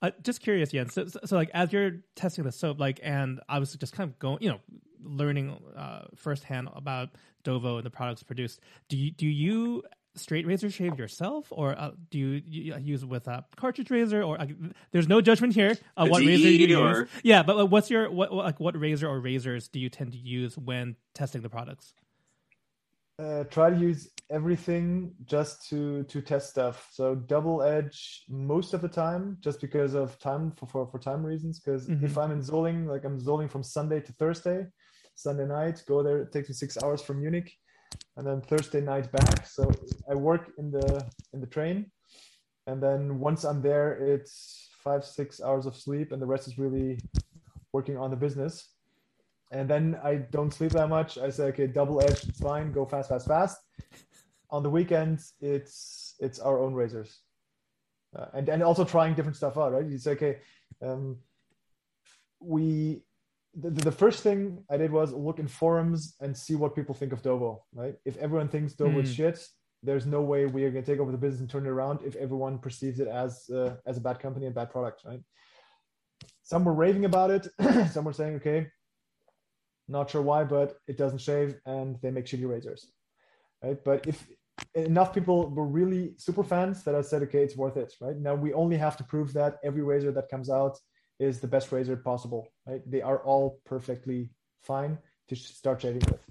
Uh, 0.02 0.12
just 0.22 0.42
curious, 0.42 0.72
Jens. 0.72 0.94
So, 0.94 1.08
so, 1.08 1.20
so, 1.26 1.36
like, 1.36 1.50
as 1.54 1.74
you're 1.74 1.94
testing 2.16 2.44
the 2.44 2.52
soap, 2.52 2.80
like, 2.80 3.00
and 3.02 3.40
obviously 3.50 3.80
just 3.80 3.94
kind 3.94 4.10
of 4.10 4.20
going, 4.20 4.38
you 4.42 4.50
know, 4.50 4.60
learning 5.04 5.58
uh, 5.76 6.02
firsthand 6.16 6.70
about 6.76 7.10
Dovo 7.44 7.78
and 7.78 7.86
the 7.86 7.90
products 7.90 8.22
produced. 8.22 8.60
Do 8.90 8.98
you 8.98 9.12
do 9.12 9.26
you 9.26 9.84
straight 10.16 10.46
razor 10.48 10.70
shave 10.70 10.98
yourself, 10.98 11.48
or 11.52 11.78
uh, 11.78 11.92
do 12.10 12.18
you, 12.18 12.42
you 12.46 12.76
use 12.80 13.04
it 13.04 13.10
with 13.10 13.28
a 13.28 13.46
cartridge 13.56 13.90
razor? 13.92 14.24
Or 14.24 14.40
uh, 14.40 14.48
there's 14.92 15.08
no 15.08 15.22
judgment 15.22 15.54
here. 15.54 15.78
Uh, 15.98 16.08
what 16.08 16.22
razor 16.24 16.50
you 16.50 16.80
or- 16.80 17.00
use? 17.02 17.10
Yeah, 17.24 17.44
but 17.44 17.58
uh, 17.58 17.66
what's 17.66 17.90
your 17.90 18.10
what 18.12 18.32
what- 18.32 18.46
like 18.46 18.60
what 18.60 18.80
razor 18.80 19.08
or 19.08 19.20
razors 19.20 19.68
do 19.68 19.80
you 19.80 19.90
tend 19.90 20.12
to 20.14 20.18
use 20.18 20.58
when 20.58 20.96
testing 21.14 21.42
the 21.42 21.50
products? 21.50 21.94
uh, 23.18 23.46
try 23.46 23.70
to 23.70 23.78
use 23.78 24.10
everything 24.30 25.14
just 25.26 25.70
to 25.70 26.04
to 26.04 26.22
test 26.22 26.50
stuff. 26.50 26.90
So 26.92 27.16
double 27.16 27.62
edge 27.64 28.24
most 28.28 28.74
of 28.74 28.82
the 28.82 28.90
time, 28.90 29.38
just 29.40 29.62
because 29.62 29.94
of 29.94 30.20
time 30.20 30.52
for 30.58 30.66
for, 30.68 30.86
for 30.88 31.00
time 31.00 31.26
reasons. 31.26 31.60
Because 31.60 31.88
Mhm. 31.88 32.04
if 32.04 32.18
I'm 32.18 32.32
in 32.32 32.42
Solingen, 32.42 32.88
like 32.88 33.06
I'm 33.06 33.18
Solingen 33.20 33.50
from 33.50 33.64
Sunday 33.64 34.02
to 34.02 34.12
Thursday, 34.14 34.66
Sunday 35.16 35.46
night, 35.46 35.82
go 35.88 36.04
there. 36.04 36.18
It 36.24 36.34
takes 36.34 36.50
me 36.50 36.56
six 36.56 36.78
hours 36.84 37.02
from 37.02 37.22
Munich, 37.22 37.50
and 38.18 38.26
then 38.26 38.42
Thursday 38.42 38.82
night 38.82 39.12
back. 39.12 39.46
So 39.46 39.72
I 40.10 40.16
work 40.16 40.52
in 40.58 40.72
the 40.72 41.06
in 41.34 41.42
the 41.42 41.48
train, 41.48 41.92
and 42.68 42.82
then 42.82 43.20
once 43.20 43.44
I'm 43.44 43.62
there, 43.62 43.94
it's 43.94 44.70
five 44.84 45.04
six 45.04 45.42
hours 45.42 45.66
of 45.66 45.76
sleep, 45.76 46.12
and 46.12 46.22
the 46.22 46.26
rest 46.26 46.48
is 46.48 46.58
really 46.58 47.00
working 47.74 47.98
on 47.98 48.10
the 48.10 48.16
business 48.16 48.76
and 49.52 49.70
then 49.70 49.98
I 50.04 50.16
don't 50.16 50.54
sleep 50.54 50.72
that 50.72 50.90
much. 50.90 51.18
I 51.18 51.30
say, 51.30 51.46
okay, 51.46 51.68
double 51.68 52.02
edged, 52.02 52.28
it's 52.30 52.40
fine. 52.40 52.72
Go 52.72 52.86
fast, 52.86 53.10
fast, 53.10 53.28
fast. 53.28 53.58
On 54.50 54.64
the 54.64 54.70
weekends, 54.70 55.34
it's 55.40 56.16
it's 56.20 56.40
our 56.40 56.60
own 56.60 56.74
razors, 56.74 57.22
uh, 58.16 58.28
and 58.34 58.50
and 58.50 58.62
also 58.62 58.84
trying 58.84 59.14
different 59.16 59.38
stuff 59.38 59.58
out. 59.58 59.72
Right? 59.72 59.86
You 59.86 59.98
say, 59.98 60.12
okay, 60.12 60.38
um, 60.82 61.18
we 62.40 63.05
the, 63.56 63.70
the 63.70 63.92
first 63.92 64.22
thing 64.24 64.64
I 64.70 64.78
did 64.78 64.92
was 64.92 65.14
look 65.14 65.40
in 65.40 65.48
forums 65.48 66.16
and 66.20 66.36
see 66.36 66.56
what 66.56 66.76
people 66.76 66.96
think 66.96 67.14
of 67.14 67.22
Dovo. 67.22 67.60
Right? 67.74 67.96
If 68.06 68.18
everyone 68.18 68.50
thinks 68.50 68.74
Dovo 68.74 69.02
is 69.02 69.12
Mm. 69.12 69.16
shit, 69.16 69.48
there's 69.84 70.06
no 70.06 70.22
way 70.22 70.46
we 70.46 70.64
are 70.66 70.72
going 70.72 70.84
to 70.84 70.92
take 70.92 71.00
over 71.00 71.12
the 71.12 71.18
business 71.18 71.42
and 71.42 71.50
turn 71.50 71.66
it 71.66 71.70
around. 71.70 72.00
If 72.04 72.16
everyone 72.16 72.58
perceives 72.60 73.00
it 73.00 73.08
as 73.08 73.50
uh, 73.50 73.76
as 73.86 73.98
a 73.98 74.02
bad 74.02 74.20
company 74.20 74.46
and 74.46 74.56
bad 74.56 74.72
product, 74.72 75.04
right? 75.06 75.22
Some 76.44 76.64
were 76.66 76.74
raving 76.74 77.06
about 77.06 77.32
it. 77.32 77.48
Some 77.92 78.06
were 78.06 78.14
saying, 78.14 78.36
okay, 78.36 78.68
not 79.88 80.10
sure 80.10 80.22
why, 80.22 80.44
but 80.44 80.78
it 80.88 80.98
doesn't 80.98 81.20
shave 81.20 81.56
and 81.66 81.98
they 82.02 82.12
make 82.12 82.26
shitty 82.26 82.48
razors. 82.48 82.92
Right. 83.64 83.78
But 83.84 84.06
if 84.08 84.28
enough 84.74 85.14
people 85.14 85.50
were 85.50 85.68
really 85.68 86.14
super 86.18 86.44
fans 86.44 86.84
that 86.84 86.96
I 86.96 87.02
said, 87.02 87.24
okay, 87.24 87.44
it's 87.44 87.58
worth 87.58 87.78
it. 87.78 87.94
Right. 88.02 88.18
Now 88.18 88.36
we 88.36 88.54
only 88.54 88.78
have 88.78 88.98
to 88.98 89.04
prove 89.04 89.34
that 89.34 89.58
every 89.64 89.82
razor 89.82 90.12
that 90.14 90.30
comes 90.30 90.50
out 90.50 90.78
is 91.20 91.40
the 91.40 91.48
best 91.48 91.72
razor 91.72 91.96
possible. 91.96 92.48
Right. 92.66 92.82
They 92.90 93.02
are 93.02 93.20
all 93.20 93.60
perfectly 93.66 94.32
fine 94.62 94.98
to 95.30 95.36
start 95.36 95.82
shaving 95.82 96.04
with. 96.08 96.22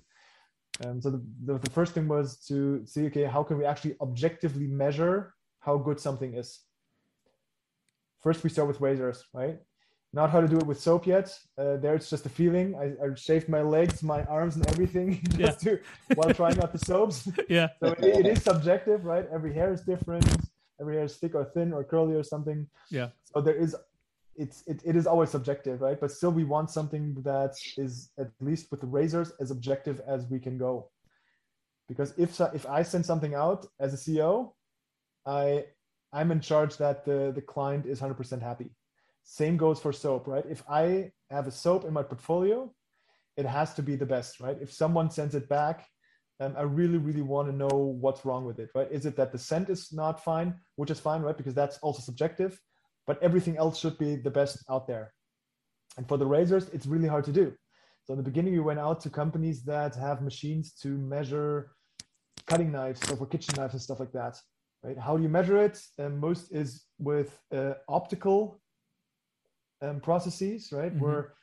Um, 0.85 1.01
so 1.01 1.11
the, 1.11 1.23
the, 1.45 1.59
the 1.59 1.71
first 1.71 1.95
thing 1.95 2.09
was 2.09 2.39
to 2.49 2.85
see, 2.85 3.07
okay, 3.07 3.25
how 3.25 3.43
can 3.43 3.59
we 3.59 3.65
actually 3.65 3.97
objectively 4.01 4.67
measure 4.67 5.35
how 5.61 5.77
good 5.79 6.01
something 6.01 6.35
is? 6.35 6.61
First, 8.23 8.43
we 8.43 8.51
start 8.51 8.69
with 8.69 8.81
razors, 8.81 9.25
right? 9.33 9.59
not 10.15 10.31
how 10.31 10.41
to 10.41 10.47
do 10.47 10.57
it 10.57 10.67
with 10.67 10.81
soap 10.81 11.07
yet. 11.07 11.37
Uh, 11.59 11.77
there, 11.77 11.95
it's 11.97 12.09
just 12.09 12.25
a 12.25 12.29
feeling. 12.29 12.75
I, 12.77 12.85
I 13.05 13.15
shaved 13.17 13.49
my 13.49 13.63
legs, 13.63 14.03
my 14.03 14.23
arms, 14.25 14.55
and 14.57 14.67
everything 14.69 15.21
just 15.37 15.61
to 15.63 15.81
while 16.15 16.33
trying 16.33 16.59
out 16.63 16.73
the 16.73 16.79
soaps. 16.79 17.29
Yeah, 17.49 17.69
So 17.81 17.89
it, 17.99 18.05
it 18.21 18.27
is 18.27 18.43
subjective, 18.43 19.05
right? 19.05 19.27
Every 19.33 19.53
hair 19.53 19.73
is 19.73 19.83
different. 19.83 20.25
Every 20.81 20.95
hair 20.97 21.05
is 21.05 21.17
thick 21.17 21.35
or 21.35 21.45
thin 21.45 21.73
or 21.73 21.83
curly 21.85 22.15
or 22.15 22.23
something. 22.23 22.67
yeah. 22.91 23.09
So 23.25 23.41
there 23.41 23.57
is, 23.57 23.75
it's 24.37 24.63
it, 24.67 24.81
it 24.85 24.97
is 24.97 25.07
always 25.07 25.31
subjective, 25.31 25.81
right? 25.81 26.01
But 26.01 26.11
still, 26.11 26.31
we 26.31 26.45
want 26.45 26.71
something 26.71 27.15
that 27.23 27.55
is 27.77 28.11
at 28.19 28.31
least 28.41 28.71
with 28.71 28.81
the 28.81 28.87
razors 28.87 29.33
as 29.41 29.51
objective 29.51 30.01
as 30.07 30.27
we 30.27 30.39
can 30.39 30.59
go. 30.59 30.91
Because 31.89 32.15
if 32.17 32.41
if 32.55 32.67
I 32.67 32.83
send 32.83 33.05
something 33.05 33.35
out 33.35 33.67
as 33.81 33.95
a 33.95 33.97
CEO, 33.97 34.53
I 35.27 35.67
I'm 36.13 36.31
in 36.31 36.41
charge 36.41 36.77
that 36.79 37.05
the 37.05 37.33
the 37.35 37.43
client 37.43 37.87
is 37.87 38.01
100% 38.01 38.43
happy. 38.43 38.71
Same 39.25 39.57
goes 39.57 39.81
for 39.81 39.93
soap, 39.93 40.27
right? 40.27 40.45
If 40.49 40.63
I 40.69 41.13
have 41.31 41.47
a 41.47 41.51
soap 41.51 41.85
in 41.85 41.93
my 41.93 42.03
portfolio, 42.03 42.73
it 43.37 43.47
has 43.47 43.75
to 43.75 43.83
be 43.83 43.97
the 43.97 44.07
best, 44.07 44.41
right? 44.41 44.57
If 44.61 44.73
someone 44.73 45.11
sends 45.11 45.35
it 45.35 45.49
back, 45.49 45.87
um, 46.41 46.55
I 46.59 46.63
really, 46.63 46.99
really 46.99 47.23
want 47.23 47.49
to 47.49 47.57
know 47.57 47.97
what's 48.01 48.25
wrong 48.25 48.45
with 48.45 48.59
it, 48.59 48.71
right? 48.75 48.89
Is 48.91 49.07
it 49.07 49.17
that 49.17 49.33
the 49.33 49.39
scent 49.39 49.71
is 49.71 49.93
not 49.93 50.23
fine, 50.23 50.55
which 50.77 50.91
is 50.91 51.01
fine, 51.01 51.23
right? 51.23 51.37
Because 51.37 51.55
that's 51.55 51.79
also 51.79 52.03
subjective, 52.03 52.61
but 53.07 53.23
everything 53.23 53.57
else 53.57 53.79
should 53.79 53.99
be 53.99 54.17
the 54.17 54.31
best 54.31 54.65
out 54.71 54.87
there. 54.87 55.13
And 55.97 56.09
for 56.09 56.17
the 56.17 56.27
razors, 56.27 56.69
it's 56.71 56.87
really 56.87 57.09
hard 57.09 57.25
to 57.25 57.33
do. 57.33 57.53
So 58.05 58.13
in 58.13 58.19
the 58.19 58.23
beginning, 58.31 58.53
we 58.53 58.61
went 58.61 58.81
out 58.81 59.01
to 59.03 59.11
companies 59.11 59.63
that 59.65 59.95
have 59.95 60.23
machines 60.23 60.73
to 60.83 60.89
measure 60.89 61.73
cutting 62.47 62.71
knives, 62.71 63.01
so 63.07 63.17
for 63.17 63.27
kitchen 63.27 63.55
knives 63.57 63.75
and 63.75 63.83
stuff 63.83 64.01
like 64.01 64.13
that, 64.13 64.39
right? 64.83 64.99
How 64.99 65.17
do 65.17 65.23
you 65.23 65.29
measure 65.29 65.63
it? 65.63 65.81
Um, 65.99 66.21
most 66.21 66.53
is 66.53 66.85
with 66.99 67.39
uh, 67.53 67.75
optical 67.89 68.61
um, 69.81 70.01
processes, 70.01 70.71
right? 70.73 70.95
Mhm. 70.95 71.01
Where 71.01 71.35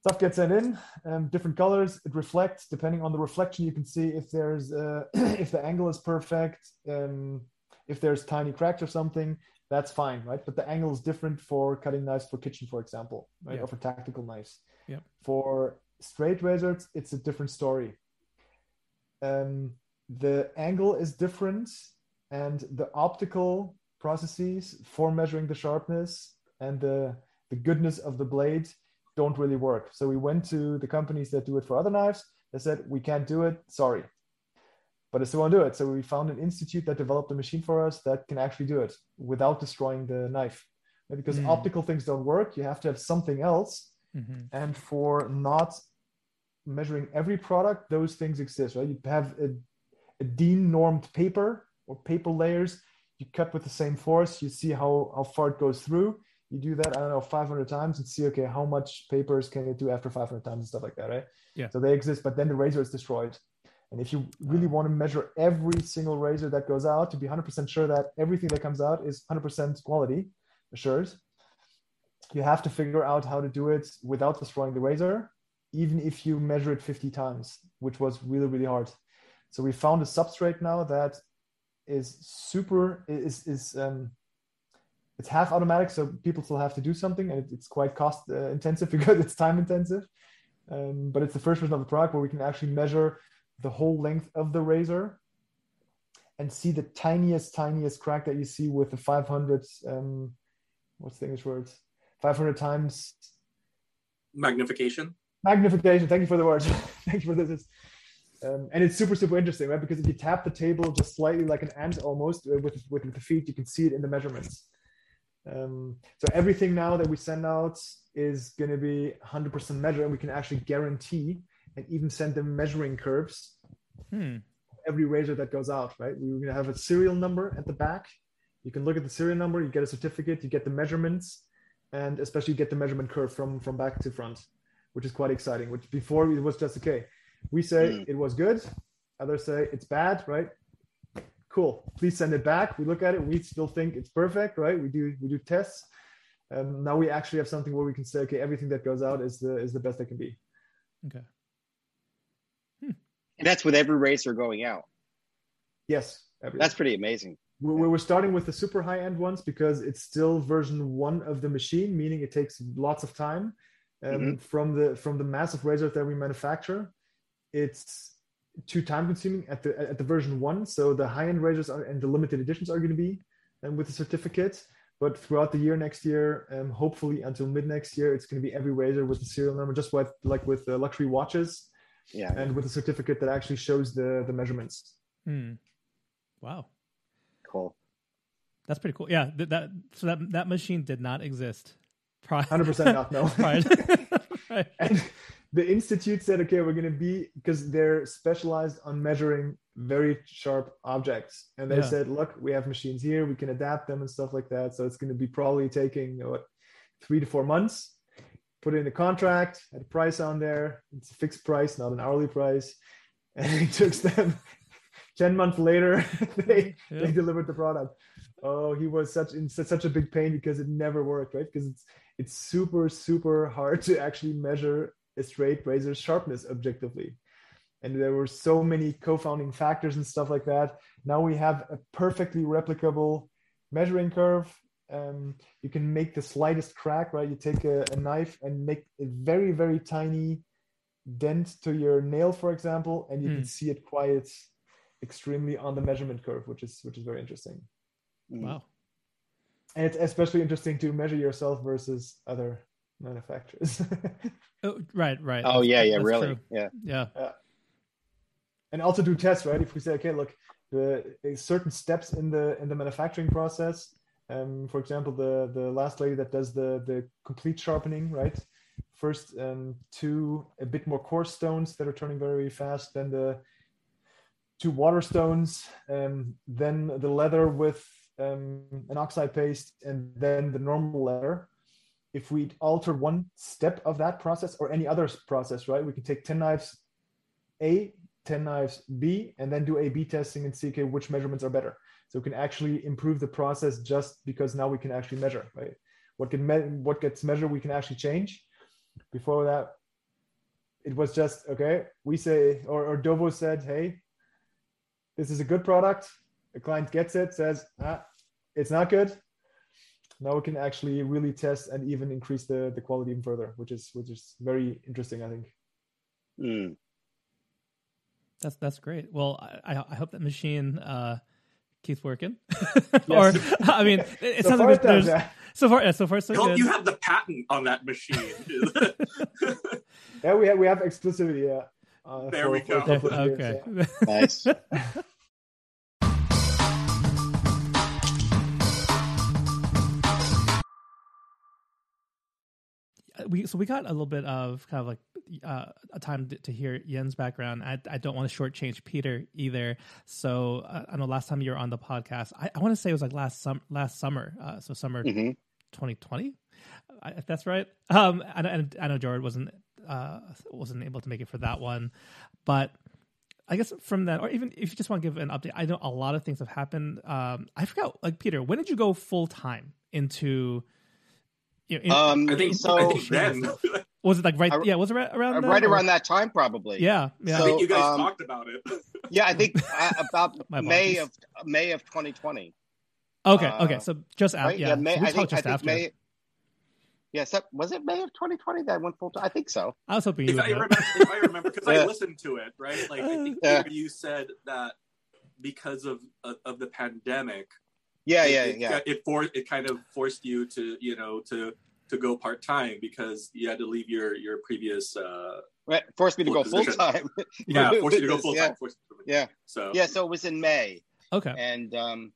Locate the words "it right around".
374.90-375.44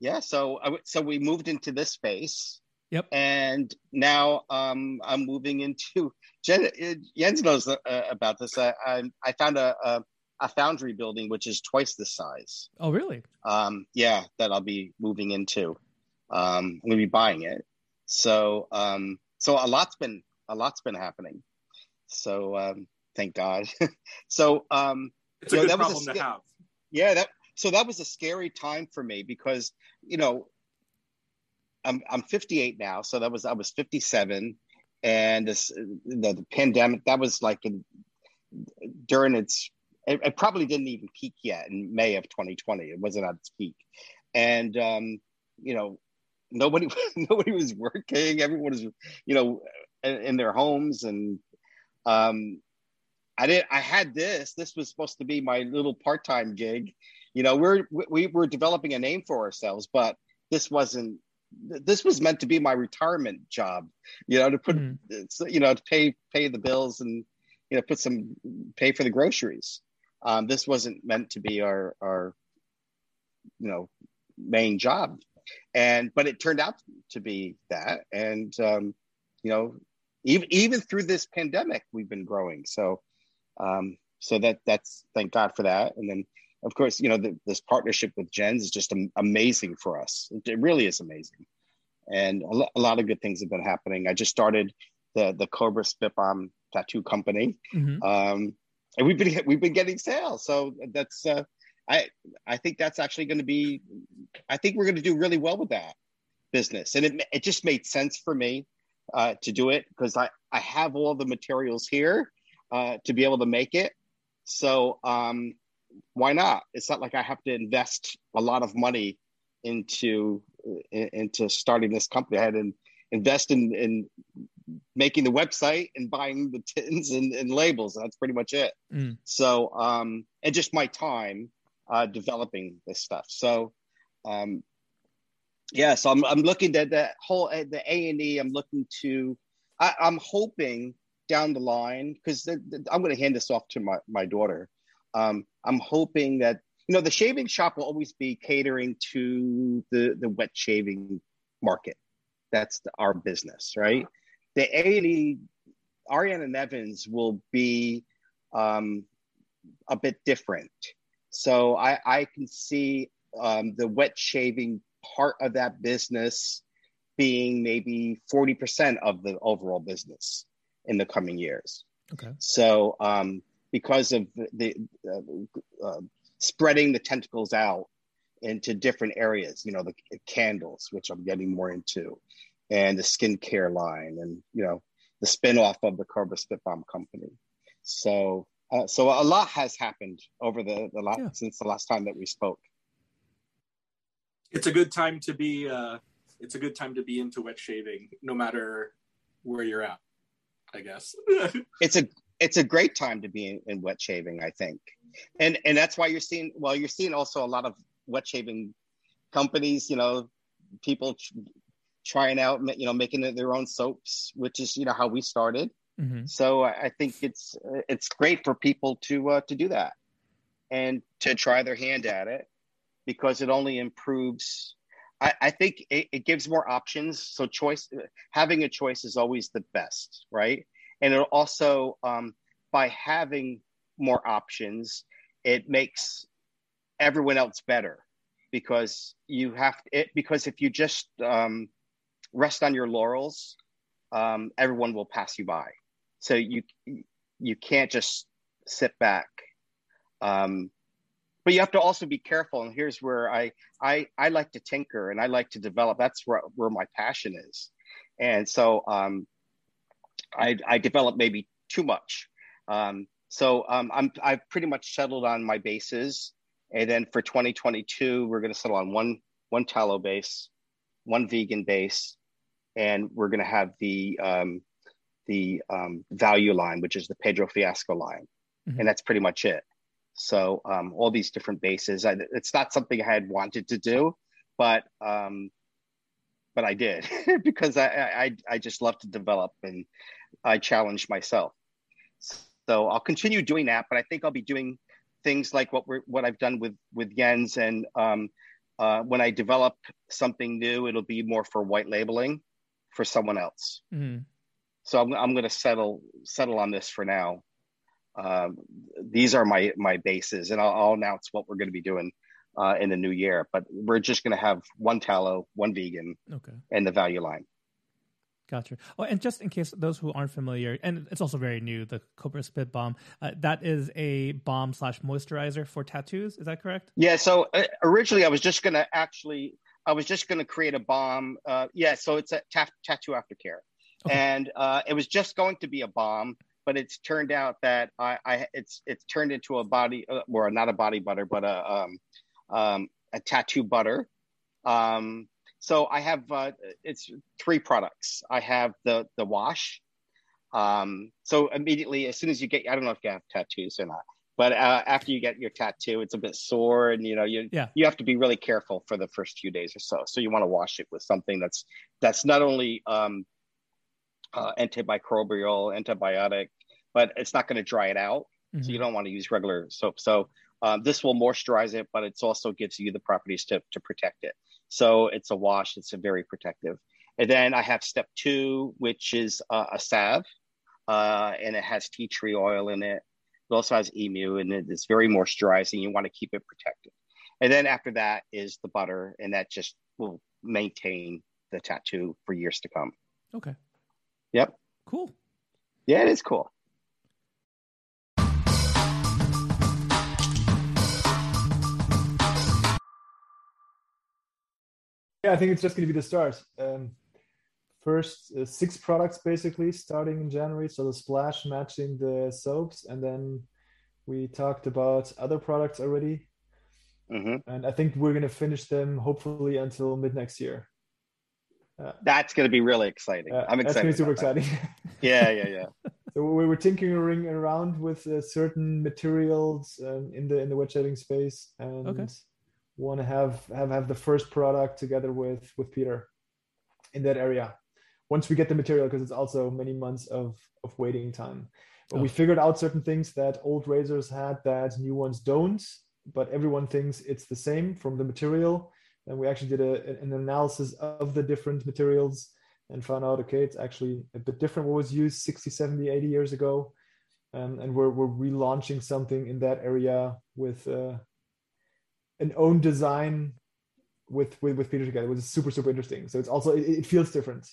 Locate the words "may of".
41.94-42.24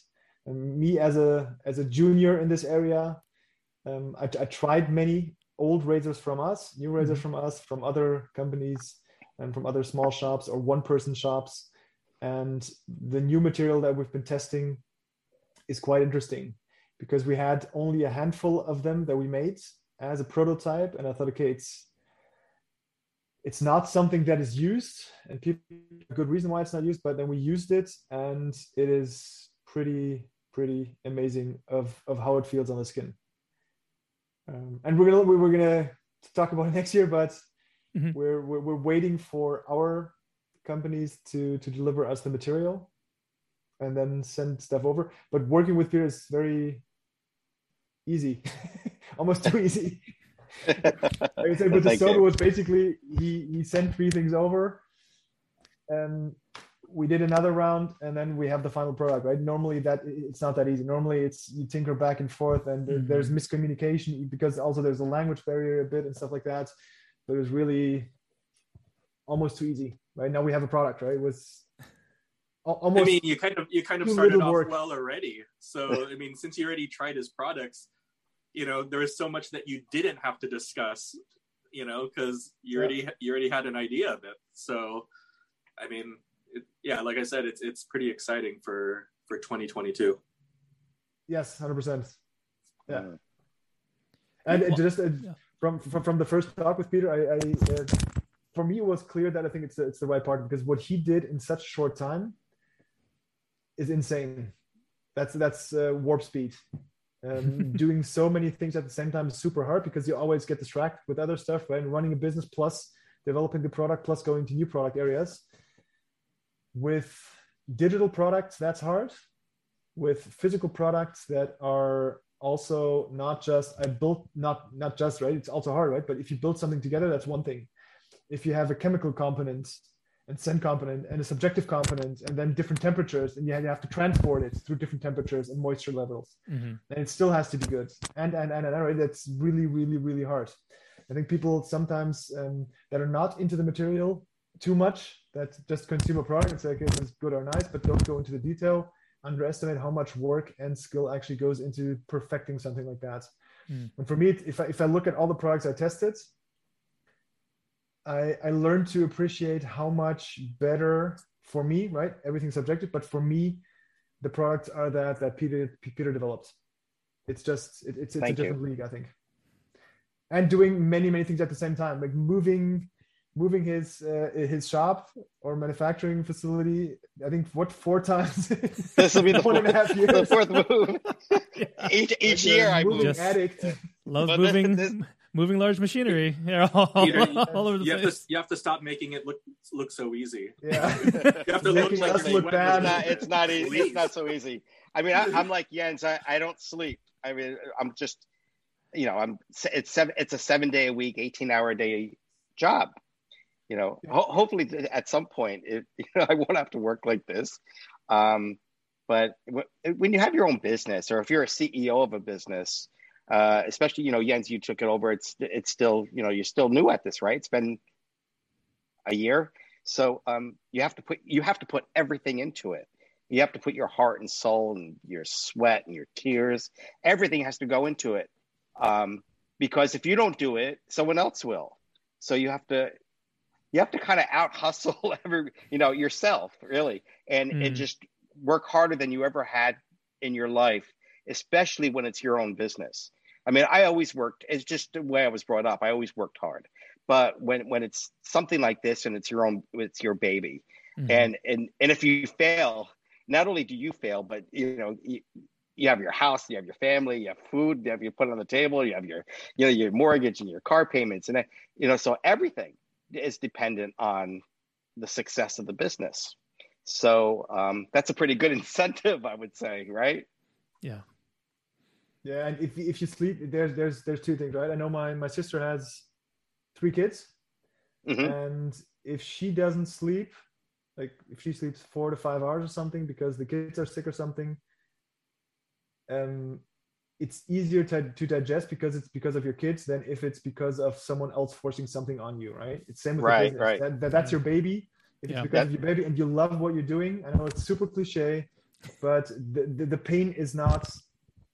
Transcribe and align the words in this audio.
And 0.45 0.77
me 0.77 0.99
as 0.99 1.17
a 1.17 1.55
as 1.65 1.79
a 1.79 1.83
junior 1.83 2.39
in 2.39 2.49
this 2.49 2.63
area, 2.63 3.17
um, 3.85 4.15
I, 4.19 4.25
I, 4.25 4.45
tried 4.45 4.91
many 4.91 5.35
old 5.57 5.85
razors 5.85 6.17
from 6.17 6.39
us, 6.39 6.77
new 6.77 6.91
razors 6.91 7.19
Mm-hmm. 7.19 7.33
from 7.33 7.35
us, 7.35 7.59
from 7.59 7.83
other 7.83 8.29
companies, 8.35 8.95
and 9.39 9.53
from 9.53 9.65
other 9.65 9.83
small 9.83 10.11
shops 10.11 10.47
or 10.47 10.59
one 10.59 10.81
person 10.81 11.13
shops. 11.13 11.69
And 12.21 12.67
the 12.87 13.21
new 13.21 13.39
material 13.39 13.81
that 13.81 13.95
we've 13.95 14.11
been 14.11 14.23
testing 14.23 14.77
is 15.67 15.79
quite 15.79 16.01
interesting 16.01 16.55
because 16.99 17.25
we 17.25 17.35
had 17.35 17.67
only 17.73 18.03
a 18.03 18.09
handful 18.09 18.61
of 18.61 18.83
them 18.83 19.05
that 19.05 19.17
we 19.17 19.27
made 19.27 19.59
as 19.99 20.19
a 20.19 20.23
prototype. 20.23 20.95
And 20.95 21.07
I 21.07 21.13
thought, 21.13 21.29
okay, 21.29 21.51
it's 21.51 21.87
it's 23.45 23.61
not 23.61 23.87
something 23.87 24.23
that 24.23 24.41
is 24.41 24.59
used 24.59 25.05
and 25.29 25.39
people 25.39 25.61
a 26.09 26.13
good 26.13 26.29
reason 26.29 26.49
why 26.49 26.61
it's 26.61 26.73
not 26.73 26.83
used 26.83 27.01
but 27.03 27.15
then 27.15 27.27
we 27.27 27.37
used 27.37 27.71
it 27.71 27.89
and 28.09 28.53
it 28.75 28.89
is 28.89 29.49
pretty 29.67 30.27
pretty 30.51 30.97
amazing 31.05 31.59
of 31.67 32.01
of 32.07 32.17
how 32.17 32.37
it 32.37 32.45
feels 32.45 32.69
on 32.69 32.77
the 32.77 32.83
skin 32.83 33.13
um, 34.49 34.79
and 34.83 34.97
we're 34.97 35.05
gonna 35.05 35.21
we're 35.21 35.51
gonna 35.51 35.89
talk 36.33 36.51
about 36.51 36.67
it 36.67 36.73
next 36.73 36.93
year 36.93 37.05
but 37.05 37.37
Mhm. 37.95 38.13
we're, 38.13 38.41
we're 38.41 38.59
we're 38.59 38.75
waiting 38.91 39.17
for 39.17 39.63
our 39.69 40.13
companies 40.65 41.17
to 41.31 41.57
to 41.59 41.69
deliver 41.71 42.05
us 42.05 42.21
the 42.21 42.29
material 42.29 42.89
and 43.79 43.95
then 43.95 44.23
send 44.23 44.61
stuff 44.61 44.83
over 44.85 45.11
but 45.31 45.47
working 45.47 45.75
with 45.75 45.89
peter 45.91 46.05
is 46.05 46.25
very 46.29 46.81
easy 48.07 48.41
almost 49.19 49.43
too 49.43 49.57
easy 49.59 50.01
like 50.67 51.51
I 51.51 51.55
said, 51.55 51.71
with 51.73 51.83
the 51.83 51.97
soda 51.97 52.19
was 52.21 52.35
basically 52.35 52.95
he 53.19 53.45
he 53.51 53.61
sent 53.63 53.93
three 53.93 54.09
things 54.09 54.33
over, 54.33 54.81
and 55.89 56.33
we 56.89 57.07
did 57.07 57.21
another 57.21 57.51
round, 57.51 57.89
and 58.01 58.15
then 58.15 58.37
we 58.37 58.47
have 58.47 58.63
the 58.63 58.69
final 58.69 58.93
product. 58.93 59.25
Right? 59.25 59.41
Normally 59.41 59.79
that 59.79 59.99
it's 60.05 60.41
not 60.41 60.55
that 60.55 60.69
easy. 60.69 60.85
Normally 60.85 61.19
it's 61.27 61.51
you 61.51 61.65
tinker 61.67 61.93
back 61.93 62.21
and 62.21 62.31
forth, 62.31 62.67
and 62.67 62.87
Mhm. 62.87 63.07
there's 63.09 63.29
miscommunication 63.29 64.29
because 64.29 64.57
also 64.57 64.81
there's 64.81 65.01
a 65.01 65.09
language 65.17 65.43
barrier 65.45 65.81
a 65.81 65.85
bit 65.85 66.05
and 66.05 66.15
stuff 66.15 66.31
like 66.31 66.45
that. 66.45 66.71
But 67.27 67.35
it 67.35 67.37
was 67.39 67.49
really 67.49 68.07
almost 69.27 69.57
too 69.57 69.65
easy. 69.65 69.97
Right 70.15 70.31
now 70.31 70.41
we 70.41 70.51
have 70.51 70.63
a 70.63 70.67
product. 70.67 71.01
Right? 71.01 71.13
It 71.15 71.21
was 71.21 71.65
almost. 72.63 73.01
I 73.01 73.05
mean, 73.05 73.21
you 73.23 73.35
kind 73.35 73.57
of 73.57 73.67
you 73.69 73.83
kind 73.83 74.01
of 74.01 74.09
started 74.09 74.41
off 74.41 74.51
work. 74.51 74.69
well 74.69 74.91
already. 74.91 75.43
So 75.59 76.07
I 76.11 76.15
mean, 76.15 76.35
since 76.35 76.57
you 76.57 76.65
already 76.65 76.87
tried 76.87 77.15
his 77.15 77.29
products, 77.29 77.87
you 78.53 78.65
know 78.65 78.83
there 78.83 78.99
was 78.99 79.17
so 79.17 79.27
much 79.29 79.51
that 79.51 79.67
you 79.67 79.81
didn't 79.91 80.17
have 80.23 80.39
to 80.39 80.47
discuss. 80.47 81.15
You 81.71 81.83
know, 81.85 82.07
because 82.07 82.53
you 82.63 82.77
Yeah. 82.79 82.85
already 82.85 83.09
you 83.19 83.31
already 83.31 83.49
had 83.49 83.65
an 83.65 83.75
idea 83.75 84.13
of 84.13 84.23
it. 84.23 84.35
So, 84.53 85.07
I 85.77 85.89
mean, 85.89 86.15
it, 86.53 86.63
yeah, 86.83 87.01
like 87.01 87.17
I 87.17 87.23
said, 87.23 87.43
it's 87.45 87.61
it's 87.61 87.83
pretty 87.83 88.09
exciting 88.09 88.59
for 88.63 89.09
for 89.27 89.37
2022. 89.39 90.17
yes, 91.27 91.57
hundred 91.57 91.75
percent. 91.75 92.07
Yeah. 92.87 92.99
Mm. 92.99 93.19
And 94.45 94.61
Well, 94.61 94.77
just 94.77 94.99
uh, 94.99 95.09
yeah. 95.21 95.33
From, 95.65 95.79
from 95.79 96.03
from 96.03 96.17
the 96.19 96.25
first 96.25 96.55
talk 96.55 96.77
with 96.77 96.91
Peter, 96.91 97.09
I, 97.11 97.19
I 97.35 97.39
uh, 97.73 97.85
for 98.53 98.63
me 98.63 98.77
it 98.77 98.85
was 98.85 99.01
clear 99.01 99.31
that 99.31 99.45
I 99.45 99.49
think 99.49 99.63
it's 99.63 99.75
the, 99.75 99.87
it's 99.87 99.99
the 99.99 100.05
right 100.05 100.23
part 100.23 100.47
because 100.47 100.63
what 100.63 100.79
he 100.79 100.95
did 100.97 101.23
in 101.23 101.39
such 101.39 101.63
a 101.63 101.73
short 101.75 101.95
time 101.95 102.33
is 103.75 103.89
insane. 103.89 104.51
That's 105.15 105.33
that's 105.33 105.73
uh, 105.73 105.93
warp 105.95 106.21
speed. 106.21 106.53
Um, 107.27 107.71
doing 107.83 108.03
so 108.03 108.29
many 108.29 108.51
things 108.51 108.75
at 108.75 108.83
the 108.83 108.91
same 108.99 109.11
time 109.11 109.27
is 109.29 109.37
super 109.37 109.65
hard 109.65 109.83
because 109.83 110.07
you 110.07 110.15
always 110.15 110.45
get 110.45 110.59
distracted 110.59 111.01
with 111.07 111.17
other 111.17 111.37
stuff, 111.37 111.63
right? 111.67 111.81
And 111.81 111.91
running 111.91 112.13
a 112.13 112.15
business 112.15 112.45
plus 112.45 112.91
developing 113.25 113.63
the 113.63 113.69
product 113.69 114.05
plus 114.05 114.21
going 114.21 114.45
to 114.45 114.53
new 114.53 114.67
product 114.67 114.97
areas. 114.97 115.41
With 116.75 117.11
digital 117.73 118.09
products, 118.09 118.57
that's 118.57 118.81
hard. 118.81 119.11
With 119.95 120.21
physical 120.41 120.69
products 120.69 121.25
that 121.29 121.55
are 121.59 122.19
also 122.39 123.09
not 123.11 123.41
just 123.41 123.75
I 123.79 123.87
built 123.87 124.27
not 124.35 124.73
not 124.73 124.97
just 124.97 125.21
right, 125.21 125.33
it's 125.35 125.49
also 125.49 125.71
hard, 125.71 125.91
right? 125.91 126.05
But 126.05 126.17
if 126.17 126.29
you 126.31 126.37
build 126.37 126.59
something 126.59 126.81
together, 126.81 127.09
that's 127.09 127.27
one 127.27 127.43
thing. 127.43 127.67
If 128.29 128.45
you 128.45 128.53
have 128.53 128.71
a 128.71 128.75
chemical 128.75 129.11
component 129.11 129.67
and 130.27 130.39
scent 130.39 130.61
component 130.61 131.05
and 131.11 131.21
a 131.21 131.23
subjective 131.23 131.67
component 131.67 132.21
and 132.21 132.35
then 132.37 132.53
different 132.53 132.81
temperatures 132.81 133.37
and 133.37 133.47
you 133.47 133.53
have 133.53 133.81
to 133.81 133.87
transport 133.87 134.41
it 134.43 134.57
through 134.65 134.75
different 134.77 135.01
temperatures 135.01 135.49
and 135.49 135.61
moisture 135.61 135.91
levels 135.91 136.37
Mhm. 136.49 136.79
and 136.89 136.99
it 136.99 137.09
still 137.09 137.31
has 137.31 137.49
to 137.51 137.57
be 137.57 137.67
good 137.67 137.91
and 138.15 138.33
and 138.33 138.51
and, 138.51 138.65
and 138.65 138.75
right, 138.85 138.97
that's 138.97 139.27
really 139.37 139.67
really 139.67 139.97
really 139.97 140.23
hard 140.23 140.49
i 141.11 141.13
think 141.13 141.27
people 141.27 141.61
sometimes 141.63 142.31
um, 142.39 142.65
that 142.89 143.01
are 143.01 143.13
not 143.19 143.39
into 143.39 143.55
the 143.55 143.63
material 143.71 144.25
too 144.59 144.73
much 144.73 144.99
that 145.35 145.49
just 145.69 145.87
consume 145.87 146.17
a 146.17 146.23
product 146.23 146.51
and 146.53 146.59
say 146.59 146.69
okay 146.69 146.85
this 146.85 147.01
is 147.01 147.11
good 147.21 147.33
or 147.33 147.43
nice 147.43 147.67
but 147.71 147.83
don't 147.83 148.03
go 148.07 148.17
into 148.17 148.31
the 148.31 148.39
detail 148.39 148.91
underestimate 149.25 149.77
how 149.77 149.91
much 149.91 150.15
work 150.15 150.53
and 150.59 150.77
skill 150.77 151.11
actually 151.11 151.35
goes 151.35 151.59
into 151.59 151.97
perfecting 152.07 152.57
something 152.59 152.85
like 152.87 153.01
that 153.01 153.23
Mm. 153.67 153.89
and 153.97 154.07
for 154.07 154.15
me 154.15 154.27
if 154.29 154.59
I, 154.59 154.65
if 154.65 154.79
I 154.79 154.85
look 154.85 155.07
at 155.07 155.15
all 155.15 155.25
the 155.25 155.33
products 155.43 155.65
i 155.65 155.73
tested 155.73 156.15
I, 158.05 158.37
I 158.43 158.51
learned 158.51 158.87
to 158.89 159.03
appreciate 159.03 159.63
how 159.63 159.89
much 159.89 160.39
better 160.59 161.17
for 161.43 161.63
me, 161.63 161.87
right? 161.87 162.13
Everything's 162.23 162.53
subjective, 162.53 162.91
but 162.91 163.03
for 163.03 163.21
me, 163.21 163.57
the 164.21 164.29
products 164.29 164.69
are 164.69 164.89
that 164.91 165.19
that 165.19 165.37
Peter 165.37 165.77
Peter 165.81 166.13
developed. 166.13 166.53
It's 167.27 167.41
just 167.41 167.85
it, 167.87 167.95
it's 167.97 168.15
it's 168.15 168.15
a 168.17 168.19
Thank 168.19 168.37
you. 168.37 168.43
different 168.43 168.61
league, 168.61 168.81
I 168.81 168.87
think. 168.87 169.07
And 170.31 170.49
doing 170.49 170.87
many 170.89 171.09
many 171.09 171.23
things 171.23 171.41
at 171.41 171.49
the 171.49 171.55
same 171.55 171.75
time, 171.75 171.99
like 172.01 172.13
moving 172.13 172.89
moving 173.35 173.63
his 173.63 174.01
uh, 174.01 174.29
his 174.33 174.67
shop 174.67 175.09
or 175.41 175.55
manufacturing 175.55 176.23
facility. 176.23 176.97
I 177.25 177.29
think 177.29 177.47
what 177.53 177.71
four 177.71 178.01
times. 178.01 178.47
This 178.95 179.15
will 179.15 179.23
be 179.23 179.31
the 179.33 179.41
one 179.41 179.57
and 179.57 179.67
a 179.67 179.73
half 179.73 179.87
fourth, 179.87 179.97
years. 179.97 180.11
the 180.11 180.25
fourth 180.25 180.49
move. 180.49 181.69
each 181.91 182.13
each 182.21 182.45
Like 182.45 182.53
year 182.55 182.69
I 182.69 182.83
moving 182.83 182.97
move. 182.97 183.05
Just- 183.07 183.19
addict. 183.19 183.65
Love 184.05 184.27
But 184.27 184.39
moving 184.39 184.75
this- 184.75 184.93
moving 185.33 185.57
large 185.59 185.79
machinery 185.81 186.33
yeah, 186.45 186.69
all, 186.73 186.87
Peter, 187.05 187.27
all 187.53 187.67
over 187.67 187.77
the 187.79 187.83
You 187.85 187.91
have 187.91 188.01
place. 188.01 188.19
to 188.19 188.25
you 188.29 188.37
have 188.37 188.47
to 188.47 188.55
stop 188.55 188.81
making 188.83 189.13
it 189.13 189.25
look 189.25 189.41
look 189.73 189.91
so 189.91 190.13
easy. 190.15 190.53
Yeah. 190.63 190.95
You 191.03 191.53
have 191.53 191.61
to 191.63 191.71
look 191.71 191.91
Making 191.91 191.99
like 191.99 192.15
us 192.15 192.27
look 192.29 192.49
bad. 192.51 192.83
It's 192.83 192.87
not, 192.87 193.07
it's 193.07 193.27
not 193.27 193.49
easy. 193.49 193.69
Please. 193.69 193.85
It's 193.87 193.93
not 193.95 194.13
so 194.13 194.29
easy. 194.29 194.61
I 194.93 195.01
mean, 195.01 195.13
I, 195.15 195.25
I'm 195.37 195.49
like 195.49 195.69
Jens. 195.71 196.03
I, 196.05 196.19
I 196.27 196.39
don't 196.39 196.59
sleep. 196.61 196.99
I 197.23 197.33
mean, 197.33 197.57
I'm 197.79 197.93
just, 197.97 198.25
you 198.93 199.07
know, 199.07 199.17
I'm. 199.17 199.39
It's 199.73 199.91
seven. 199.91 200.13
It's 200.17 200.31
a 200.33 200.37
seven 200.37 200.69
day 200.69 200.87
a 200.87 200.93
week, 200.93 201.15
eighteen 201.17 201.49
hour 201.51 201.71
a 201.71 201.75
day 201.77 202.17
job. 202.55 202.89
You 203.69 203.77
know, 203.77 203.99
ho- 204.09 204.27
hopefully 204.29 204.69
at 204.91 205.09
some 205.09 205.25
point, 205.25 205.63
it, 205.65 205.85
you 205.97 206.05
know, 206.15 206.25
I 206.29 206.35
won't 206.35 206.57
have 206.57 206.69
to 206.71 206.77
work 206.79 207.01
like 207.05 207.25
this. 207.25 207.59
Um, 208.09 208.57
but 209.07 209.31
w- 209.47 209.67
when 209.97 210.13
you 210.13 210.19
have 210.19 210.35
your 210.35 210.47
own 210.47 210.59
business, 210.59 211.11
or 211.11 211.19
if 211.19 211.29
you're 211.29 211.43
a 211.43 211.47
CEO 211.47 212.03
of 212.03 212.13
a 212.13 212.19
business, 212.19 212.87
uh, 213.31 213.63
especially 213.67 214.03
you 214.03 214.11
know, 214.11 214.23
Jens, 214.23 214.49
you 214.49 214.59
took 214.59 214.81
it 214.81 214.87
over. 214.87 215.11
It's 215.11 215.35
it's 215.39 215.71
still 215.71 216.05
you 216.13 216.23
know 216.23 216.29
you're 216.29 216.43
still 216.43 216.69
new 216.69 216.89
at 216.89 217.03
this, 217.03 217.21
right? 217.21 217.37
It's 217.37 217.49
been 217.49 217.79
a 219.07 219.15
year. 219.15 219.51
So 219.83 220.21
um, 220.27 220.55
you 220.71 220.81
have 220.81 220.95
to 220.95 221.01
put 221.01 221.19
you 221.25 221.41
have 221.41 221.59
to 221.59 221.65
put 221.65 221.85
everything 221.95 222.39
into 222.39 222.73
it. 222.73 222.87
You 223.29 223.41
have 223.41 223.53
to 223.53 223.59
put 223.59 223.73
your 223.73 223.87
heart 223.87 224.19
and 224.19 224.29
soul 224.29 224.75
and 224.75 224.95
your 225.07 225.23
sweat 225.25 225.83
and 225.85 225.95
your 225.95 226.05
tears. 226.15 226.69
Everything 227.03 227.43
has 227.45 227.57
to 227.59 227.65
go 227.65 227.85
into 227.85 228.15
it, 228.15 228.29
um, 228.79 229.23
because 229.59 229.95
if 229.95 230.05
you 230.05 230.15
don't 230.15 230.37
do 230.37 230.57
it, 230.57 230.79
someone 230.89 231.17
else 231.17 231.43
will. 231.43 231.77
So 232.19 232.35
you 232.35 232.49
have 232.49 232.65
to 232.67 232.89
you 233.75 233.83
have 233.83 233.93
to 233.93 234.05
kind 234.05 234.25
of 234.25 234.27
out 234.33 234.63
hustle 234.63 235.15
every 235.25 235.51
you 235.71 235.79
know 235.79 236.01
yourself 236.03 236.63
really, 236.69 237.03
and 237.29 237.55
and 237.61 237.75
Mm. 237.75 237.87
just 237.87 238.05
work 238.43 238.65
harder 238.67 238.95
than 238.95 239.11
you 239.11 239.25
ever 239.25 239.43
had 239.43 239.77
in 240.21 240.35
your 240.35 240.49
life, 240.49 240.93
especially 241.29 241.89
when 241.89 242.05
it's 242.05 242.23
your 242.23 242.39
own 242.39 242.55
business. 242.55 243.11
I 243.47 243.51
mean, 243.51 243.65
I 243.71 243.85
always 243.85 244.15
worked. 244.15 244.45
It's 244.49 244.65
just 244.65 244.93
the 244.93 245.03
way 245.03 245.23
I 245.25 245.29
was 245.29 245.43
brought 245.43 245.65
up. 245.65 245.79
I 245.83 245.91
always 245.91 246.15
worked 246.15 246.39
hard 246.39 246.67
but 247.07 247.41
when 247.41 247.69
when 247.69 247.83
it's 247.83 248.11
something 248.23 248.61
like 248.61 248.81
this 248.83 249.05
and 249.05 249.15
it's 249.15 249.31
your 249.31 249.47
own 249.47 249.63
it's 249.73 250.03
your 250.03 250.15
baby 250.15 250.63
Mhm. 250.97 251.31
and 251.31 251.37
and 251.45 251.69
and 251.81 251.91
if 251.91 252.03
you 252.03 252.27
fail 252.35 252.89
not 253.27 253.47
only 253.47 253.63
do 253.63 253.75
you 253.75 253.91
fail 253.91 254.23
but 254.23 254.43
you 254.51 254.63
know 254.63 254.83
you, 255.03 255.21
you 255.63 255.89
have 255.89 255.99
your 255.99 256.11
house 256.11 256.49
you 256.49 256.55
have 256.55 256.65
your 256.65 256.75
family 256.75 257.19
you 257.19 257.27
have 257.29 257.37
food 257.51 257.81
you 257.83 257.91
have 257.91 258.01
you 258.03 258.11
put 258.11 258.29
on 258.29 258.37
the 258.37 258.45
table 258.45 258.85
you 258.85 258.93
have 258.93 259.05
your 259.05 259.23
you 259.55 259.65
know 259.65 259.71
your 259.71 259.91
mortgage 259.91 260.39
and 260.39 260.49
your 260.49 260.61
car 260.61 260.85
payments 260.85 261.29
and 261.29 261.43
you 261.77 261.87
know 261.87 261.97
so 261.97 262.17
everything 262.23 262.73
is 263.13 263.37
dependent 263.37 263.93
on 263.99 264.41
the 264.97 265.07
success 265.07 265.59
of 265.59 265.65
the 265.65 265.73
business 265.73 266.35
so 266.83 267.45
um, 267.49 267.87
that's 267.93 268.09
a 268.09 268.13
pretty 268.13 268.35
good 268.35 268.51
incentive 268.59 269.25
i 269.25 269.35
would 269.35 269.55
say 269.55 269.87
right 269.89 270.25
yeah 270.81 271.01
Yeah, 272.23 272.47
and 272.47 272.59
if 272.59 272.77
if 272.77 273.01
you 273.01 273.07
sleep, 273.07 273.37
there's 273.51 273.75
there's 273.75 274.03
there's 274.03 274.21
two 274.21 274.35
things, 274.35 274.55
right? 274.55 274.71
I 274.71 274.75
know 274.75 274.89
my 274.89 275.13
my 275.13 275.27
sister 275.27 275.59
has 275.59 276.01
three 276.75 276.91
kids, 276.91 277.27
Mhm. 278.07 278.33
and 278.33 278.73
if 279.03 279.21
she 279.21 279.51
doesn't 279.51 279.85
sleep, 279.85 280.33
like 280.97 281.13
if 281.29 281.41
she 281.41 281.53
sleeps 281.53 281.81
four 281.81 282.09
to 282.09 282.17
five 282.17 282.41
hours 282.41 282.63
or 282.63 282.67
something 282.67 283.05
because 283.05 283.37
the 283.37 283.45
kids 283.45 283.77
are 283.77 283.85
sick 283.85 284.07
or 284.07 284.11
something, 284.11 284.57
um, 286.09 286.59
it's 287.19 287.43
easier 287.47 287.83
to 287.83 288.09
to 288.19 288.27
digest 288.27 288.69
because 288.69 288.95
it's 288.95 289.07
because 289.07 289.35
of 289.35 289.43
your 289.45 289.53
kids 289.53 289.85
than 289.85 290.03
if 290.07 290.23
it's 290.23 290.39
because 290.39 290.79
of 290.79 290.97
someone 290.97 291.31
else 291.31 291.53
forcing 291.53 291.87
something 291.87 292.19
on 292.19 292.39
you, 292.41 292.53
right? 292.53 292.81
It's 292.89 293.01
same 293.01 293.15
with 293.17 293.23
the 293.23 293.27
Right, 293.27 293.43
business. 293.51 293.61
right. 293.61 293.79
That, 293.79 293.99
that 294.01 294.11
that's 294.11 294.31
your 294.31 294.41
mm. 294.41 294.51
baby. 294.55 294.75
If 295.21 295.29
Yeah. 295.29 295.37
it's 295.39 295.43
because 295.47 295.65
of 295.67 295.71
your 295.71 295.81
baby 295.81 296.03
and 296.03 296.17
you 296.17 296.25
love 296.25 296.59
what 296.59 296.73
you're 296.73 296.83
doing, 296.97 297.23
I 297.25 297.31
know 297.35 297.45
it's 297.45 297.63
super 297.63 297.87
cliche, 297.87 298.47
but 299.01 299.25
the, 299.53 299.63
the, 299.77 299.85
the 299.85 299.97
pain 299.97 300.33
is 300.33 300.53
not 300.53 300.83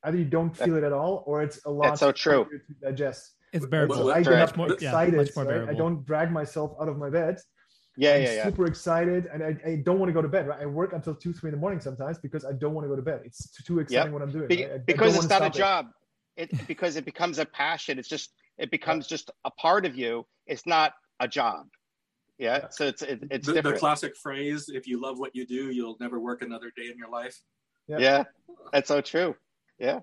either 0.05 0.17
you 0.17 0.25
don't 0.25 0.55
feel 0.63 0.75
it 0.77 0.83
at 0.83 0.91
all 0.93 1.23
or 1.27 1.43
it's 1.43 1.63
a 1.65 1.69
lot 1.69 1.89
That's 1.89 1.99
so 1.99 2.11
true. 2.11 2.43
harder 2.43 2.57
to 2.57 2.73
digest 2.87 3.35
It's 3.53 3.65
bearable. 3.67 3.97
Well, 3.97 4.11
I 4.11 4.23
get 4.23 4.33
up 4.33 4.57
Much 4.57 4.57
more- 4.57 4.67
yeah, 4.69 4.89
excited. 4.89 5.15
much 5.15 5.35
more 5.35 5.45
right? 5.45 5.69
I 5.69 5.73
don't 5.73 6.03
drag 6.05 6.31
myself 6.31 6.69
out 6.81 6.89
of 6.89 6.97
my 6.97 7.09
bed. 7.11 7.37
Yeah, 7.97 8.15
I'm 8.15 8.21
yeah, 8.23 8.33
yeah. 8.33 8.43
super 8.45 8.65
excited, 8.67 9.27
and 9.33 9.43
I, 9.43 9.57
I 9.69 9.75
don't 9.75 9.99
want 9.99 10.09
to 10.09 10.13
go 10.13 10.21
to 10.21 10.27
bed. 10.27 10.47
Right? 10.47 10.61
I 10.61 10.65
work 10.65 10.93
until 10.93 11.13
two, 11.13 11.33
three 11.33 11.49
in 11.49 11.55
the 11.55 11.59
morning 11.59 11.79
sometimes 11.79 12.17
because 12.17 12.45
I 12.45 12.53
don't 12.53 12.73
want 12.73 12.85
to 12.85 12.89
go 12.89 12.95
to 12.95 13.01
bed. 13.01 13.21
It's 13.25 13.51
too, 13.51 13.63
too 13.63 13.79
exciting 13.79 14.13
what 14.13 14.21
I'm 14.21 14.31
doing. 14.31 14.47
Be- 14.47 14.63
right? 14.63 14.71
I- 14.71 14.75
I 14.75 14.77
because 14.79 15.13
don't 15.13 15.23
it's 15.23 15.29
not 15.29 15.41
a 15.41 15.45
stop 15.45 15.55
it. 15.55 15.57
job. 15.57 15.87
It 16.37 16.67
because 16.67 16.95
it 16.95 17.03
becomes 17.03 17.37
a 17.39 17.45
passion. 17.45 17.99
It's 17.99 18.07
just 18.07 18.33
it 18.57 18.71
becomes 18.71 19.07
just 19.07 19.29
a 19.43 19.51
part 19.51 19.85
of 19.85 19.97
you. 19.97 20.25
It's 20.47 20.65
not 20.65 20.93
a 21.19 21.27
job. 21.27 21.67
Yeah. 22.37 22.59
Yeah. 22.61 22.69
So 22.69 22.85
it's 22.87 23.01
it, 23.01 23.23
it's 23.29 23.47
the, 23.47 23.61
the 23.61 23.73
classic 23.73 24.15
phrase: 24.15 24.69
"If 24.69 24.87
you 24.87 25.01
love 25.01 25.19
what 25.19 25.35
you 25.35 25.45
do, 25.45 25.71
you'll 25.71 25.97
never 25.99 26.19
work 26.19 26.41
another 26.41 26.71
day 26.75 26.89
in 26.89 26.97
your 26.97 27.09
life." 27.09 27.37
Yeah. 27.87 27.97
yeah. 27.99 28.23
That's 28.71 28.87
so 28.87 29.01
true. 29.01 29.35
Yeah. 29.79 29.99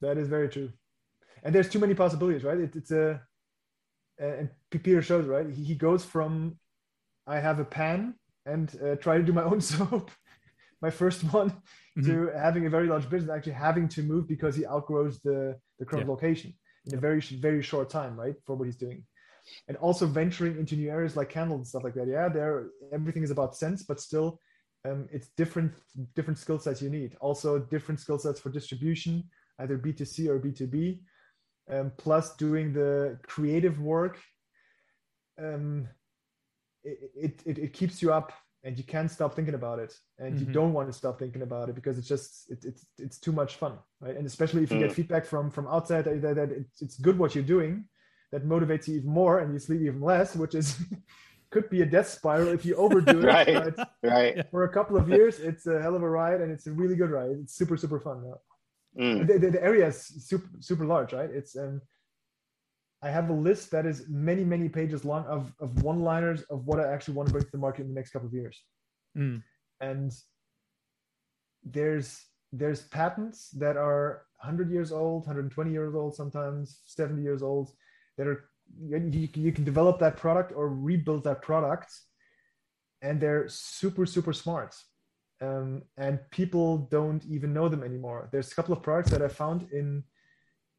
That 0.00 0.18
is 0.18 0.28
very 0.28 0.48
true. 0.48 0.70
And 1.42 1.54
there's 1.54 1.68
too 1.68 1.78
many 1.78 1.94
possibilities, 1.94 2.44
right? 2.44 2.58
It, 2.58 2.76
it's 2.76 2.90
a, 2.90 3.20
and 4.18 4.48
P- 4.70 4.78
Peter 4.78 5.02
shows, 5.02 5.26
right? 5.26 5.48
He, 5.50 5.64
he 5.64 5.74
goes 5.74 6.04
from, 6.04 6.58
I 7.26 7.40
have 7.40 7.58
a 7.58 7.64
pan 7.64 8.14
and 8.46 8.70
uh, 8.84 8.96
try 8.96 9.16
to 9.18 9.24
do 9.24 9.32
my 9.32 9.42
own 9.44 9.60
soap, 9.72 10.10
my 10.82 10.90
first 10.90 11.22
one, 11.32 11.52
to 12.04 12.28
having 12.36 12.66
a 12.66 12.70
very 12.70 12.86
large 12.88 13.08
business, 13.08 13.30
actually 13.34 13.52
having 13.52 13.88
to 13.88 14.02
move 14.02 14.28
because 14.28 14.56
he 14.56 14.64
outgrows 14.66 15.20
the, 15.22 15.56
the 15.78 15.86
current 15.86 16.06
Yeah. 16.06 16.10
location 16.10 16.52
in 16.86 16.94
a 16.94 16.98
very, 16.98 17.20
very 17.20 17.62
short 17.62 17.88
time, 17.88 18.18
right? 18.18 18.34
For 18.44 18.54
what 18.56 18.66
he's 18.66 18.76
doing. 18.76 19.04
And 19.68 19.76
also 19.78 20.06
venturing 20.06 20.58
into 20.58 20.76
new 20.76 20.90
areas 20.90 21.16
like 21.16 21.30
candles 21.30 21.58
and 21.60 21.66
stuff 21.66 21.84
like 21.84 21.94
that. 21.94 22.08
Yeah, 22.08 22.28
there, 22.28 22.68
everything 22.92 23.22
is 23.22 23.30
about 23.30 23.56
sense, 23.56 23.82
but 23.82 24.00
still, 24.00 24.40
um, 24.86 25.08
it's 25.12 25.28
different, 25.36 25.72
different 26.14 26.38
skill 26.38 26.58
sets 26.58 26.82
you 26.82 26.90
need. 26.90 27.16
Also, 27.20 27.58
different 27.58 28.00
skill 28.00 28.18
sets 28.18 28.40
for 28.40 28.50
distribution, 28.50 29.24
either 29.60 29.78
B2C 29.78 30.28
or 30.28 30.38
B2B, 30.38 31.00
um, 31.70 31.92
plus 31.96 32.36
doing 32.36 32.72
the 32.72 33.18
creative 33.26 33.80
work. 33.80 34.18
Um, 35.38 35.88
it, 36.84 37.10
it, 37.16 37.42
it, 37.46 37.58
it 37.58 37.72
keeps 37.72 38.02
you 38.02 38.12
up 38.12 38.32
and 38.62 38.76
you 38.78 38.84
can't 38.84 39.10
stop 39.10 39.34
thinking 39.34 39.54
about 39.54 39.78
it 39.78 39.98
and 40.18 40.38
you 40.38 40.46
Mhm. 40.46 40.52
don't 40.52 40.72
want 40.72 40.88
to 40.88 40.92
stop 40.92 41.18
thinking 41.18 41.42
about 41.42 41.68
it 41.68 41.74
because 41.74 41.98
it's 41.98 42.08
just 42.08 42.50
it, 42.50 42.64
it's 42.64 42.86
it's 42.98 43.18
too 43.18 43.32
much 43.32 43.56
fun 43.56 43.78
right 44.00 44.16
and 44.16 44.26
especially 44.26 44.62
if 44.62 44.72
you 44.72 44.78
get 44.78 44.90
Mm. 44.90 44.94
feedback 44.94 45.24
from 45.26 45.50
from 45.50 45.66
outside 45.66 46.04
that, 46.04 46.22
that, 46.22 46.36
that 46.36 46.50
it's, 46.50 46.82
it's 46.82 46.96
good 46.98 47.18
what 47.18 47.34
you're 47.34 47.44
doing 47.44 47.84
that 48.32 48.44
motivates 48.46 48.88
you 48.88 48.96
even 48.96 49.10
more 49.10 49.40
and 49.40 49.52
you 49.52 49.58
sleep 49.58 49.80
even 49.82 50.00
less 50.00 50.34
which 50.36 50.54
is 50.54 50.78
could 51.50 51.68
be 51.70 51.82
a 51.82 51.86
death 51.86 52.08
spiral 52.08 52.52
if 52.52 52.64
you 52.64 52.74
overdo 52.76 53.22
it 53.22 53.38
Right. 53.46 53.74
Right. 54.02 54.46
for 54.50 54.64
a 54.64 54.72
couple 54.72 54.96
of 54.96 55.08
years 55.08 55.38
it's 55.40 55.66
a 55.66 55.80
hell 55.82 55.94
of 55.96 56.02
a 56.02 56.08
ride 56.08 56.40
and 56.40 56.50
it's 56.52 56.66
a 56.66 56.72
really 56.72 56.96
good 56.96 57.10
ride 57.10 57.30
it's 57.42 57.54
super 57.54 57.76
super 57.76 58.00
fun 58.00 58.22
yeah. 58.26 58.34
Mm. 58.98 59.26
the, 59.26 59.38
the, 59.38 59.50
the 59.50 59.62
area 59.62 59.88
is 59.88 59.98
super 60.28 60.48
super 60.60 60.84
large 60.84 61.12
right 61.12 61.30
it's 61.30 61.56
um 61.56 61.80
i 63.02 63.10
have 63.10 63.28
a 63.28 63.32
list 63.32 63.72
that 63.72 63.86
is 63.86 64.04
many 64.08 64.44
many 64.44 64.68
pages 64.68 65.04
long 65.04 65.24
of 65.24 65.52
of 65.60 65.82
one 65.82 66.00
liners 66.00 66.42
of 66.42 66.64
what 66.66 66.78
i 66.78 66.86
actually 66.92 67.14
want 67.14 67.26
to 67.28 67.32
bring 67.32 67.44
to 67.44 67.50
the 67.50 67.58
market 67.58 67.82
in 67.82 67.88
the 67.88 67.94
next 67.94 68.10
couple 68.10 68.28
of 68.28 68.34
years 68.34 68.62
Mm. 69.16 69.42
and 69.80 70.12
there's 71.64 72.24
there's 72.52 72.82
patents 72.82 73.50
that 73.50 73.76
are 73.76 74.26
100 74.42 74.70
years 74.70 74.92
old 74.92 75.26
120 75.26 75.72
years 75.72 75.94
old 75.94 76.14
sometimes 76.14 76.80
70 76.84 77.22
years 77.22 77.42
old 77.42 77.70
that 78.16 78.26
are 78.26 78.44
you, 78.80 79.28
you 79.34 79.52
can 79.52 79.64
develop 79.64 79.98
that 79.98 80.16
product 80.16 80.52
or 80.54 80.68
rebuild 80.68 81.24
that 81.24 81.42
product 81.42 81.92
and 83.02 83.20
they're 83.20 83.48
super 83.48 84.06
super 84.06 84.32
smart 84.32 84.74
um, 85.40 85.82
and 85.96 86.18
people 86.30 86.78
don't 86.90 87.24
even 87.26 87.52
know 87.52 87.68
them 87.68 87.82
anymore 87.82 88.28
there's 88.32 88.52
a 88.52 88.54
couple 88.54 88.74
of 88.74 88.82
products 88.82 89.10
that 89.10 89.22
i 89.22 89.28
found 89.28 89.66
in 89.72 90.02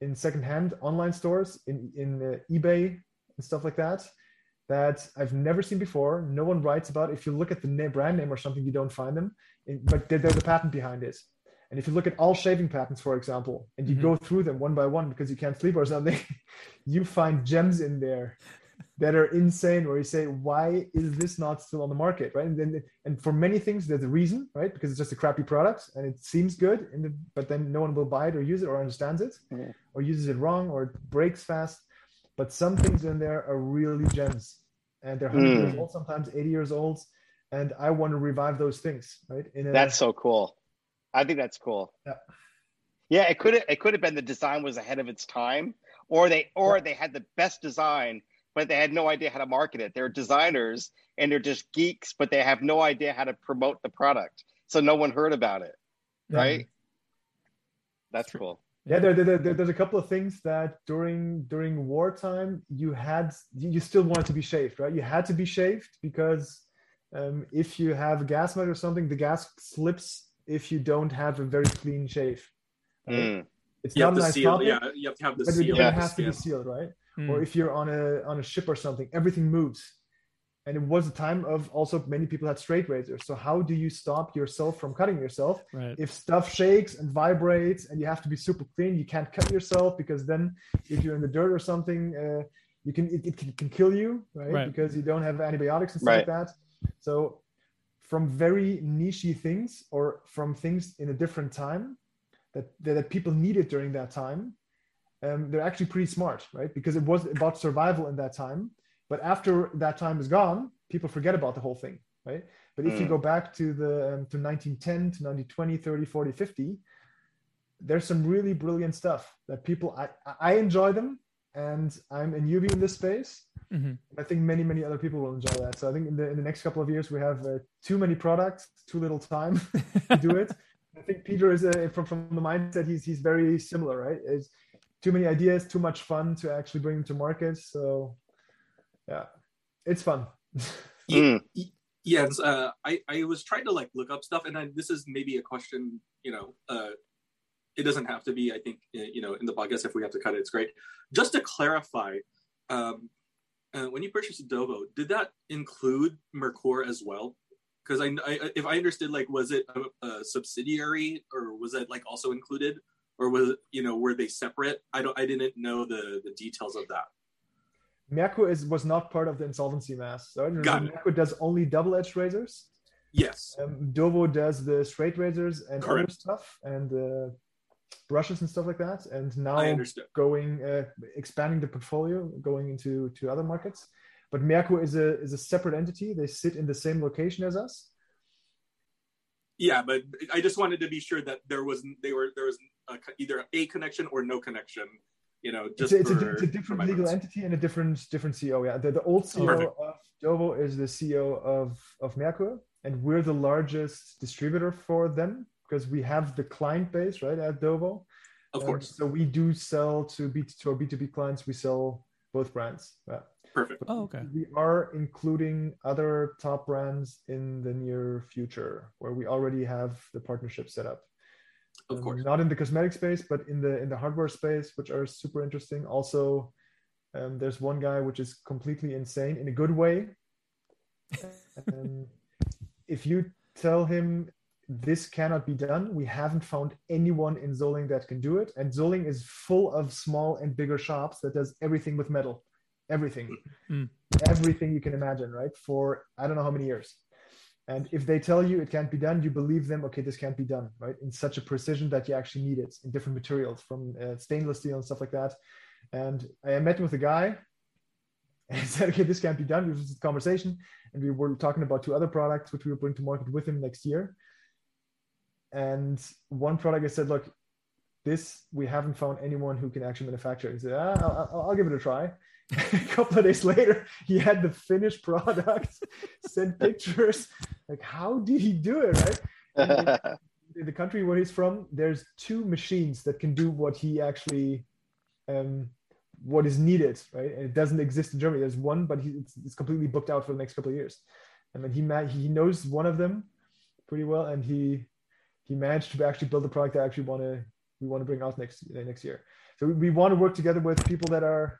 in 0.01 0.15
secondhand 0.15 0.73
online 0.81 1.13
stores 1.13 1.59
in 1.67 1.91
in 1.95 2.21
uh, 2.21 2.37
ebay 2.51 2.85
and 3.37 3.43
stuff 3.45 3.63
like 3.63 3.75
that 3.75 4.01
that 4.67 5.07
I've 5.15 5.31
never 5.33 5.61
seen 5.61 5.77
before. 5.77 6.23
No 6.23 6.43
one 6.43 6.59
writes 6.61 6.89
about. 6.89 7.11
If 7.11 7.27
you 7.27 7.37
look 7.37 7.51
at 7.51 7.61
the 7.61 7.67
na- 7.67 7.87
brand 7.87 8.17
name 8.17 8.33
or 8.33 8.37
something, 8.37 8.63
you 8.63 8.71
don't 8.71 8.91
find 8.91 9.15
them, 9.15 9.35
but 9.83 10.09
there- 10.09 10.17
there's 10.17 10.37
a 10.37 10.41
patent 10.41 10.71
behind 10.71 11.03
it. 11.03 11.15
And 11.69 11.79
if 11.79 11.87
you 11.87 11.93
look 11.93 12.07
at 12.07 12.17
all 12.17 12.33
shaving 12.33 12.69
patents, 12.69 12.99
for 12.99 13.15
example, 13.15 13.67
and 13.77 13.87
you 13.87 13.95
Mhm. 13.95 14.01
go 14.01 14.15
through 14.15 14.43
them 14.43 14.57
one 14.57 14.73
by 14.73 14.87
one 14.87 15.07
because 15.09 15.29
you 15.29 15.35
can't 15.37 15.59
sleep 15.59 15.75
or 15.75 15.85
something, 15.85 16.17
you 16.85 17.05
find 17.05 17.45
gems 17.45 17.79
in 17.79 17.99
there 17.99 18.37
that 18.97 19.13
are 19.15 19.25
insane. 19.25 19.87
Where 19.87 19.97
you 19.97 20.03
say, 20.03 20.27
"Why 20.27 20.87
is 20.93 21.17
this 21.17 21.37
not 21.37 21.61
still 21.61 21.81
on 21.81 21.89
the 21.89 21.95
market?" 21.95 22.33
Right? 22.35 22.45
And 22.45 22.57
then, 22.57 22.83
and 23.05 23.21
for 23.21 23.33
many 23.33 23.59
things, 23.59 23.87
there's 23.87 24.03
a 24.03 24.07
reason, 24.07 24.49
right? 24.53 24.73
Because 24.73 24.89
it's 24.91 24.97
just 24.97 25.11
a 25.11 25.15
crappy 25.15 25.43
product 25.43 25.89
and 25.95 26.05
it 26.05 26.23
seems 26.23 26.55
good, 26.55 26.87
the, 27.03 27.13
but 27.33 27.47
then 27.49 27.71
no 27.71 27.81
one 27.81 27.93
will 27.93 28.05
buy 28.05 28.27
it 28.29 28.35
or 28.35 28.41
use 28.41 28.63
it 28.63 28.67
or 28.67 28.79
understands 28.79 29.21
it, 29.21 29.37
Yeah. 29.51 29.71
or 29.93 30.01
uses 30.01 30.27
it 30.27 30.37
wrong 30.37 30.69
or 30.69 30.83
it 30.83 30.93
breaks 31.09 31.43
fast 31.43 31.81
but 32.37 32.51
some 32.51 32.75
things 32.75 33.05
in 33.05 33.17
there 33.17 33.45
are 33.47 33.57
really 33.57 34.05
gems 34.07 34.59
and 35.03 35.17
they're 35.19 35.29
100 35.29 35.57
years 35.57 35.73
Mm. 35.73 35.79
old 35.79 35.91
sometimes 35.91 36.27
80 36.35 36.49
years 36.49 36.71
old 36.71 36.99
and 37.53 37.71
i 37.79 37.89
want 37.89 38.11
to 38.11 38.17
revive 38.17 38.57
those 38.57 38.79
things 38.81 39.19
right 39.29 39.45
a, 39.55 39.63
That's 39.71 39.97
so 39.97 40.11
cool. 40.11 40.57
I 41.13 41.23
think 41.23 41.39
that's 41.39 41.57
cool. 41.57 41.93
Yeah. 42.05 42.15
Yeah, 43.07 43.23
it 43.29 43.39
could 43.39 43.53
have 43.53 43.63
it 43.69 43.79
could 43.79 43.93
have 43.93 44.01
been 44.01 44.15
the 44.15 44.21
design 44.21 44.63
was 44.63 44.75
ahead 44.77 44.99
of 44.99 45.07
its 45.07 45.25
time, 45.25 45.75
or 46.09 46.27
they 46.27 46.51
or 46.55 46.81
they 46.81 46.93
had 46.93 47.13
the 47.13 47.23
best 47.37 47.61
design, 47.61 48.21
but 48.55 48.67
they 48.69 48.75
had 48.77 48.93
no 48.93 49.07
idea 49.09 49.29
how 49.29 49.39
to 49.39 49.45
market 49.45 49.81
it. 49.81 49.91
They're 49.93 50.09
designers 50.09 50.89
and 51.17 51.31
they're 51.31 51.39
just 51.39 51.71
geeks, 51.73 52.13
but 52.17 52.31
they 52.31 52.41
have 52.41 52.61
no 52.61 52.81
idea 52.81 53.13
how 53.13 53.25
to 53.25 53.33
promote 53.33 53.81
the 53.83 53.89
product. 53.89 54.43
So 54.67 54.79
no 54.79 54.95
one 54.95 55.11
heard 55.11 55.33
about 55.33 55.61
it. 55.61 55.75
Right? 56.31 56.67
That's 58.11 58.31
cool. 58.31 58.61
yeah 58.85 58.99
there, 58.99 59.13
there, 59.13 59.37
there- 59.37 59.53
there's 59.53 59.69
a 59.69 59.73
couple 59.81 59.99
of 59.99 60.07
things 60.07 60.41
that 60.43 60.77
during 60.87 61.43
during 61.53 61.73
wartime 61.87 62.61
you 62.81 62.93
had 62.93 63.31
you 63.61 63.69
you 63.75 63.79
still 63.79 64.03
wanted 64.03 64.25
to 64.27 64.33
be 64.39 64.41
shaved 64.51 64.79
right 64.79 64.93
you 64.97 65.01
had 65.15 65.25
to 65.25 65.33
be 65.33 65.43
shaved 65.57 65.89
because 66.07 66.61
um, 67.19 67.45
if 67.51 67.79
you 67.79 67.89
have 68.05 68.21
a 68.21 68.25
gas 68.35 68.55
mask 68.55 68.69
or 68.69 68.75
something 68.75 69.05
the 69.09 69.15
gas 69.27 69.41
slips 69.59 70.05
if 70.57 70.71
you 70.71 70.79
don't 70.79 71.11
have 71.23 71.39
a 71.39 71.43
very 71.55 71.65
clean 71.81 72.03
shave 72.15 72.41
right? 73.07 73.17
Mm. 73.17 73.45
it's 73.83 73.95
You 73.95 74.03
not 74.03 74.09
have 74.09 74.17
a 74.17 74.19
to 74.21 74.25
nice 74.27 74.33
seal. 74.35 74.51
topic, 74.51 74.67
Yeah, 74.67 74.79
you 75.01 75.09
have 75.09 75.17
to 75.19 75.23
have 75.27 75.37
the 75.39 75.45
but 75.45 75.53
it, 75.55 75.57
seal. 75.57 75.75
it 75.75 75.79
Yeah. 75.79 75.91
has 76.01 76.11
to 76.15 76.21
be 76.23 76.31
skin. 76.31 76.41
sealed 76.43 76.65
right 76.75 76.89
Mm. 77.17 77.29
or 77.29 77.41
if 77.41 77.55
you're 77.55 77.71
on 77.71 77.87
a 77.89 78.21
on 78.23 78.39
a 78.39 78.43
ship 78.43 78.67
or 78.67 78.75
something 78.75 79.07
everything 79.13 79.49
moves 79.49 79.93
and 80.65 80.75
it 80.75 80.81
was 80.81 81.07
a 81.07 81.11
time 81.11 81.45
of 81.45 81.69
also 81.69 82.03
many 82.07 82.25
people 82.25 82.47
had 82.47 82.59
straight 82.59 82.89
razors 82.89 83.25
so 83.25 83.35
how 83.35 83.61
do 83.61 83.73
you 83.73 83.89
stop 83.89 84.35
yourself 84.35 84.79
from 84.79 84.93
cutting 84.93 85.17
yourself 85.17 85.63
right. 85.73 85.95
if 85.97 86.11
stuff 86.11 86.53
shakes 86.53 86.95
and 86.95 87.09
vibrates 87.11 87.89
and 87.89 87.99
you 87.99 88.05
have 88.05 88.21
to 88.21 88.29
be 88.29 88.35
super 88.35 88.65
clean 88.75 88.97
you 88.97 89.05
can't 89.05 89.31
cut 89.31 89.49
yourself 89.51 89.97
because 89.97 90.25
then 90.25 90.53
if 90.89 91.03
you're 91.03 91.15
in 91.15 91.21
the 91.21 91.27
dirt 91.27 91.51
or 91.51 91.59
something 91.59 92.15
uh, 92.15 92.43
you 92.83 92.91
can 92.91 93.07
it, 93.07 93.25
it 93.25 93.37
can, 93.37 93.51
can 93.53 93.69
kill 93.69 93.95
you 93.95 94.23
right? 94.33 94.51
Right. 94.51 94.67
because 94.67 94.95
you 94.95 95.01
don't 95.01 95.23
have 95.23 95.39
antibiotics 95.39 95.93
and 95.93 96.01
stuff 96.01 96.17
like 96.17 96.25
that 96.25 96.49
so 96.99 97.41
from 98.01 98.29
very 98.29 98.81
nichey 98.83 99.35
things 99.37 99.83
or 99.91 100.21
from 100.25 100.53
things 100.53 100.95
in 100.99 101.09
a 101.09 101.13
different 101.13 101.51
time 101.51 101.97
that 102.53 102.71
that, 102.81 102.93
that 102.95 103.09
people 103.09 103.31
needed 103.31 103.69
during 103.69 103.93
that 103.93 104.11
time 104.11 104.53
um, 105.25 105.39
they're 105.49 105.67
actually 105.69 105.89
pretty 105.93 106.09
smart 106.17 106.41
right 106.59 106.71
because 106.77 106.95
it 106.99 107.03
was 107.11 107.21
about 107.37 107.57
survival 107.65 108.07
in 108.11 108.15
that 108.15 108.33
time 108.33 108.61
but 109.11 109.19
after 109.33 109.51
that 109.83 109.95
time 110.03 110.17
is 110.23 110.27
gone 110.39 110.59
people 110.93 111.09
forget 111.17 111.35
about 111.39 111.53
the 111.55 111.61
whole 111.65 111.75
thing 111.83 111.97
right 112.29 112.43
but 112.75 112.85
if 112.89 112.93
you 112.99 113.05
Mm. 113.05 113.09
go 113.15 113.19
back 113.31 113.43
to 113.59 113.65
the 113.81 113.91
um, 114.13 114.21
to 114.31 114.37
1910 114.37 114.95
to 115.15 115.19
1920 115.23 115.77
30 115.77 116.05
40 116.05 116.31
50 116.31 116.77
there's 117.81 118.05
some 118.05 118.21
really 118.25 118.53
brilliant 118.53 118.95
stuff 118.95 119.35
that 119.47 119.63
people 119.63 119.89
i 119.97 120.07
i 120.49 120.51
enjoy 120.65 120.89
them 120.99 121.19
and 121.55 121.89
i'm 122.11 122.33
a 122.33 122.39
newbie 122.39 122.71
in 122.71 122.79
this 122.79 122.95
space 122.95 123.31
Mhm. 123.73 123.97
I 124.17 124.23
think 124.23 124.41
many, 124.41 124.63
many 124.63 124.81
other 124.87 124.97
people 124.97 125.19
will 125.19 125.33
enjoy 125.33 125.57
that. 125.65 125.77
So 125.79 125.89
I 125.89 125.93
think 125.93 126.07
in 126.07 126.15
the 126.15 126.29
in 126.31 126.37
the 126.37 126.47
next 126.49 126.61
couple 126.65 126.81
of 126.81 126.89
years 126.89 127.11
we 127.15 127.19
have 127.19 127.39
uh, 127.45 127.59
too 127.87 127.97
many 127.97 128.15
products, 128.15 128.61
too 128.91 128.99
little 129.05 129.19
time 129.19 129.59
to 130.11 130.17
do 130.27 130.31
it. 130.43 130.49
I 130.99 131.01
think 131.01 131.25
Peter 131.25 131.51
is 131.51 131.65
uh, 131.65 131.89
from 131.95 132.05
from 132.05 132.19
the 132.39 132.45
mindset 132.49 132.85
he's 132.91 133.03
he's 133.09 133.21
very 133.31 133.59
similar, 133.59 133.95
right? 134.07 134.21
It's 134.33 134.49
too 135.05 135.11
many 135.11 135.27
ideas, 135.27 135.67
too 135.67 135.77
much 135.77 136.01
fun 136.01 136.33
to 136.33 136.51
actually 136.51 136.79
bring 136.79 136.95
them 136.95 137.03
to 137.03 137.13
market. 137.13 137.59
So 137.59 138.17
yeah, 139.07 139.25
it's 139.85 140.01
fun. 140.01 140.27
Mm. 141.11 141.39
Yes, 142.03 142.39
uh, 142.39 142.71
I 142.83 142.99
I 143.07 143.25
was 143.25 143.43
trying 143.43 143.65
to 143.65 143.71
like 143.71 143.91
look 143.93 144.09
up 144.09 144.23
stuff, 144.23 144.45
and 144.45 144.57
I, 144.57 144.69
this 144.73 144.89
is 144.89 145.05
maybe 145.07 145.37
a 145.37 145.41
question. 145.43 146.01
You 146.23 146.31
know, 146.31 146.55
uh, 146.67 146.93
it 147.77 147.83
doesn't 147.83 148.07
have 148.07 148.23
to 148.23 148.33
be. 148.33 148.51
I 148.51 148.57
think 148.57 148.77
uh, 148.97 149.03
you 149.13 149.21
know 149.21 149.35
in 149.35 149.45
the 149.45 149.53
podcast 149.53 149.85
if 149.85 149.93
we 149.93 150.01
have 150.01 150.09
to 150.13 150.19
cut 150.19 150.33
it, 150.33 150.39
it's 150.39 150.49
great. 150.49 150.69
Just 151.13 151.33
to 151.33 151.41
clarify, 151.41 152.17
um, 152.71 153.11
uh, 153.75 153.85
when 153.85 154.01
you 154.01 154.09
purchased 154.09 154.47
Dovo, 154.47 154.85
did 154.95 155.09
that 155.09 155.29
include 155.51 156.17
Merkur 156.35 156.87
as 156.87 157.03
well? 157.05 157.35
Because 157.83 158.01
I, 158.01 158.07
I, 158.25 158.49
if 158.55 158.65
I 158.65 158.77
understood, 158.77 159.11
like, 159.11 159.29
was 159.29 159.51
it 159.51 159.67
a, 159.75 160.07
a 160.07 160.23
subsidiary, 160.23 161.23
or 161.31 161.55
was 161.55 161.73
that 161.73 161.87
like 161.91 162.01
also 162.07 162.31
included, 162.31 162.79
or 163.17 163.29
was 163.29 163.49
it, 163.51 163.59
you 163.71 163.83
know, 163.83 163.97
were 163.97 164.13
they 164.13 164.27
separate? 164.27 164.81
I 164.93 165.01
don't, 165.01 165.17
I 165.17 165.25
didn't 165.25 165.53
know 165.55 165.85
the 165.85 166.21
the 166.23 166.31
details 166.31 166.75
of 166.75 166.87
that. 166.89 167.05
Merkur 168.11 168.51
is 168.51 168.65
was 168.65 168.85
not 168.85 169.11
part 169.11 169.27
of 169.27 169.37
the 169.37 169.45
insolvency 169.45 169.95
mass. 169.95 170.33
So. 170.33 170.49
Merkur 170.49 171.15
does 171.15 171.33
only 171.39 171.65
double 171.65 171.95
edged 171.95 172.15
razors. 172.15 172.65
Yes, 173.11 173.55
Um, 173.61 173.93
Dovo 173.93 174.31
does 174.31 174.65
the 174.65 174.83
straight 174.83 175.17
razors 175.17 175.61
and 175.61 175.81
other 175.85 176.05
stuff, 176.09 176.57
and 176.63 176.91
uh, 176.91 177.29
brushes 178.09 178.41
and 178.41 178.49
stuff 178.49 178.65
like 178.65 178.77
that, 178.79 179.05
and 179.05 179.35
now 179.37 179.77
going 180.13 180.61
uh, 180.61 180.83
expanding 181.15 181.61
the 181.61 181.67
portfolio, 181.67 182.25
going 182.41 182.67
into 182.69 183.09
to 183.17 183.29
other 183.29 183.43
markets. 183.43 183.87
But 184.33 184.41
Merkur 184.41 184.83
is 184.83 184.95
a 184.95 185.21
is 185.21 185.31
a 185.31 185.37
separate 185.37 185.75
entity. 185.75 186.13
They 186.13 186.27
sit 186.27 186.57
in 186.57 186.65
the 186.67 186.73
same 186.73 187.01
location 187.01 187.45
as 187.45 187.55
us. 187.55 187.89
Yeah, 189.57 189.81
but 189.81 190.01
I 190.33 190.41
just 190.41 190.57
wanted 190.57 190.81
to 190.81 190.89
be 190.89 190.99
sure 190.99 191.21
that 191.21 191.39
there 191.47 191.63
was 191.63 191.85
they 192.03 192.11
were 192.11 192.31
there 192.35 192.47
was 192.47 192.57
a, 192.89 192.97
either 193.17 193.45
a 193.53 193.65
connection 193.67 194.07
or 194.11 194.23
no 194.23 194.39
connection. 194.39 194.87
You 195.41 195.51
know, 195.51 195.69
just 195.77 195.93
it's, 195.93 196.09
a, 196.09 196.13
it's, 196.13 196.21
for, 196.21 196.29
a, 196.29 196.33
it's 196.33 196.41
a 196.41 196.47
different 196.47 196.87
legal 196.87 197.07
entity 197.07 197.43
and 197.43 197.53
a 197.53 197.57
different 197.57 198.09
different 198.09 198.35
CEO. 198.35 198.65
Yeah, 198.65 198.77
the, 198.77 198.91
the 198.91 199.01
old 199.03 199.25
CEO 199.25 199.45
Perfect. 199.45 199.73
of 199.79 199.95
Dovo 200.23 200.59
is 200.59 200.75
the 200.75 200.85
CEO 200.85 201.41
of 201.43 201.79
of 202.01 202.15
Merkur, 202.15 202.59
and 202.83 203.03
we're 203.03 203.21
the 203.21 203.33
largest 203.33 204.19
distributor 204.19 204.71
for 204.71 205.07
them 205.07 205.45
because 205.69 205.87
we 205.87 206.01
have 206.01 206.35
the 206.35 206.43
client 206.43 206.91
base 206.91 207.21
right 207.21 207.37
at 207.37 207.61
Dovo. 207.61 208.05
Of 208.53 208.61
Um, 208.61 208.67
course, 208.67 208.95
so 208.95 209.05
we 209.05 209.25
do 209.25 209.53
sell 209.53 210.03
to 210.15 210.29
B 210.29 210.43
to 210.61 210.69
our 210.69 210.75
B 210.75 210.87
two 210.87 210.97
B 210.97 211.07
clients. 211.07 211.45
We 211.45 211.53
sell 211.53 212.07
both 212.33 212.51
brands. 212.53 212.93
Yeah. 213.07 213.19
perfect. 213.53 213.83
Oh, 213.87 214.03
okay. 214.03 214.23
We 214.33 214.47
are 214.55 214.91
including 214.95 215.73
other 215.85 216.33
top 216.41 216.65
brands 216.65 217.21
in 217.27 217.61
the 217.61 217.73
near 217.73 218.25
future, 218.33 218.89
where 218.99 219.13
we 219.13 219.27
already 219.27 219.63
have 219.63 219.91
the 220.13 220.19
partnership 220.19 220.69
set 220.69 220.85
up. 220.87 221.01
Of 221.89 221.97
Um, 221.97 222.03
course. 222.03 222.23
not 222.23 222.39
in 222.39 222.49
the 222.49 222.55
cosmetic 222.55 222.93
space, 222.93 223.21
but 223.31 223.41
in 223.47 223.61
the 223.61 223.73
in 223.83 223.89
the 223.89 223.97
hardware 223.97 224.27
space, 224.27 224.67
which 224.77 224.89
are 224.89 225.05
super 225.05 225.43
interesting. 225.43 225.85
Also, 225.85 226.51
um, 227.13 227.37
there's 227.39 227.61
one 227.61 227.79
guy 227.79 227.99
which 228.01 228.19
is 228.19 228.33
completely 228.51 228.93
insane 228.93 229.37
in 229.37 229.47
a 229.47 229.51
good 229.61 229.71
way. 229.71 229.95
um, 231.73 232.07
if 232.87 233.05
you 233.05 233.25
tell 233.55 233.85
him 233.85 234.29
this 234.67 235.07
cannot 235.07 235.45
be 235.45 235.53
done, 235.53 235.93
we 235.93 236.05
haven't 236.05 236.43
found 236.43 236.75
anyone 236.89 237.37
in 237.37 237.51
Solingen 237.53 237.87
that 237.89 238.07
can 238.07 238.19
do 238.19 238.39
it. 238.39 238.51
And 238.57 238.71
Solingen 238.73 239.05
is 239.05 239.23
full 239.47 239.71
of 239.73 239.93
small 239.93 240.37
and 240.37 240.55
bigger 240.57 240.77
shops 240.79 241.19
that 241.21 241.33
does 241.35 241.55
everything 241.61 241.95
with 241.97 242.09
metal, 242.09 242.43
everything, 242.89 243.27
Mm. 243.69 243.89
everything 244.27 244.73
you 244.73 244.81
can 244.81 244.93
imagine, 244.93 245.31
right? 245.31 245.55
For 245.65 246.03
I 246.17 246.25
don't 246.27 246.35
know 246.35 246.43
how 246.43 246.51
many 246.57 246.65
years. 246.65 246.95
And 247.67 247.89
if 247.91 248.05
they 248.05 248.19
tell 248.19 248.45
you 248.45 248.61
it 248.61 248.69
can't 248.69 248.91
be 248.91 248.97
done, 248.97 249.23
you 249.23 249.31
believe 249.31 249.67
them. 249.67 249.83
Okay, 249.85 250.01
this 250.01 250.17
can't 250.17 250.37
be 250.37 250.43
done, 250.43 250.69
right? 250.79 250.95
In 251.01 251.11
such 251.11 251.37
a 251.37 251.41
precision 251.41 251.89
that 251.89 252.07
you 252.07 252.13
actually 252.13 252.45
need 252.45 252.59
it 252.59 252.75
in 252.83 252.91
different 252.91 253.15
materials, 253.15 253.61
from 253.67 253.95
uh, 253.99 254.17
stainless 254.17 254.59
steel 254.59 254.75
and 254.75 254.85
stuff 254.85 255.01
like 255.01 255.11
that. 255.11 255.33
And 255.91 256.27
I 256.45 256.59
met 256.59 256.79
with 256.79 256.93
a 256.93 256.97
guy, 256.99 257.37
and 258.49 258.67
said, 258.67 258.89
"Okay, 258.89 259.03
this 259.03 259.19
can't 259.19 259.37
be 259.37 259.43
done." 259.43 259.63
We 259.65 259.73
had 259.73 259.81
this 259.81 259.97
conversation, 259.97 260.57
and 260.93 261.03
we 261.03 261.09
were 261.09 261.35
talking 261.35 261.63
about 261.63 261.81
two 261.81 261.95
other 261.95 262.07
products 262.07 262.51
which 262.53 262.65
we 262.65 262.71
will 262.71 262.77
bring 262.79 262.93
to 262.95 263.01
market 263.01 263.31
with 263.31 263.47
him 263.47 263.59
next 263.59 263.85
year. 263.85 264.15
And 265.51 265.99
one 266.29 266.57
product, 266.57 266.85
I 266.85 266.89
said, 266.89 267.09
"Look, 267.09 267.25
this 268.03 268.43
we 268.53 268.67
haven't 268.67 268.95
found 268.95 269.17
anyone 269.23 269.57
who 269.57 269.69
can 269.71 269.81
actually 269.81 270.07
manufacture." 270.07 270.51
He 270.51 270.59
said, 270.59 270.73
ah, 270.73 271.27
I'll- 271.31 271.41
I'll 271.49 271.55
give 271.55 271.65
it 271.67 271.73
a 271.73 271.79
try." 271.79 272.11
a 272.73 272.79
couple 272.89 273.17
of 273.17 273.23
days 273.25 273.43
later, 273.43 273.87
he 274.05 274.19
had 274.19 274.43
the 274.43 274.51
finished 274.51 275.01
product, 275.09 275.73
sent 276.27 276.59
pictures. 276.59 277.27
Like, 277.67 277.81
how 277.81 278.19
did 278.19 278.41
he 278.41 278.53
do 278.53 278.81
it, 278.81 278.97
right? 279.01 279.21
And 279.57 279.89
in 280.55 280.65
the 280.65 280.71
country 280.71 281.03
where 281.03 281.17
he's 281.17 281.31
from, 281.31 281.67
there's 281.71 282.05
two 282.17 282.45
machines 282.45 283.03
that 283.03 283.19
can 283.19 283.33
do 283.33 283.49
what 283.49 283.75
he 283.75 284.01
actually, 284.01 284.65
um, 285.27 285.69
what 286.23 286.45
is 286.45 286.59
needed, 286.59 287.01
right? 287.13 287.31
And 287.31 287.45
it 287.45 287.53
doesn't 287.53 287.79
exist 287.79 288.13
in 288.13 288.19
Germany. 288.19 288.41
There's 288.41 288.55
one, 288.55 288.85
but 288.85 288.99
he, 288.99 289.09
it's, 289.11 289.33
it's 289.45 289.55
completely 289.55 289.87
booked 289.87 290.09
out 290.09 290.25
for 290.25 290.33
the 290.33 290.37
next 290.37 290.53
couple 290.53 290.71
of 290.71 290.75
years. 290.75 290.99
And 291.53 291.63
then 291.63 291.71
he 291.71 291.81
ma- 291.81 292.05
he 292.05 292.27
knows 292.27 292.65
one 292.65 292.85
of 292.85 292.97
them 292.97 293.23
pretty 293.87 294.03
well, 294.03 294.25
and 294.25 294.43
he 294.43 294.85
he 295.43 295.55
managed 295.55 295.91
to 295.91 296.03
actually 296.05 296.27
build 296.27 296.45
a 296.45 296.49
product 296.49 296.73
that 296.75 296.81
I 296.81 296.85
actually 296.85 297.03
want 297.03 297.21
to 297.21 297.43
we 297.79 297.87
want 297.87 298.01
to 298.01 298.05
bring 298.05 298.21
out 298.21 298.37
next 298.37 298.63
uh, 298.75 298.83
next 298.83 299.03
year. 299.03 299.21
So 299.57 299.67
we, 299.67 299.73
we 299.73 299.89
want 299.89 300.11
to 300.11 300.15
work 300.15 300.35
together 300.35 300.59
with 300.59 300.85
people 300.85 301.07
that 301.09 301.23
are 301.23 301.59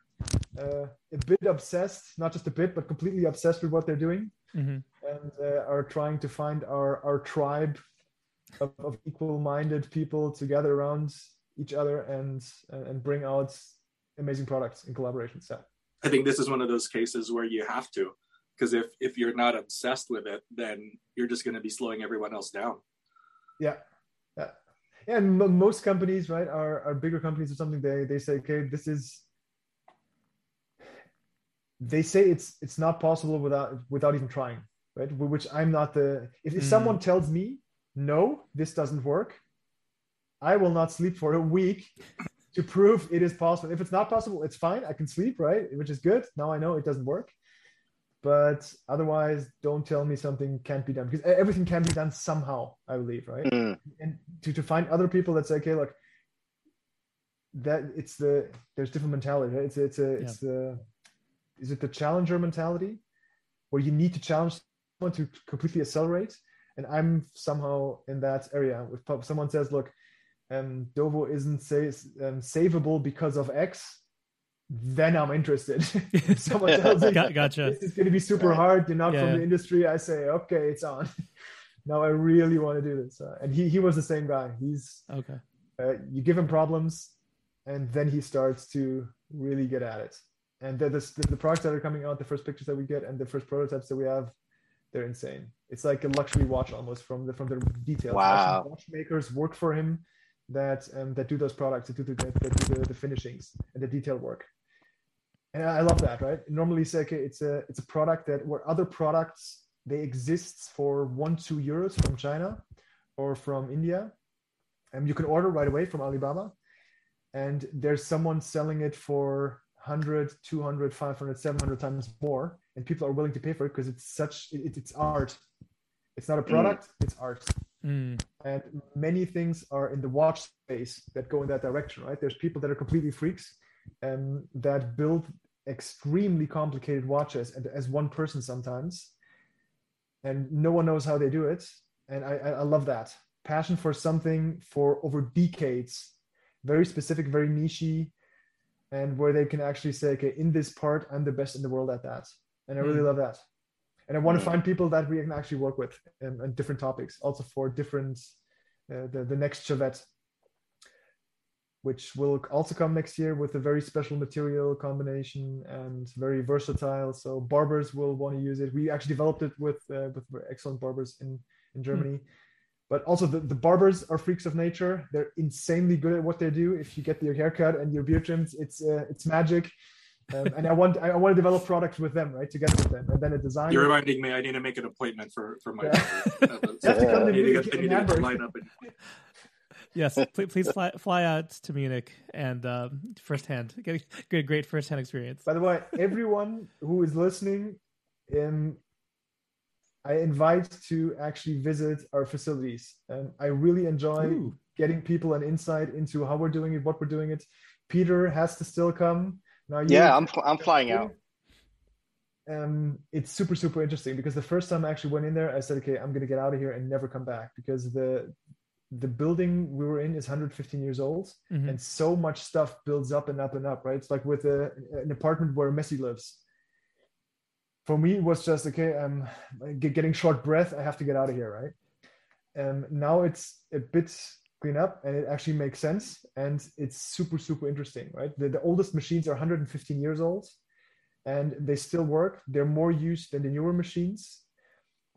uh, 0.60 0.88
a 1.14 1.18
bit 1.26 1.44
obsessed, 1.48 2.18
not 2.18 2.34
just 2.34 2.48
a 2.48 2.52
bit, 2.52 2.76
but 2.76 2.88
completely 2.88 3.24
obsessed 3.26 3.62
with 3.64 3.72
what 3.72 3.86
they're 3.86 3.96
doing 3.96 4.32
hmm 4.56 4.78
and 5.12 5.32
uh, 5.42 5.64
are 5.68 5.84
trying 5.84 6.20
to 6.20 6.30
find 6.30 6.64
our 6.64 7.04
our 7.04 7.20
tribe 7.20 7.78
of, 8.62 8.72
of 8.80 8.98
equal-minded 9.06 9.90
people 9.92 10.32
together 10.32 10.74
around 10.74 11.14
each 11.58 11.74
other 11.74 12.02
and 12.02 12.44
and 12.70 13.04
bring 13.04 13.24
out 13.24 13.58
amazing 14.18 14.46
products 14.46 14.86
in 14.88 14.94
collaboration. 14.94 15.42
So 15.42 15.60
I 16.04 16.10
think 16.10 16.26
this 16.26 16.40
is 16.40 16.50
one 16.50 16.62
of 16.62 16.70
those 16.70 16.88
cases 16.88 17.32
where 17.32 17.46
you 17.46 17.66
have 17.66 17.90
to, 17.92 18.12
because 18.54 18.74
if 18.74 18.88
if 19.00 19.18
you're 19.18 19.36
not 19.36 19.58
obsessed 19.58 20.08
with 20.10 20.26
it, 20.28 20.42
then 20.56 20.92
you're 21.16 21.28
just 21.28 21.44
going 21.44 21.56
to 21.56 21.62
be 21.62 21.70
slowing 21.70 22.04
everyone 22.04 22.34
else 22.34 22.50
down. 22.50 22.76
yeah, 23.60 23.76
yeah, 24.38 24.52
yeah. 25.08 25.18
And 25.18 25.42
m- 25.42 25.58
most 25.58 25.84
companies, 25.84 26.30
right, 26.30 26.48
are 26.48 26.82
are 26.84 26.96
bigger 26.96 27.20
companies 27.20 27.52
or 27.52 27.56
something. 27.56 27.82
They 27.82 28.06
they 28.06 28.20
say, 28.20 28.34
okay, 28.34 28.68
this 28.70 28.88
is. 28.88 29.22
They 31.80 32.04
say 32.04 32.30
it's 32.30 32.56
it's 32.62 32.78
not 32.78 33.00
possible 33.00 33.38
without 33.40 33.80
without 33.90 34.16
even 34.16 34.28
trying, 34.28 34.60
right? 34.96 35.12
Which 35.12 35.48
I'm 35.54 35.72
not 35.72 35.94
the. 35.94 36.30
If, 36.44 36.56
if 36.56 36.64
Mm. 36.64 36.70
someone 36.70 37.00
tells 37.00 37.30
me 37.30 37.60
no, 37.96 38.44
this 38.54 38.74
doesn't 38.74 39.04
work, 39.04 39.40
I 40.42 40.58
will 40.58 40.72
not 40.72 40.92
sleep 40.92 41.18
for 41.18 41.34
a 41.34 41.42
week 41.42 41.86
to 42.56 42.64
prove 42.64 43.08
it 43.12 43.22
is 43.22 43.34
possible. 43.34 43.72
If 43.74 43.82
it's 43.82 43.92
not 43.92 44.10
possible, 44.10 44.44
it's 44.44 44.56
fine. 44.56 44.84
I 44.86 44.94
can 44.94 45.08
sleep, 45.08 45.40
right? 45.40 45.66
Which 45.74 45.90
is 45.90 46.00
good. 46.00 46.26
Now 46.38 46.52
I 46.52 46.58
know 46.58 46.76
it 46.76 46.86
doesn't 46.86 47.06
work. 47.06 47.32
But 48.24 48.74
otherwise, 48.90 49.48
don't 49.62 49.86
tell 49.86 50.04
me 50.04 50.16
something 50.16 50.60
can't 50.64 50.86
be 50.86 50.94
done 50.94 51.08
because 51.08 51.24
everything 51.26 51.64
can 51.64 51.84
be 51.84 51.94
done 51.94 52.12
somehow, 52.12 52.74
I 52.88 52.98
believe, 52.98 53.28
right? 53.28 53.46
Mm. 53.46 53.78
And 54.00 54.18
to, 54.42 54.52
to 54.52 54.64
find 54.64 54.88
other 54.88 55.08
people 55.08 55.34
that 55.36 55.46
say, 55.46 55.56
okay, 55.56 55.76
look, 55.76 55.94
that 57.54 57.84
it's 57.96 58.16
the 58.18 58.50
there's 58.76 58.90
different 58.90 59.12
mentality, 59.12 59.56
right? 59.56 59.66
It's 59.66 59.78
it's 59.78 60.00
a 60.00 60.12
it's 60.14 60.38
the 60.40 60.80
is 61.60 61.72
it 61.72 61.80
the 61.80 61.88
challenger 61.88 62.40
mentality 62.40 63.00
where 63.70 63.82
you 63.82 63.92
need 63.92 64.14
to 64.16 64.20
challenge 64.20 64.60
someone 65.00 65.16
to 65.16 65.28
completely 65.48 65.82
accelerate? 65.82 66.36
And 66.78 66.86
I'm 66.88 67.26
somehow 67.34 68.00
in 68.08 68.20
that 68.22 68.48
area. 68.54 68.86
If 69.10 69.26
someone 69.26 69.50
says, 69.50 69.72
look, 69.72 69.92
um, 70.52 70.88
Dovo 70.94 71.30
isn't 71.30 71.62
say, 71.62 71.88
um, 71.88 72.42
savable 72.42 73.02
because 73.02 73.38
of 73.38 73.50
X, 73.54 74.02
then 74.70 75.16
I'm 75.16 75.32
interested. 75.32 75.84
someone 76.38 76.80
tells 76.82 77.02
me 77.02 77.12
Got- 77.12 77.34
gotcha. 77.34 77.72
this 77.72 77.84
is 77.84 77.94
going 77.94 78.06
to 78.06 78.12
be 78.12 78.20
super 78.20 78.54
hard, 78.54 78.88
you're 78.90 78.98
not 78.98 79.14
Yeah. 79.14 79.22
from 79.22 79.38
the 79.38 79.44
industry, 79.44 79.88
I 79.88 79.98
say, 79.98 80.26
okay, 80.26 80.70
it's 80.70 80.84
on. 80.84 81.08
now 81.86 82.02
I 82.04 82.08
really 82.10 82.58
want 82.58 82.84
to 82.84 82.90
do 82.90 83.02
this. 83.04 83.22
Uh, 83.22 83.38
and 83.42 83.54
he, 83.56 83.70
he 83.70 83.80
was 83.80 83.96
the 83.96 84.02
same 84.02 84.28
guy. 84.28 84.52
He's 84.60 85.04
Okay. 85.12 85.36
uh, 85.82 85.94
you 86.12 86.22
give 86.22 86.38
him 86.38 86.48
problems, 86.48 87.12
and 87.66 87.92
then 87.94 88.10
he 88.12 88.22
starts 88.22 88.68
to 88.70 89.08
really 89.34 89.66
get 89.68 89.82
at 89.82 90.02
it. 90.02 90.16
And 90.62 90.78
the, 90.78 90.90
the, 90.90 91.00
the 91.30 91.38
products 91.38 91.64
that 91.64 91.74
are 91.74 91.80
coming 91.80 92.04
out, 92.06 92.18
the 92.20 92.26
first 92.26 92.44
pictures 92.46 92.68
that 92.68 92.76
we 92.76 92.84
get, 92.86 93.04
and 93.04 93.18
the 93.18 93.26
first 93.26 93.48
prototypes 93.48 93.88
that 93.88 93.96
we 93.96 94.04
have, 94.06 94.32
they're 94.96 95.04
insane. 95.04 95.46
It's 95.70 95.84
like 95.84 96.06
a 96.06 96.08
luxury 96.08 96.46
watch 96.46 96.72
almost 96.72 97.04
from 97.04 97.28
the 97.28 97.34
from 97.34 97.48
the 97.48 97.58
details. 97.84 98.16
Wow. 98.16 98.60
Actually, 98.60 98.70
Watchmakers 98.70 99.34
work 99.34 99.54
for 99.54 99.74
him 99.74 100.00
that 100.48 100.88
um, 100.96 101.14
that 101.16 101.28
do 101.28 101.38
those 101.38 101.52
products, 101.52 101.88
that 101.88 101.98
do 101.98 102.04
the 102.04 102.16
that 102.16 102.34
do 102.40 102.76
the, 102.76 102.80
the 102.80 102.94
finishings 102.94 103.52
and 103.74 103.84
the 103.84 103.88
detail 103.88 104.16
work. 104.16 104.46
And 105.54 105.66
I 105.66 105.82
love 105.82 106.00
that, 106.02 106.22
right? 106.22 106.40
Normally, 106.48 106.86
say, 106.86 107.00
okay, 107.00 107.18
it's 107.18 107.42
a 107.42 107.56
it's 107.68 107.80
a 107.80 107.86
product 107.88 108.26
that 108.28 108.48
where 108.48 108.68
other 108.70 108.86
products 108.86 109.64
they 109.86 110.00
exist 110.00 110.72
for 110.74 111.06
one 111.08 111.36
two 111.36 111.58
euros 111.58 112.02
from 112.02 112.16
China 112.16 112.64
or 113.18 113.36
from 113.36 113.70
India, 113.70 114.14
and 114.94 115.10
you 115.10 115.14
can 115.14 115.26
order 115.26 115.50
right 115.50 115.68
away 115.68 115.86
from 115.86 116.00
Alibaba, 116.00 116.54
and 117.34 117.66
there's 117.74 118.04
someone 118.06 118.40
selling 118.40 118.80
it 118.80 118.96
for 118.96 119.62
100 119.84 120.32
200 120.42 120.94
500 120.94 121.38
700 121.38 121.80
times 121.82 122.14
more 122.22 122.60
and 122.76 122.86
people 122.86 123.08
are 123.08 123.12
willing 123.12 123.34
to 123.34 123.40
pay 123.40 123.54
for 123.54 123.66
it 123.66 123.70
because 123.70 123.88
it's 123.88 124.06
such 124.16 124.50
it, 124.52 124.78
it's 124.78 124.94
art. 124.94 125.38
It's 126.18 126.30
not 126.30 126.40
a 126.40 126.44
product 126.44 126.90
it's 127.02 127.16
art. 127.20 127.44
Mm. 127.86 128.20
and 128.44 128.64
many 128.96 129.26
things 129.26 129.64
are 129.70 129.90
in 129.94 130.02
the 130.02 130.10
watch 130.10 130.42
space 130.42 131.04
that 131.14 131.30
go 131.30 131.44
in 131.44 131.48
that 131.50 131.62
direction 131.62 132.04
right? 132.04 132.20
There's 132.20 132.36
people 132.36 132.60
that 132.62 132.72
are 132.72 132.76
completely 132.76 133.12
freaks 133.12 133.56
and 134.02 134.44
that 134.56 134.98
build 134.98 135.28
extremely 135.68 136.48
complicated 136.48 137.08
watches 137.08 137.56
and 137.56 137.68
as 137.68 137.88
one 137.88 138.10
person 138.10 138.42
sometimes 138.42 139.12
and 140.24 140.52
no 140.52 140.72
one 140.72 140.88
knows 140.88 141.06
how 141.06 141.18
they 141.18 141.30
do 141.30 141.46
it. 141.46 141.64
And 142.10 142.24
i 142.26 142.34
i 142.48 142.50
I 142.62 142.64
love 142.64 142.86
that. 142.86 143.14
Passion 143.44 143.78
for 143.78 143.94
something 143.94 144.60
for 144.74 145.00
over 145.06 145.22
decades 145.22 146.16
very 146.66 146.86
specific 146.86 147.28
very 147.28 147.48
nichey 147.48 148.10
and 148.92 149.18
where 149.18 149.32
they 149.32 149.46
can 149.46 149.62
actually 149.62 149.94
say 149.94 150.10
okay 150.10 150.34
in 150.38 150.52
this 150.52 150.72
part 150.72 151.08
i'm 151.12 151.24
the 151.24 151.32
best 151.32 151.56
in 151.56 151.62
the 151.62 151.70
world 151.70 151.90
at 151.90 152.04
that 152.04 152.26
and 152.68 152.78
i 152.80 152.82
really 152.82 153.00
Mm. 153.00 153.06
love 153.06 153.18
that 153.18 153.38
and 154.08 154.18
i 154.18 154.20
want 154.26 154.38
to 154.40 154.44
Mm. 154.44 154.50
find 154.52 154.64
people 154.64 154.90
that 154.90 155.10
we 155.10 155.22
can 155.22 155.32
actually 155.32 155.58
work 155.66 155.78
with 155.78 155.94
and, 156.22 156.42
and 156.42 156.56
different 156.56 156.80
topics 156.80 157.18
also 157.22 157.44
for 157.54 157.70
different 157.70 158.18
uh, 158.94 159.08
the, 159.14 159.24
the 159.32 159.36
next 159.36 159.68
Shavette, 159.68 160.00
which 161.82 162.16
will 162.16 162.40
also 162.52 162.74
come 162.76 162.94
next 162.94 163.18
year 163.20 163.36
with 163.36 163.54
a 163.56 163.60
very 163.60 163.82
special 163.82 164.18
material 164.18 164.76
combination 164.76 165.64
and 165.70 166.08
very 166.18 166.42
versatile. 166.42 167.14
So 167.14 167.40
barbers 167.40 167.94
will 167.94 168.16
want 168.16 168.36
to 168.38 168.42
use 168.44 168.60
it. 168.60 168.74
We 168.74 168.90
actually 168.90 169.16
developed 169.16 169.42
it 169.44 169.54
with 169.60 169.80
uh, 169.92 170.10
with 170.16 170.26
excellent 170.50 170.80
barbers 170.82 171.18
in 171.22 171.40
in 171.76 171.84
Germany, 171.84 172.20
but 172.90 173.04
also 173.04 173.26
the, 173.28 173.40
the 173.40 173.56
barbers 173.68 174.04
are 174.12 174.18
freaks 174.18 174.46
of 174.46 174.56
nature. 174.56 175.08
They're 175.12 175.32
insanely 175.38 175.98
good 175.98 176.14
at 176.14 176.24
what 176.24 176.40
they 176.40 176.50
do. 176.50 176.74
If 176.74 176.98
you 176.98 177.04
get 177.04 177.22
your 177.22 177.34
haircut 177.42 177.76
and 177.80 177.94
your 177.94 178.04
beard 178.04 178.26
trimmed, 178.26 178.50
it's 178.64 178.84
uh, 178.84 179.06
it's 179.12 179.26
magic. 179.26 179.70
Um, 180.34 180.48
and 180.58 180.66
I 180.68 180.74
want 180.74 180.98
I 180.98 181.16
want 181.16 181.34
to 181.34 181.36
develop 181.36 181.66
products 181.66 182.00
with 182.00 182.14
them, 182.14 182.34
right? 182.34 182.50
Together 182.50 182.76
with 182.78 182.92
them, 182.92 183.06
and 183.10 183.22
then 183.22 183.34
a 183.34 183.38
design. 183.38 183.72
You're 183.72 183.84
reminding 183.84 184.22
me. 184.22 184.32
I 184.34 184.42
need 184.42 184.54
to 184.54 184.60
make 184.60 184.78
an 184.78 184.86
appointment 184.86 185.32
for 185.32 185.60
for 185.64 185.74
my. 185.74 185.86
Yeah. 185.86 185.92
barber. 186.42 186.60
You 186.84 186.90
have 186.90 187.00
to 187.00 187.06
come 187.06 187.26
to 187.28 187.32
Munich 187.32 187.64
get, 187.64 187.74
I 187.74 187.78
in 187.78 187.82
need 187.84 187.90
to 187.90 187.96
get 187.96 188.08
the 188.08 188.14
Hamburg. 188.16 188.22
line 188.22 188.42
up. 188.42 188.56
And, 188.56 188.92
Yes, 189.94 190.20
please, 190.34 190.48
please 190.48 190.70
fly, 190.70 190.92
fly 190.98 191.24
out 191.24 191.52
to 191.52 191.72
Munich 191.72 192.12
and 192.34 192.66
um, 192.66 193.00
firsthand 193.24 193.74
get 193.82 193.96
a 193.96 194.06
good, 194.30 194.46
great 194.46 194.66
firsthand 194.66 195.00
experience. 195.00 195.44
By 195.44 195.54
the 195.54 195.62
way, 195.62 195.82
everyone 195.98 196.68
who 196.82 197.02
is 197.04 197.16
listening, 197.16 197.76
um, 198.38 198.76
I 200.04 200.16
invite 200.18 200.70
to 200.90 201.16
actually 201.18 201.62
visit 201.62 202.00
our 202.12 202.26
facilities. 202.26 202.96
Um, 203.10 203.32
I 203.40 203.46
really 203.46 203.86
enjoy 203.86 204.26
Ooh. 204.26 204.58
getting 204.76 205.02
people 205.02 205.34
an 205.34 205.44
insight 205.44 205.94
into 205.94 206.26
how 206.26 206.36
we're 206.36 206.50
doing 206.50 206.74
it, 206.74 206.84
what 206.84 207.00
we're 207.00 207.08
doing 207.08 207.32
it. 207.32 207.44
Peter 207.88 208.30
has 208.30 208.58
to 208.58 208.66
still 208.66 208.92
come. 208.92 209.40
Now, 209.70 209.80
you- 209.80 209.88
Yeah, 209.90 210.16
I'm 210.16 210.28
I'm 210.44 210.58
flying 210.58 210.92
out. 210.92 211.16
Um, 212.48 213.00
it's 213.12 213.32
super 213.32 213.56
super 213.56 213.82
interesting 213.82 214.16
because 214.16 214.36
the 214.36 214.42
first 214.42 214.70
time 214.70 214.86
I 214.86 214.92
actually 214.92 215.14
went 215.14 215.26
in 215.26 215.34
there, 215.34 215.56
I 215.56 215.60
said, 215.62 215.78
okay, 215.78 215.98
I'm 215.98 216.14
gonna 216.14 216.28
get 216.28 216.38
out 216.38 216.54
of 216.54 216.60
here 216.60 216.74
and 216.74 216.88
never 216.88 217.08
come 217.08 217.26
back 217.26 217.50
because 217.56 217.92
the 217.92 218.34
the 218.92 219.08
building 219.08 219.76
we 219.76 219.84
were 219.86 220.00
in 220.02 220.16
is 220.16 220.28
115 220.28 220.82
years 220.84 221.00
old 221.00 221.34
Mhm. 221.52 221.70
and 221.70 221.82
so 221.82 222.16
much 222.16 222.40
stuff 222.44 222.78
builds 222.86 223.12
up 223.12 223.30
and 223.30 223.42
up 223.42 223.56
and 223.56 223.66
up 223.66 223.84
right 223.84 223.96
it's 223.98 224.12
like 224.12 224.24
with 224.26 224.46
a, 224.46 224.72
an 224.94 225.10
apartment 225.12 225.56
where 225.56 225.72
messi 225.72 226.00
lives 226.00 226.38
for 227.88 227.98
me 227.98 228.14
it 228.18 228.24
was 228.24 228.46
just 228.46 228.68
okay 228.68 228.96
i'm 228.96 229.28
getting 229.80 230.14
short 230.14 230.44
breath 230.44 230.72
i 230.78 230.84
have 230.84 230.98
to 230.98 231.04
get 231.04 231.16
out 231.16 231.32
of 231.32 231.36
here 231.36 231.52
right 231.60 231.74
and 232.64 232.86
now 232.92 233.24
it's 233.24 233.64
a 233.74 233.80
bit 233.80 234.16
clean 234.62 234.78
up 234.78 235.02
and 235.04 235.16
it 235.16 235.26
actually 235.30 235.54
makes 235.54 235.80
sense 235.80 236.26
and 236.38 236.68
it's 236.78 237.02
super 237.02 237.38
super 237.38 237.68
interesting 237.68 238.10
right 238.14 238.32
the, 238.40 238.50
the 238.50 238.62
oldest 238.62 238.96
machines 238.96 239.28
are 239.28 239.32
115 239.32 240.02
years 240.02 240.22
old 240.22 240.48
and 241.26 241.56
they 241.60 241.76
still 241.76 242.04
work 242.04 242.42
they're 242.48 242.66
more 242.66 242.92
used 242.92 243.32
than 243.32 243.44
the 243.44 243.50
newer 243.50 243.74
machines 243.74 244.42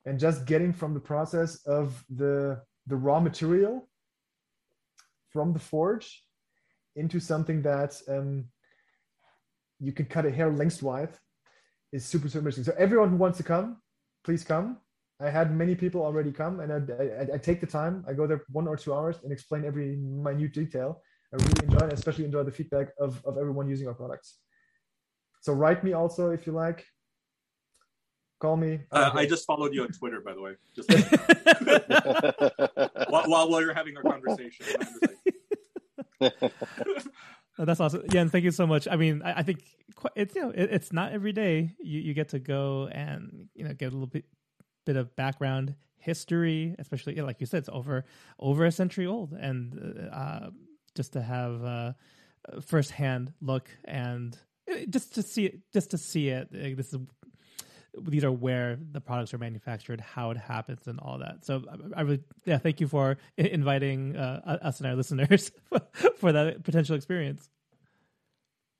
and 0.06 0.18
just 0.18 0.44
getting 0.46 0.72
from 0.72 0.94
the 0.94 1.00
process 1.00 1.64
of 1.66 2.04
the 2.10 2.60
the 2.86 2.96
raw 2.96 3.20
material 3.20 3.88
from 5.30 5.52
the 5.52 5.58
forge 5.58 6.24
into 6.96 7.20
something 7.20 7.62
that 7.62 7.94
um, 8.08 8.46
you 9.78 9.92
can 9.92 10.06
cut 10.06 10.26
a 10.26 10.30
hair 10.30 10.50
lengthwise 10.50 11.16
is 11.92 12.04
super 12.04 12.28
super 12.28 12.40
interesting. 12.40 12.64
So 12.64 12.74
everyone 12.78 13.10
who 13.10 13.16
wants 13.16 13.38
to 13.38 13.44
come, 13.44 13.80
please 14.24 14.44
come. 14.44 14.78
I 15.20 15.30
had 15.30 15.54
many 15.54 15.74
people 15.74 16.02
already 16.02 16.30
come, 16.30 16.60
and 16.60 16.72
I, 16.72 16.76
I, 17.02 17.34
I 17.34 17.38
take 17.38 17.60
the 17.60 17.66
time. 17.66 18.04
I 18.08 18.12
go 18.12 18.26
there 18.26 18.42
one 18.50 18.68
or 18.68 18.76
two 18.76 18.94
hours 18.94 19.16
and 19.24 19.32
explain 19.32 19.64
every 19.64 19.96
minute 19.96 20.52
detail. 20.52 21.02
I 21.32 21.36
really 21.36 21.64
enjoy 21.64 21.86
it, 21.86 21.92
especially 21.92 22.24
enjoy 22.24 22.44
the 22.44 22.52
feedback 22.52 22.88
of, 23.00 23.20
of 23.24 23.36
everyone 23.36 23.68
using 23.68 23.88
our 23.88 23.94
products. 23.94 24.38
So 25.40 25.52
write 25.52 25.82
me 25.82 25.92
also 25.92 26.30
if 26.30 26.46
you 26.46 26.52
like. 26.52 26.86
Call 28.40 28.56
me. 28.56 28.80
uh, 28.92 29.10
I 29.12 29.26
just 29.26 29.44
followed 29.44 29.74
you 29.74 29.82
on 29.82 29.88
Twitter, 29.88 30.20
by 30.20 30.32
the 30.32 30.40
way. 30.40 30.54
Just 30.76 30.88
while, 33.10 33.24
while 33.26 33.50
while 33.50 33.60
you're 33.60 33.74
having 33.74 33.96
our 33.96 34.04
conversation. 34.04 34.64
I'm 34.78 34.86
just 34.86 35.02
like, 35.02 36.42
Oh, 37.58 37.64
that's 37.64 37.80
awesome. 37.80 38.04
Yeah, 38.12 38.20
and 38.20 38.30
thank 38.30 38.44
you 38.44 38.52
so 38.52 38.66
much. 38.66 38.86
I 38.88 38.94
mean, 38.94 39.20
I, 39.24 39.40
I 39.40 39.42
think 39.42 39.64
quite, 39.96 40.12
it's 40.14 40.36
you 40.36 40.42
know 40.42 40.50
it, 40.50 40.70
it's 40.70 40.92
not 40.92 41.12
every 41.12 41.32
day 41.32 41.74
you, 41.80 42.00
you 42.00 42.14
get 42.14 42.28
to 42.28 42.38
go 42.38 42.88
and 42.92 43.48
you 43.54 43.64
know 43.64 43.74
get 43.74 43.86
a 43.86 43.90
little 43.90 44.06
bit 44.06 44.24
bit 44.88 44.96
of 44.96 45.14
background 45.16 45.74
history, 45.98 46.74
especially 46.78 47.14
you 47.14 47.22
like 47.22 47.40
you 47.40 47.46
said, 47.46 47.58
it's 47.58 47.68
over 47.70 48.06
over 48.38 48.64
a 48.64 48.72
century 48.72 49.06
old, 49.06 49.32
and 49.34 50.08
uh, 50.10 50.48
just 50.94 51.12
to 51.12 51.20
have 51.20 51.62
uh, 51.62 51.92
a 52.46 52.62
firsthand 52.62 53.34
look 53.42 53.68
and 53.84 54.38
uh, 54.72 54.76
just 54.88 55.14
to 55.16 55.22
see 55.22 55.44
it, 55.44 55.60
just 55.74 55.90
to 55.90 55.98
see 55.98 56.30
it. 56.30 56.48
like, 56.50 56.76
This 56.78 56.94
is 56.94 57.00
these 58.00 58.24
are 58.24 58.32
where 58.32 58.78
the 58.92 59.00
products 59.00 59.34
are 59.34 59.38
manufactured, 59.38 60.00
how 60.00 60.30
it 60.30 60.38
happens, 60.38 60.86
and 60.86 60.98
all 61.00 61.18
that. 61.18 61.44
So 61.44 61.62
I, 61.70 61.98
I 61.98 62.02
really, 62.02 62.20
yeah, 62.46 62.56
thank 62.56 62.80
you 62.80 62.88
for 62.88 63.18
inviting 63.36 64.16
uh, 64.16 64.58
us 64.62 64.80
and 64.80 64.88
our 64.88 64.96
listeners 65.02 65.52
for 66.16 66.32
that 66.32 66.64
potential 66.64 66.96
experience. 66.96 67.50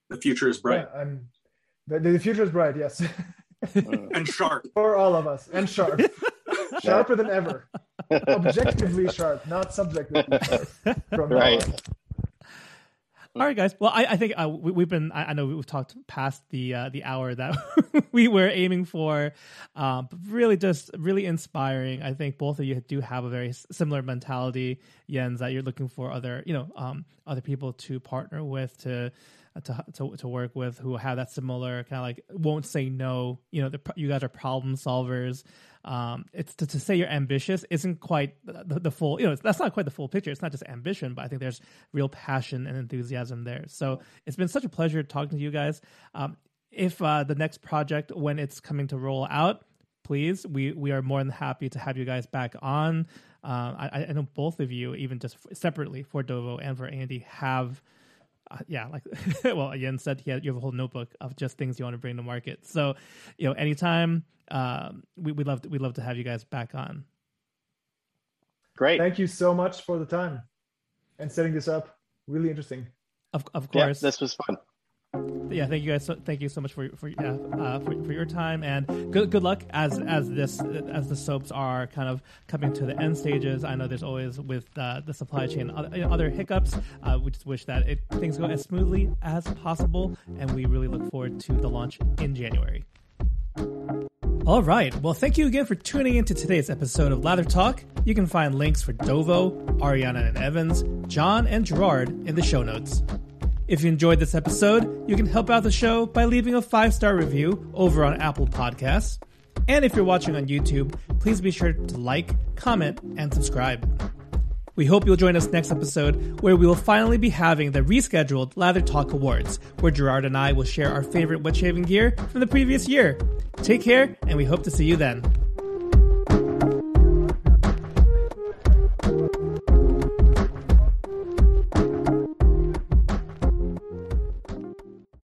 the 0.09 0.17
future 0.17 0.49
is 0.49 0.57
bright 0.57 0.87
Yeah, 0.91 1.01
I'm, 1.01 1.29
the, 1.87 2.01
the 2.01 2.19
future 2.19 2.45
is 2.45 2.51
bright. 2.51 2.77
Yes, 2.79 3.03
and 3.75 4.29
sharp. 4.29 4.67
for 4.75 4.97
all 4.97 5.15
of 5.15 5.27
us, 5.27 5.49
and 5.53 5.69
sharp, 5.69 6.01
sharper 6.83 7.17
than 7.17 7.31
ever. 7.31 7.69
Objectively 8.11 9.09
sharp, 9.09 9.47
not 9.47 9.75
subjectively 9.75 10.39
sharp. 10.43 10.69
From 11.11 11.31
Right. 11.31 11.83
All 13.39 13.47
right, 13.47 13.57
guys. 13.57 13.75
Well, 13.79 13.93
I, 13.95 14.05
I 14.07 14.17
think 14.17 14.33
uh, 14.37 14.49
we, 14.49 14.73
we've 14.73 14.89
been. 14.89 15.13
I, 15.13 15.27
I 15.27 15.33
know 15.33 15.47
we've 15.47 15.65
talked 15.65 15.95
past 16.09 16.43
the 16.51 16.75
uh, 16.75 16.89
the 16.89 17.05
hour 17.05 17.33
that 17.35 17.57
we 18.13 18.27
were 18.27 18.49
aiming 18.49 18.85
for, 18.85 19.33
um, 19.77 20.09
but 20.11 20.19
really 20.27 20.57
just 20.57 20.91
really 20.99 21.25
inspiring. 21.25 22.03
I 22.03 22.15
think 22.15 22.37
both 22.37 22.59
of 22.59 22.65
you 22.65 22.77
do 22.81 23.01
have 23.01 23.25
a 23.25 23.29
very 23.29 23.53
similar 23.71 24.03
mentality, 24.03 24.81
Jens, 25.09 25.39
that 25.39 25.53
you're 25.53 25.63
looking 25.63 25.89
for 25.89 26.11
other 26.11 26.43
you 26.47 26.53
know 26.53 26.69
um, 26.75 27.05
other 27.27 27.41
people 27.41 27.75
to 27.75 28.01
partner 28.01 28.43
with 28.43 28.77
to. 28.79 29.13
Uh, 29.59 29.61
To, 29.61 29.85
to 29.95 30.17
to 30.19 30.29
work 30.29 30.55
with 30.55 30.79
who 30.79 30.97
have 30.97 31.17
that 31.17 31.31
similar 31.31 31.85
kind 31.85 31.99
of 31.99 32.03
like 32.03 32.25
won't 32.31 32.65
say 32.65 32.89
no. 32.89 33.41
You 33.51 33.63
know 33.63 33.69
the, 33.69 33.81
you 33.97 34.09
guys 34.09 34.23
are 34.23 34.29
problem 34.29 34.77
solvers. 34.77 35.43
Um 35.85 36.27
it's 36.33 36.55
to, 36.57 36.67
to 36.67 36.81
say 36.81 36.97
you're 36.97 37.09
ambitious 37.09 37.65
isn't 37.71 38.01
quite 38.01 38.37
the, 38.45 38.81
the 38.81 38.91
full 38.91 39.21
you 39.21 39.27
know 39.27 39.35
that's 39.35 39.59
not 39.59 39.73
quite 39.75 39.85
the 39.85 39.91
full 39.91 40.09
picture. 40.09 40.31
It's 40.31 40.43
not 40.43 40.53
just 40.53 40.65
ambition 40.67 41.15
but 41.15 41.25
i 41.25 41.29
think 41.29 41.41
there's 41.41 41.61
real 41.93 42.09
passion 42.09 42.67
and 42.67 42.77
enthusiasm 42.77 43.45
there. 43.45 43.65
So 43.69 44.01
it's 44.27 44.37
been 44.37 44.49
such 44.49 44.65
a 44.65 44.69
pleasure 44.69 45.03
talking 45.03 45.39
to 45.39 45.45
you 45.45 45.51
guys. 45.51 45.81
Um 46.15 46.37
if 46.71 47.01
uh 47.03 47.25
the 47.25 47.35
next 47.35 47.63
project 47.63 48.13
when 48.15 48.39
it's 48.39 48.61
coming 48.61 48.89
to 48.89 48.99
roll 48.99 49.27
out 49.31 49.65
please 50.05 50.47
we 50.47 50.73
we 50.73 50.93
are 50.93 51.03
more 51.03 51.21
than 51.21 51.31
happy 51.31 51.69
to 51.71 51.79
have 51.79 51.97
you 51.97 52.05
guys 52.05 52.27
back 52.27 52.55
on. 52.63 53.07
Um 53.45 53.77
i 53.79 54.07
i 54.09 54.13
know 54.13 54.27
both 54.35 54.61
of 54.61 54.71
you 54.73 54.95
even 54.95 55.19
just 55.19 55.37
separately 55.57 56.03
for 56.03 56.23
dovo 56.23 56.59
and 56.63 56.77
for 56.77 56.87
andy 56.87 57.25
have 57.29 57.83
uh, 58.51 58.59
yeah, 58.69 58.89
like 58.89 59.03
well, 59.45 59.73
Jens 59.77 60.03
said, 60.03 60.21
he 60.21 60.31
had, 60.31 60.45
you 60.45 60.51
have 60.51 60.57
a 60.57 60.61
whole 60.61 60.73
notebook 60.73 61.15
of 61.21 61.37
just 61.37 61.59
things 61.59 61.79
you 61.79 61.85
want 61.85 61.95
to 61.95 61.99
bring 61.99 62.17
to 62.17 62.23
market. 62.23 62.67
So, 62.67 62.95
you 63.37 63.49
know, 63.49 63.53
anytime 63.55 64.25
um, 64.51 65.05
we 65.17 65.33
we 65.33 65.45
love 65.45 65.63
to, 65.63 65.69
we 65.69 65.79
love 65.79 65.95
to 65.95 66.03
have 66.03 66.17
you 66.17 66.25
guys 66.25 66.45
back 66.45 66.75
on. 66.75 67.05
Great. 68.77 68.99
Thank 68.99 69.19
you 69.19 69.27
so 69.27 69.55
much 69.55 69.83
for 69.83 69.99
the 69.99 70.07
time 70.07 70.43
and 71.19 71.31
setting 71.31 71.53
this 71.53 71.69
up. 71.69 71.99
Really 72.27 72.49
interesting. 72.49 72.87
Of 73.33 73.45
of 73.55 73.69
Yeah, 73.73 73.87
course, 73.87 74.01
this 74.01 74.21
was 74.21 74.35
fun. 74.35 74.57
Yeah. 75.59 75.67
Thank 75.67 75.85
you 75.85 75.93
guys. 75.93 76.05
So, 76.05 76.17
thank 76.25 76.41
you 76.41 76.49
so 76.49 76.61
much 76.61 76.73
for 76.73 76.89
for 76.97 77.09
yeah, 77.09 77.37
uh, 77.59 77.81
for, 77.81 77.93
for 78.05 78.13
your 78.13 78.25
time 78.25 78.63
and 78.63 78.87
good 79.13 79.31
good 79.31 79.43
luck 79.43 79.63
as 79.71 79.99
as 79.99 80.31
this 80.31 80.61
as 80.61 81.09
the 81.09 81.17
soaps 81.17 81.51
are 81.51 81.87
kind 81.89 82.09
of 82.09 82.23
coming 82.47 82.73
to 82.75 82.87
the 82.87 82.99
end 82.99 83.17
stages. 83.17 83.65
I 83.65 83.75
know 83.75 83.87
there's 83.87 84.03
always 84.03 84.41
with 84.41 84.67
uh, 84.77 85.01
the 85.05 85.15
supply 85.15 85.47
chain 85.47 85.71
other, 85.71 85.97
you 85.97 86.03
know, 86.03 86.13
other 86.13 86.31
hiccups. 86.31 86.77
Uh, 87.03 87.19
we 87.23 87.31
just 87.31 87.47
wish 87.47 87.65
that 87.67 87.89
it 87.89 88.01
things 88.13 88.39
go 88.39 88.45
as 88.47 88.63
smoothly 88.63 89.11
as 89.23 89.47
possible, 89.63 90.17
and 90.39 90.51
we 90.53 90.67
really 90.67 90.89
look 90.89 91.11
forward 91.11 91.41
to 91.41 91.53
the 91.53 91.69
launch 91.69 91.99
in 92.21 92.35
January. 92.35 92.85
All 94.47 94.63
right. 94.63 94.95
Well, 95.03 95.13
thank 95.13 95.37
you 95.37 95.47
again 95.47 95.67
for 95.67 95.75
tuning 95.75 96.17
into 96.17 96.33
today's 96.33 96.71
episode 96.71 97.13
of 97.13 97.23
Lather 97.23 97.45
Talk. 97.45 97.85
You 98.07 98.15
can 98.15 98.27
find 98.27 98.55
links 98.55 98.81
for 98.81 98.95
Dovo, 98.95 99.79
Ariana 99.79 100.27
and 100.27 100.39
Evans, 100.39 100.85
John, 101.07 101.47
and 101.47 101.67
Gerard 101.67 102.09
in 102.27 102.35
the 102.35 102.43
show 102.43 102.63
notes. 102.63 103.03
If 103.69 103.83
you 103.83 103.89
enjoyed 103.91 104.19
this 104.19 104.35
episode, 104.35 105.11
you 105.11 105.15
can 105.15 105.27
help 105.27 105.51
out 105.51 105.63
the 105.63 105.71
show 105.71 106.07
by 106.07 106.25
leaving 106.25 106.55
a 106.55 106.63
five 106.63 106.95
star 106.95 107.15
review 107.15 107.71
over 107.75 108.03
on 108.03 108.19
Apple 108.19 108.47
Podcasts. 108.47 109.19
And 109.69 109.85
if 109.85 109.95
you're 109.95 110.07
watching 110.07 110.35
on 110.37 110.47
YouTube, 110.47 110.99
please 111.21 111.43
be 111.43 111.51
sure 111.51 111.75
to 111.75 111.97
like, 111.99 112.31
comment, 112.57 112.99
and 113.19 113.33
subscribe. 113.33 113.87
We 114.75 114.87
hope 114.87 115.05
you'll 115.05 115.17
join 115.17 115.37
us 115.37 115.49
next 115.49 115.71
episode 115.71 116.41
where 116.41 116.57
we 116.57 116.67
will 116.67 116.77
finally 116.77 117.19
be 117.19 117.29
having 117.29 117.73
the 117.73 117.83
rescheduled 117.83 118.53
Lather 118.57 118.81
Talk 118.81 119.13
Awards, 119.13 119.59
where 119.81 119.93
Gerard 119.93 120.25
and 120.25 120.39
I 120.39 120.53
will 120.53 120.65
share 120.65 120.91
our 120.91 121.03
favorite 121.03 121.43
wet 121.43 121.57
shaving 121.57 121.83
gear 121.83 122.15
from 122.31 122.41
the 122.41 122.47
previous 122.47 122.89
year. 122.89 123.19
Take 123.57 123.83
care, 123.83 124.17
and 124.27 124.39
we 124.39 124.47
hope 124.47 124.63
to 124.63 124.71
see 124.71 124.87
you 124.87 124.97
then. 124.97 125.23